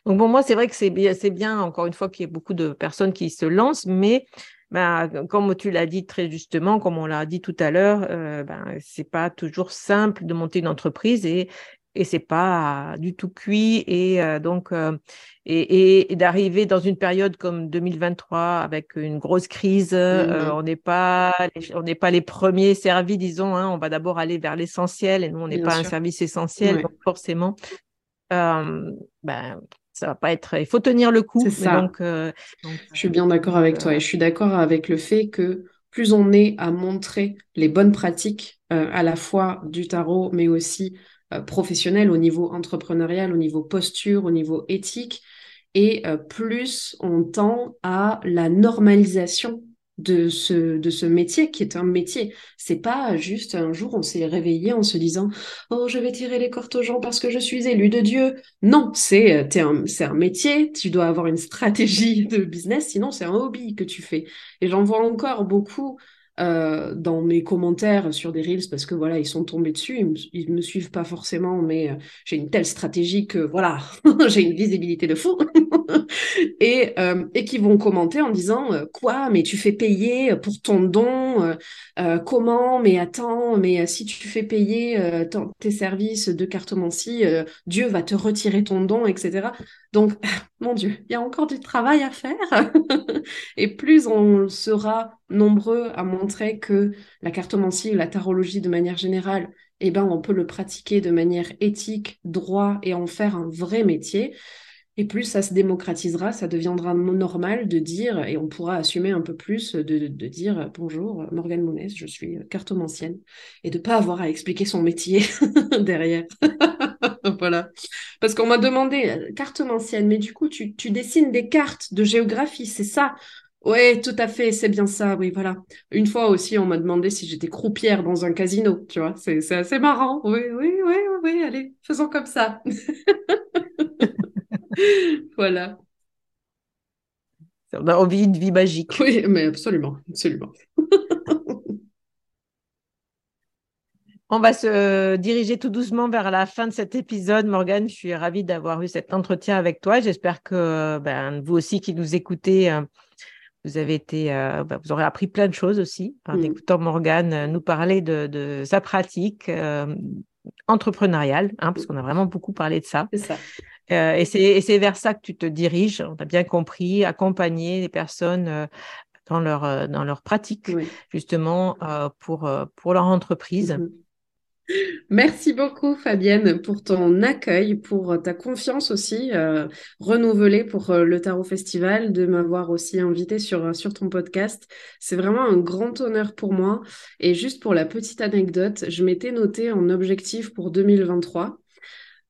Donc, 0.06 0.18
bon, 0.18 0.28
moi, 0.28 0.44
c'est 0.44 0.56
vrai 0.56 0.68
que 0.68 0.76
c'est 0.76 0.90
bien, 0.90 1.12
bien, 1.32 1.60
encore 1.60 1.88
une 1.88 1.94
fois, 1.94 2.10
qu'il 2.10 2.24
y 2.24 2.30
ait 2.30 2.32
beaucoup 2.32 2.54
de 2.54 2.70
personnes 2.70 3.12
qui 3.12 3.30
se 3.30 3.46
lancent, 3.46 3.86
mais 3.86 4.26
bah, 4.72 5.08
comme 5.30 5.56
tu 5.56 5.72
l'as 5.72 5.86
dit 5.86 6.06
très 6.06 6.32
justement, 6.32 6.80
comme 6.80 6.98
on 6.98 7.06
l'a 7.06 7.26
dit 7.26 7.42
tout 7.42 7.56
à 7.60 7.70
l'heure, 7.70 8.08
euh, 8.10 8.44
ben, 8.44 8.66
c'est 8.80 9.10
pas 9.10 9.30
toujours 9.30 9.72
simple 9.72 10.26
de 10.26 10.34
monter 10.34 10.60
une 10.60 10.68
entreprise 10.68 11.26
et, 11.26 11.50
et 11.96 12.04
c'est 12.04 12.20
pas 12.20 12.96
du 12.98 13.16
tout 13.16 13.30
cuit 13.30 13.84
et 13.88 14.22
euh, 14.22 14.40
donc 14.40 14.72
euh, 14.72 14.98
et, 15.46 16.12
et, 16.12 16.16
d'arriver 16.16 16.66
dans 16.66 16.80
une 16.80 16.98
période 16.98 17.38
comme 17.38 17.70
2023 17.70 18.60
avec 18.60 18.96
une 18.96 19.20
grosse 19.20 19.48
crise 19.48 19.94
euh, 19.94 20.50
on 20.54 20.64
n'est 20.64 20.76
pas 20.76 21.36
on 21.74 21.84
n'est 21.84 21.96
pas 21.96 22.12
les 22.12 22.22
premiers 22.22 22.74
servis 22.76 23.18
disons 23.18 23.56
hein, 23.56 23.70
on 23.70 23.78
va 23.78 23.90
d'abord 23.90 24.20
aller 24.20 24.38
vers 24.38 24.56
l'essentiel 24.56 25.24
et 25.24 25.30
nous 25.30 25.40
on 25.40 25.48
n'est 25.48 25.62
pas 25.62 25.78
un 25.78 25.84
service 25.84 26.22
essentiel 26.22 26.82
donc 26.82 26.94
forcément 27.04 27.56
ben 28.30 29.60
ça 29.92 30.08
va 30.08 30.16
pas 30.16 30.32
être 30.32 30.56
il 30.56 30.66
faut 30.66 30.80
tenir 30.80 31.12
le 31.12 31.22
coup 31.22 31.48
ça. 31.52 31.82
Donc, 31.82 32.02
donc, 32.02 32.80
je 32.94 32.98
suis 32.98 33.10
bien 33.10 33.28
d'accord 33.28 33.58
avec 33.58 33.78
toi 33.78 33.94
et 33.94 34.00
je 34.00 34.06
suis 34.06 34.18
d'accord 34.18 34.54
avec 34.54 34.88
le 34.88 34.98
fait 34.98 35.28
que 35.28 35.66
plus 35.92 36.14
on 36.14 36.32
est 36.32 36.56
à 36.58 36.72
montrer 36.72 37.36
les 37.56 37.70
bonnes 37.70 37.92
pratiques 37.92 38.60
à 38.70 39.04
la 39.04 39.16
fois 39.16 39.62
du 39.66 39.88
tarot 39.88 40.32
mais 40.34 40.48
aussi 40.48 40.98
professionnel, 41.42 42.12
au 42.12 42.18
niveau 42.18 42.52
entrepreneurial, 42.52 43.34
au 43.34 43.38
niveau 43.38 43.64
posture, 43.64 44.26
au 44.26 44.32
niveau 44.32 44.66
éthique, 44.70 45.22
et 45.76 46.06
euh, 46.06 46.18
plus 46.18 46.96
on 47.00 47.24
tend 47.24 47.76
à 47.84 48.20
la 48.24 48.50
normalisation 48.50 49.64
de 50.00 50.28
ce, 50.28 50.78
de 50.78 50.90
ce 50.90 51.06
métier 51.06 51.52
qui 51.52 51.62
est 51.62 51.76
un 51.76 51.84
métier. 51.84 52.34
C'est 52.58 52.78
pas 52.82 53.16
juste 53.16 53.54
un 53.54 53.74
jour 53.74 53.94
on 53.94 54.02
s'est 54.02 54.26
réveillé 54.26 54.74
en 54.74 54.82
se 54.82 54.98
disant 54.98 55.30
Oh, 55.70 55.88
je 55.88 56.00
vais 56.00 56.12
tirer 56.12 56.40
les 56.40 56.50
cortes 56.50 56.76
aux 56.76 56.82
gens 56.82 57.00
parce 57.00 57.20
que 57.20 57.30
je 57.30 57.38
suis 57.40 57.68
élu 57.68 57.90
de 57.90 58.00
Dieu. 58.00 58.36
Non, 58.64 58.92
c'est 58.96 59.34
euh, 59.58 59.64
un, 59.64 59.84
un 60.06 60.14
métier, 60.14 60.72
tu 60.72 60.90
dois 60.90 61.06
avoir 61.06 61.28
une 61.28 61.38
stratégie 61.38 62.26
de 62.26 62.38
business, 62.44 62.90
sinon 62.90 63.12
c'est 63.12 63.26
un 63.26 63.34
hobby 63.34 63.76
que 63.76 63.84
tu 63.84 64.02
fais. 64.02 64.26
Et 64.62 64.68
j'en 64.68 64.84
vois 64.84 65.06
encore 65.06 65.46
beaucoup 65.46 65.98
euh, 66.40 66.96
dans 66.96 67.22
mes 67.22 67.44
commentaires 67.44 68.14
sur 68.14 68.32
des 68.32 68.42
reels 68.42 68.68
parce 68.70 68.86
que 68.86 68.96
voilà, 68.96 69.20
ils 69.20 69.26
sont 69.26 69.44
tombés 69.44 69.72
dessus, 69.72 70.00
ils 70.34 70.50
me, 70.50 70.56
me 70.56 70.62
suivent 70.62 70.90
pas 70.90 71.04
forcément, 71.04 71.62
mais 71.62 71.92
euh, 71.92 71.96
j'ai 72.26 72.38
une 72.38 72.50
telle 72.50 72.66
stratégie 72.66 73.28
que 73.28 73.38
voilà, 73.40 73.80
j'ai 74.28 74.42
une 74.42 74.56
visibilité 74.56 75.06
de 75.06 75.16
fou. 75.16 75.38
et, 76.60 76.94
euh, 77.00 77.26
et 77.34 77.46
qui 77.46 77.58
vont 77.58 77.78
commenter 77.78 78.22
en 78.22 78.32
disant 78.32 78.70
quoi, 78.94 79.30
mais 79.30 79.44
tu 79.44 79.58
fais 79.58 79.72
payer 79.72 80.36
pour 80.36 80.60
ton 80.62 80.80
don, 80.82 81.56
comment, 82.26 82.80
mais 82.80 82.98
attends, 82.98 83.58
mais 83.58 83.86
si 83.88 84.06
tu 84.06 84.28
fais 84.28 84.44
payer 84.44 85.28
tes 85.60 85.72
services 85.72 86.30
de 86.30 86.46
cartomancie, 86.46 87.24
Dieu 87.68 87.88
va 87.88 88.02
te 88.04 88.16
retirer 88.16 88.64
ton 88.64 88.82
don, 88.82 89.06
etc. 89.06 89.54
Donc, 89.92 90.14
mon 90.64 90.74
Dieu, 90.74 90.98
il 91.08 91.12
y 91.12 91.16
a 91.16 91.22
encore 91.22 91.48
du 91.48 91.60
travail 91.60 92.02
à 92.02 92.10
faire. 92.10 92.36
et 93.58 93.76
plus 93.76 94.08
on 94.08 94.50
sera 94.50 95.20
nombreux 95.30 95.92
à 95.96 96.04
montrer 96.04 96.60
que 96.60 96.92
la 97.22 97.32
cartomancie 97.32 97.92
ou 97.92 97.96
la 97.96 98.08
tarologie 98.08 98.62
de 98.62 98.70
manière 98.70 98.98
générale, 98.98 99.50
eh 99.80 99.92
ben, 99.92 100.04
on 100.04 100.22
peut 100.22 100.34
le 100.34 100.48
pratiquer 100.48 101.02
de 101.02 101.12
manière 101.12 101.52
éthique, 101.60 102.20
droit 102.24 102.80
et 102.84 102.94
en 102.94 103.06
faire 103.06 103.36
un 103.36 103.50
vrai 103.50 103.84
métier. 103.84 104.36
Et 104.96 105.06
plus 105.06 105.24
ça 105.24 105.42
se 105.42 105.54
démocratisera, 105.54 106.32
ça 106.32 106.48
deviendra 106.48 106.94
normal 106.94 107.68
de 107.68 107.80
dire, 107.80 108.28
et 108.28 108.38
on 108.38 108.48
pourra 108.48 108.76
assumer 108.76 109.10
un 109.10 109.22
peu 109.22 109.36
plus 109.36 109.74
de, 109.74 110.08
dire 110.28 110.70
bonjour, 110.76 111.26
Morgane 111.32 111.64
Monès, 111.64 111.96
je 111.96 112.06
suis 112.06 112.38
cartomancienne, 112.50 113.18
et 113.64 113.72
de 113.72 113.80
pas 113.80 113.98
avoir 113.98 114.22
à 114.22 114.30
expliquer 114.30 114.66
son 114.66 114.84
métier 114.84 115.22
derrière. 115.82 116.26
voilà. 117.40 117.70
Parce 118.20 118.34
qu'on 118.36 118.48
m'a 118.48 118.58
demandé, 118.58 119.10
euh, 119.10 119.34
cartomancienne, 119.34 120.08
mais 120.08 120.18
du 120.18 120.34
coup, 120.34 120.50
tu, 120.50 120.76
tu 120.76 120.92
dessines 120.92 121.32
des 121.32 121.50
cartes 121.50 121.94
de 121.94 122.04
géographie, 122.04 122.66
c'est 122.66 122.84
ça? 122.84 123.16
Oui, 123.66 124.02
tout 124.02 124.16
à 124.18 124.28
fait, 124.28 124.52
c'est 124.52 124.68
bien 124.68 124.86
ça, 124.88 125.16
oui, 125.16 125.32
voilà. 125.34 125.56
Une 125.92 126.06
fois 126.06 126.28
aussi, 126.28 126.58
on 126.58 126.66
m'a 126.66 126.78
demandé 126.78 127.10
si 127.10 127.26
j'étais 127.28 127.48
croupière 127.48 128.04
dans 128.04 128.26
un 128.26 128.34
casino, 128.34 128.86
tu 128.90 129.00
vois, 129.00 129.14
c'est 129.16 129.40
assez 129.54 129.80
marrant. 129.80 130.20
Oui, 130.26 130.42
oui, 130.54 130.74
oui, 130.86 130.96
oui, 131.24 131.44
allez, 131.44 131.74
faisons 131.82 132.10
comme 132.10 132.26
ça. 132.26 132.62
voilà. 135.38 135.78
On 137.74 137.88
a 137.88 137.96
envie 137.96 138.22
d'une 138.28 138.38
vie 138.40 138.52
magique. 138.52 138.92
Oui, 139.00 139.24
mais 139.28 139.46
absolument, 139.46 139.98
absolument. 140.10 140.52
On 144.36 144.40
va 144.40 144.52
se 144.52 145.16
diriger 145.16 145.60
tout 145.60 145.70
doucement 145.70 146.10
vers 146.10 146.32
la 146.32 146.48
fin 146.48 146.66
de 146.66 146.74
cet 146.74 146.96
épisode. 146.96 147.46
Morgane, 147.46 147.88
je 147.88 147.94
suis 147.94 148.16
ravie 148.16 148.44
d'avoir 148.44 148.82
eu 148.82 148.88
cet 148.88 149.14
entretien 149.14 149.58
avec 149.58 149.80
toi. 149.80 150.00
J'espère 150.00 150.42
que 150.42 150.98
ben, 150.98 151.40
vous 151.46 151.54
aussi 151.54 151.82
qui 151.82 151.94
nous 151.94 152.16
écoutez, 152.16 152.72
euh, 152.72 152.82
vous 153.64 153.78
avez 153.78 153.94
été, 153.94 154.34
euh, 154.34 154.64
ben, 154.64 154.80
vous 154.84 154.92
aurez 154.92 155.04
appris 155.04 155.28
plein 155.28 155.48
de 155.48 155.54
choses 155.54 155.80
aussi 155.80 156.18
en 156.28 156.36
mm. 156.38 156.46
écoutant 156.46 156.80
Morgane 156.80 157.32
euh, 157.32 157.46
nous 157.46 157.62
parler 157.62 158.02
de, 158.02 158.64
sa 158.66 158.82
pratique 158.82 159.52
entrepreneuriale, 160.68 161.52
hein, 161.60 161.72
parce 161.72 161.86
qu'on 161.86 161.98
a 161.98 162.02
vraiment 162.02 162.26
beaucoup 162.26 162.54
parlé 162.54 162.80
de 162.80 162.86
ça. 162.86 163.08
Euh, 163.92 164.16
et 164.16 164.26
c'est 164.26 164.78
vers 164.80 164.96
ça 164.96 165.14
que 165.14 165.22
tu 165.22 165.36
te 165.36 165.46
diriges, 165.46 166.02
on 166.02 166.16
a 166.16 166.26
bien 166.26 166.44
compris, 166.44 167.06
accompagner 167.06 167.82
les 167.82 167.90
personnes 167.90 168.48
euh, 168.48 168.66
dans 169.28 169.40
leur, 169.40 169.64
euh, 169.64 169.86
dans 169.86 170.04
leur 170.04 170.24
pratique, 170.24 170.72
justement, 171.10 171.78
pour, 172.18 172.50
pour 172.76 172.94
leur 172.96 173.06
entreprise. 173.06 173.74
Mm-hmm. 173.74 174.03
Merci 175.10 175.52
beaucoup 175.52 175.96
Fabienne 175.96 176.62
pour 176.62 176.84
ton 176.84 177.22
accueil, 177.22 177.76
pour 177.76 178.22
ta 178.22 178.34
confiance 178.34 178.92
aussi 178.92 179.32
renouvelée 180.00 180.64
pour 180.64 180.94
le 180.94 181.20
Tarot 181.20 181.44
Festival, 181.44 182.14
de 182.14 182.26
m'avoir 182.26 182.70
aussi 182.70 183.00
invité 183.00 183.40
sur, 183.40 183.76
sur 183.76 183.94
ton 183.94 184.10
podcast. 184.10 184.68
C'est 185.00 185.18
vraiment 185.18 185.44
un 185.44 185.58
grand 185.58 186.00
honneur 186.00 186.34
pour 186.34 186.54
moi. 186.54 186.82
Et 187.20 187.34
juste 187.34 187.62
pour 187.62 187.74
la 187.74 187.86
petite 187.86 188.22
anecdote, 188.22 188.86
je 188.88 189.04
m'étais 189.04 189.34
notée 189.34 189.72
en 189.72 189.90
objectif 189.90 190.54
pour 190.54 190.72
2023 190.72 191.58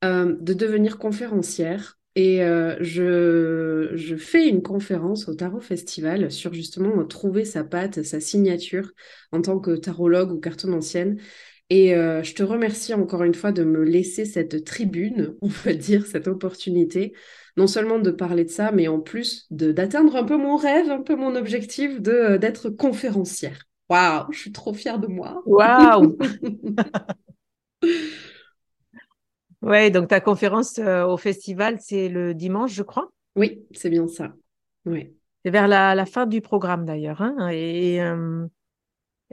euh, 0.04 0.36
de 0.38 0.54
devenir 0.54 0.98
conférencière. 0.98 1.98
Et 2.16 2.44
euh, 2.44 2.76
je, 2.82 3.92
je, 3.96 4.16
fais 4.18 4.48
une 4.50 4.62
conférence 4.62 5.30
au 5.30 5.34
Tarot 5.34 5.62
Festival 5.62 6.30
sur 6.30 6.54
justement 6.54 7.04
trouver 7.06 7.46
sa 7.46 7.64
patte, 7.64 8.04
sa 8.04 8.20
signature 8.20 8.92
en 9.32 9.42
tant 9.42 9.60
que 9.60 9.72
tarologue 9.78 10.32
ou 10.32 10.40
cartomancienne. 10.40 11.20
Et 11.70 11.96
euh, 11.96 12.24
je 12.24 12.36
te 12.36 12.44
remercie 12.44 12.94
encore 12.94 13.24
une 13.24 13.34
fois 13.34 13.52
de 13.52 13.64
me 13.64 13.84
laisser 13.84 14.26
cette 14.26 14.66
tribune, 14.66 15.36
on 15.42 15.48
va 15.48 15.74
dire, 15.74 16.06
cette 16.06 16.28
opportunité, 16.28 17.14
non 17.58 17.68
seulement 17.68 18.00
de 18.00 18.12
parler 18.12 18.46
de 18.46 18.50
ça, 18.50 18.72
mais 18.72 18.88
en 18.88 19.00
plus 19.00 19.48
d'atteindre 19.52 20.16
un 20.16 20.24
peu 20.24 20.38
mon 20.38 20.56
rêve, 20.56 20.90
un 20.90 21.02
peu 21.02 21.16
mon 21.16 21.36
objectif 21.36 22.02
de 22.02 22.38
d'être 22.38 22.70
conférencière. 22.70 23.64
Waouh, 23.90 24.32
je 24.32 24.40
suis 24.40 24.52
trop 24.52 24.74
fière 24.74 25.00
de 25.00 25.08
moi. 25.08 25.42
Waouh 25.46 26.18
Oui, 29.62 29.92
donc 29.92 30.10
ta 30.10 30.20
conférence 30.20 30.78
euh, 30.78 31.06
au 31.06 31.16
festival, 31.16 31.78
c'est 31.80 32.10
le 32.10 32.34
dimanche, 32.34 32.74
je 32.74 32.84
crois. 32.84 33.10
Oui, 33.38 33.66
c'est 33.72 33.90
bien 33.90 34.08
ça. 34.08 34.34
Oui. 34.86 35.16
C'est 35.46 35.52
vers 35.52 35.68
la, 35.68 36.06
fin 36.06 36.26
du 36.26 36.42
programme 36.42 36.86
d'ailleurs. 36.86 37.22
Hein, 37.22 37.50
et 37.50 38.02
euh, 38.02 38.46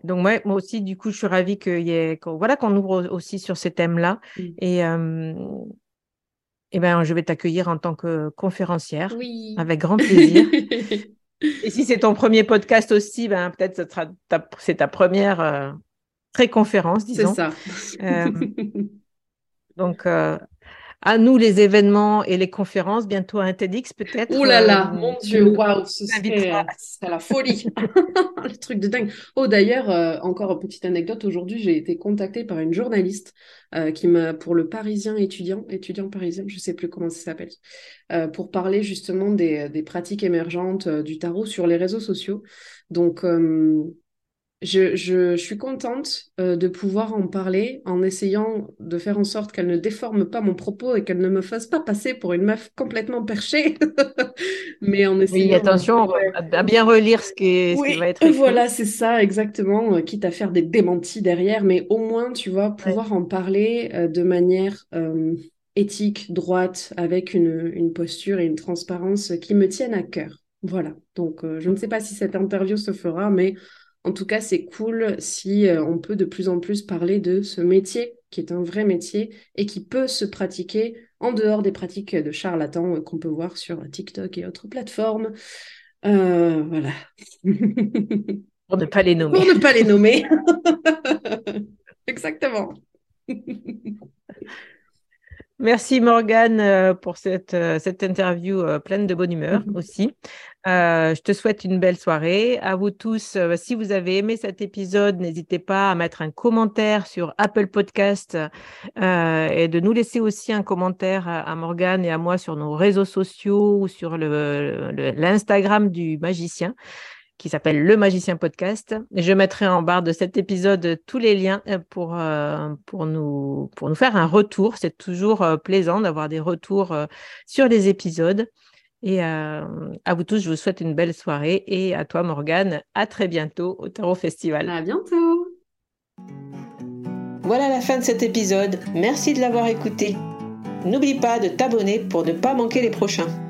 donc 0.04 0.20
moi, 0.20 0.40
moi 0.44 0.56
aussi, 0.56 0.82
du 0.82 0.96
coup, 0.96 1.10
je 1.10 1.18
suis 1.18 1.26
ravie 1.26 1.58
qu'il 1.58 1.86
y 1.86 1.92
ait, 1.92 2.16
qu'on, 2.16 2.36
voilà, 2.36 2.56
qu'on 2.56 2.74
ouvre 2.76 3.08
aussi 3.10 3.38
sur 3.38 3.56
ces 3.56 3.70
thèmes-là. 3.70 4.20
Et, 4.58 4.84
euh, 4.84 5.34
et 6.72 6.80
ben, 6.80 7.04
je 7.04 7.14
vais 7.14 7.22
t'accueillir 7.22 7.68
en 7.68 7.78
tant 7.78 7.94
que 7.94 8.28
conférencière, 8.30 9.14
oui. 9.16 9.54
avec 9.58 9.80
grand 9.80 9.96
plaisir. 9.96 10.46
et 11.40 11.70
si 11.70 11.84
c'est 11.84 11.98
ton 11.98 12.14
premier 12.14 12.44
podcast 12.44 12.92
aussi, 12.92 13.28
ben 13.28 13.50
peut-être 13.50 13.76
ce 13.76 13.88
sera 13.88 14.06
c'est 14.58 14.76
ta 14.76 14.88
première 14.88 15.78
pré-conférence, 16.32 17.04
disons. 17.04 17.34
C'est 17.34 17.98
ça. 17.98 18.26
Donc, 19.76 20.06
euh, 20.06 20.38
à 21.02 21.18
nous 21.18 21.38
les 21.38 21.60
événements 21.60 22.24
et 22.24 22.36
les 22.36 22.50
conférences, 22.50 23.06
bientôt 23.06 23.38
un 23.38 23.52
TEDx 23.52 23.92
peut-être. 23.92 24.34
Oh 24.38 24.44
là 24.44 24.60
là, 24.60 24.92
euh, 24.92 24.96
mon 24.96 25.16
Dieu, 25.22 25.44
waouh, 25.48 25.84
ce 25.86 26.06
serait, 26.06 26.52
la 27.02 27.18
folie, 27.18 27.64
le 28.44 28.56
truc 28.56 28.80
de 28.80 28.88
dingue. 28.88 29.10
Oh 29.34 29.46
d'ailleurs, 29.46 29.90
euh, 29.90 30.18
encore 30.22 30.52
une 30.52 30.58
petite 30.58 30.84
anecdote, 30.84 31.24
aujourd'hui 31.24 31.58
j'ai 31.58 31.76
été 31.76 31.96
contactée 31.96 32.44
par 32.44 32.58
une 32.58 32.74
journaliste 32.74 33.32
qui 33.94 34.08
m'a 34.08 34.34
pour 34.34 34.56
le 34.56 34.68
Parisien 34.68 35.16
étudiant, 35.16 35.64
étudiant 35.68 36.08
parisien, 36.08 36.42
je 36.48 36.58
sais 36.58 36.74
plus 36.74 36.88
comment 36.88 37.08
ça 37.08 37.20
s'appelle, 37.20 37.50
pour 38.32 38.50
parler 38.50 38.82
justement 38.82 39.30
des, 39.30 39.68
des 39.68 39.84
pratiques 39.84 40.24
émergentes 40.24 40.88
du 40.88 41.18
tarot 41.18 41.46
sur 41.46 41.68
les 41.68 41.76
réseaux 41.76 42.00
sociaux. 42.00 42.42
Donc 42.90 43.24
je, 44.62 44.94
je, 44.94 45.36
suis 45.36 45.56
contente 45.56 46.26
euh, 46.38 46.54
de 46.54 46.68
pouvoir 46.68 47.14
en 47.14 47.26
parler 47.26 47.80
en 47.86 48.02
essayant 48.02 48.68
de 48.78 48.98
faire 48.98 49.18
en 49.18 49.24
sorte 49.24 49.52
qu'elle 49.52 49.66
ne 49.66 49.78
déforme 49.78 50.26
pas 50.26 50.42
mon 50.42 50.54
propos 50.54 50.96
et 50.96 51.04
qu'elle 51.04 51.18
ne 51.18 51.30
me 51.30 51.40
fasse 51.40 51.66
pas 51.66 51.80
passer 51.80 52.12
pour 52.12 52.34
une 52.34 52.42
meuf 52.42 52.70
complètement 52.76 53.24
perchée. 53.24 53.76
Mais 54.82 55.06
en 55.06 55.18
essayant. 55.18 55.46
Oui, 55.46 55.54
attention 55.54 56.10
à 56.34 56.62
bien 56.62 56.84
relire 56.84 57.22
ce 57.22 57.32
qui, 57.32 57.74
ce 57.76 57.90
qui 57.90 57.98
va 57.98 58.08
être. 58.08 58.22
Écrit. 58.22 58.36
Voilà, 58.36 58.68
c'est 58.68 58.84
ça, 58.84 59.22
exactement. 59.22 59.94
Euh, 59.94 60.02
quitte 60.02 60.26
à 60.26 60.30
faire 60.30 60.50
des 60.50 60.62
démentis 60.62 61.22
derrière, 61.22 61.64
mais 61.64 61.86
au 61.88 61.98
moins, 61.98 62.32
tu 62.32 62.50
vois, 62.50 62.76
pouvoir 62.76 63.14
en 63.14 63.22
parler 63.22 63.90
euh, 63.94 64.08
de 64.08 64.22
manière 64.22 64.86
éthique, 65.76 66.32
droite, 66.32 66.92
avec 66.98 67.32
une, 67.32 67.70
une 67.74 67.92
posture 67.94 68.40
et 68.40 68.44
une 68.44 68.56
transparence 68.56 69.32
qui 69.40 69.54
me 69.54 69.68
tiennent 69.68 69.94
à 69.94 70.02
cœur. 70.02 70.36
Voilà. 70.62 70.94
Donc, 71.14 71.40
je 71.42 71.70
ne 71.70 71.76
sais 71.76 71.88
pas 71.88 72.00
si 72.00 72.14
cette 72.14 72.36
interview 72.36 72.76
se 72.76 72.92
fera, 72.92 73.30
mais 73.30 73.54
en 74.04 74.12
tout 74.12 74.26
cas, 74.26 74.40
c'est 74.40 74.64
cool 74.64 75.16
si 75.18 75.66
euh, 75.68 75.84
on 75.84 75.98
peut 75.98 76.16
de 76.16 76.24
plus 76.24 76.48
en 76.48 76.58
plus 76.58 76.82
parler 76.82 77.20
de 77.20 77.42
ce 77.42 77.60
métier 77.60 78.14
qui 78.30 78.40
est 78.40 78.52
un 78.52 78.62
vrai 78.62 78.84
métier 78.84 79.34
et 79.56 79.66
qui 79.66 79.84
peut 79.84 80.06
se 80.06 80.24
pratiquer 80.24 80.96
en 81.18 81.32
dehors 81.32 81.62
des 81.62 81.72
pratiques 81.72 82.16
de 82.16 82.30
charlatans 82.30 82.96
euh, 82.96 83.00
qu'on 83.00 83.18
peut 83.18 83.28
voir 83.28 83.56
sur 83.56 83.88
TikTok 83.90 84.38
et 84.38 84.46
autres 84.46 84.68
plateformes. 84.68 85.32
Euh, 86.06 86.62
voilà. 86.62 86.92
Pour 88.68 88.78
ne 88.78 88.86
pas 88.86 89.02
les 89.02 89.16
nommer. 89.16 89.38
Pour 89.38 89.46
ne 89.46 89.58
pas 89.58 89.72
les 89.72 89.84
nommer. 89.84 90.24
Exactement. 92.06 92.72
Merci 95.62 96.00
Morgane 96.00 96.94
pour 97.02 97.18
cette, 97.18 97.54
cette 97.78 98.02
interview 98.02 98.64
pleine 98.80 99.06
de 99.06 99.14
bonne 99.14 99.32
humeur 99.32 99.62
aussi. 99.74 100.14
Euh, 100.66 101.14
je 101.14 101.22
te 101.22 101.32
souhaite 101.32 101.64
une 101.64 101.80
belle 101.80 101.96
soirée. 101.96 102.58
À 102.58 102.76
vous 102.76 102.90
tous, 102.90 103.36
euh, 103.36 103.56
si 103.56 103.74
vous 103.74 103.92
avez 103.92 104.18
aimé 104.18 104.36
cet 104.36 104.60
épisode, 104.60 105.18
n'hésitez 105.18 105.58
pas 105.58 105.90
à 105.90 105.94
mettre 105.94 106.20
un 106.20 106.30
commentaire 106.30 107.06
sur 107.06 107.32
Apple 107.38 107.68
Podcast 107.68 108.36
euh, 108.98 109.48
et 109.48 109.68
de 109.68 109.80
nous 109.80 109.92
laisser 109.92 110.20
aussi 110.20 110.52
un 110.52 110.62
commentaire 110.62 111.26
à, 111.28 111.54
Morgane 111.54 112.04
et 112.04 112.10
à 112.10 112.18
moi 112.18 112.36
sur 112.36 112.56
nos 112.56 112.72
réseaux 112.72 113.06
sociaux 113.06 113.78
ou 113.80 113.88
sur 113.88 114.18
l'Instagram 114.18 115.90
du 115.90 116.18
magicien 116.18 116.74
qui 117.40 117.48
s'appelle 117.48 117.82
Le 117.82 117.96
Magicien 117.96 118.36
Podcast. 118.36 118.94
je 119.14 119.32
mettrai 119.32 119.66
en 119.66 119.80
barre 119.80 120.02
de 120.02 120.12
cet 120.12 120.36
épisode 120.36 121.00
tous 121.06 121.16
les 121.16 121.34
liens 121.34 121.62
pour, 121.88 122.14
pour, 122.84 123.06
nous, 123.06 123.70
pour 123.76 123.88
nous 123.88 123.94
faire 123.94 124.14
un 124.14 124.26
retour. 124.26 124.76
C'est 124.76 124.96
toujours 124.98 125.46
plaisant 125.64 126.02
d'avoir 126.02 126.28
des 126.28 126.38
retours 126.38 126.94
sur 127.46 127.66
les 127.66 127.88
épisodes. 127.88 128.46
Et 129.02 129.22
à 129.22 129.66
vous 130.14 130.24
tous, 130.24 130.38
je 130.38 130.50
vous 130.50 130.56
souhaite 130.56 130.82
une 130.82 130.94
belle 130.94 131.14
soirée. 131.14 131.64
Et 131.66 131.94
à 131.94 132.04
toi, 132.04 132.22
Morgane, 132.22 132.82
à 132.94 133.06
très 133.06 133.26
bientôt 133.26 133.74
au 133.78 133.88
Tarot 133.88 134.14
Festival. 134.14 134.68
À 134.68 134.82
bientôt. 134.82 135.48
Voilà 137.42 137.70
la 137.70 137.80
fin 137.80 137.96
de 137.96 138.04
cet 138.04 138.22
épisode. 138.22 138.78
Merci 138.94 139.32
de 139.32 139.40
l'avoir 139.40 139.66
écouté. 139.66 140.14
N'oublie 140.84 141.18
pas 141.18 141.38
de 141.38 141.48
t'abonner 141.48 142.00
pour 142.00 142.22
ne 142.24 142.32
pas 142.32 142.52
manquer 142.52 142.82
les 142.82 142.90
prochains. 142.90 143.49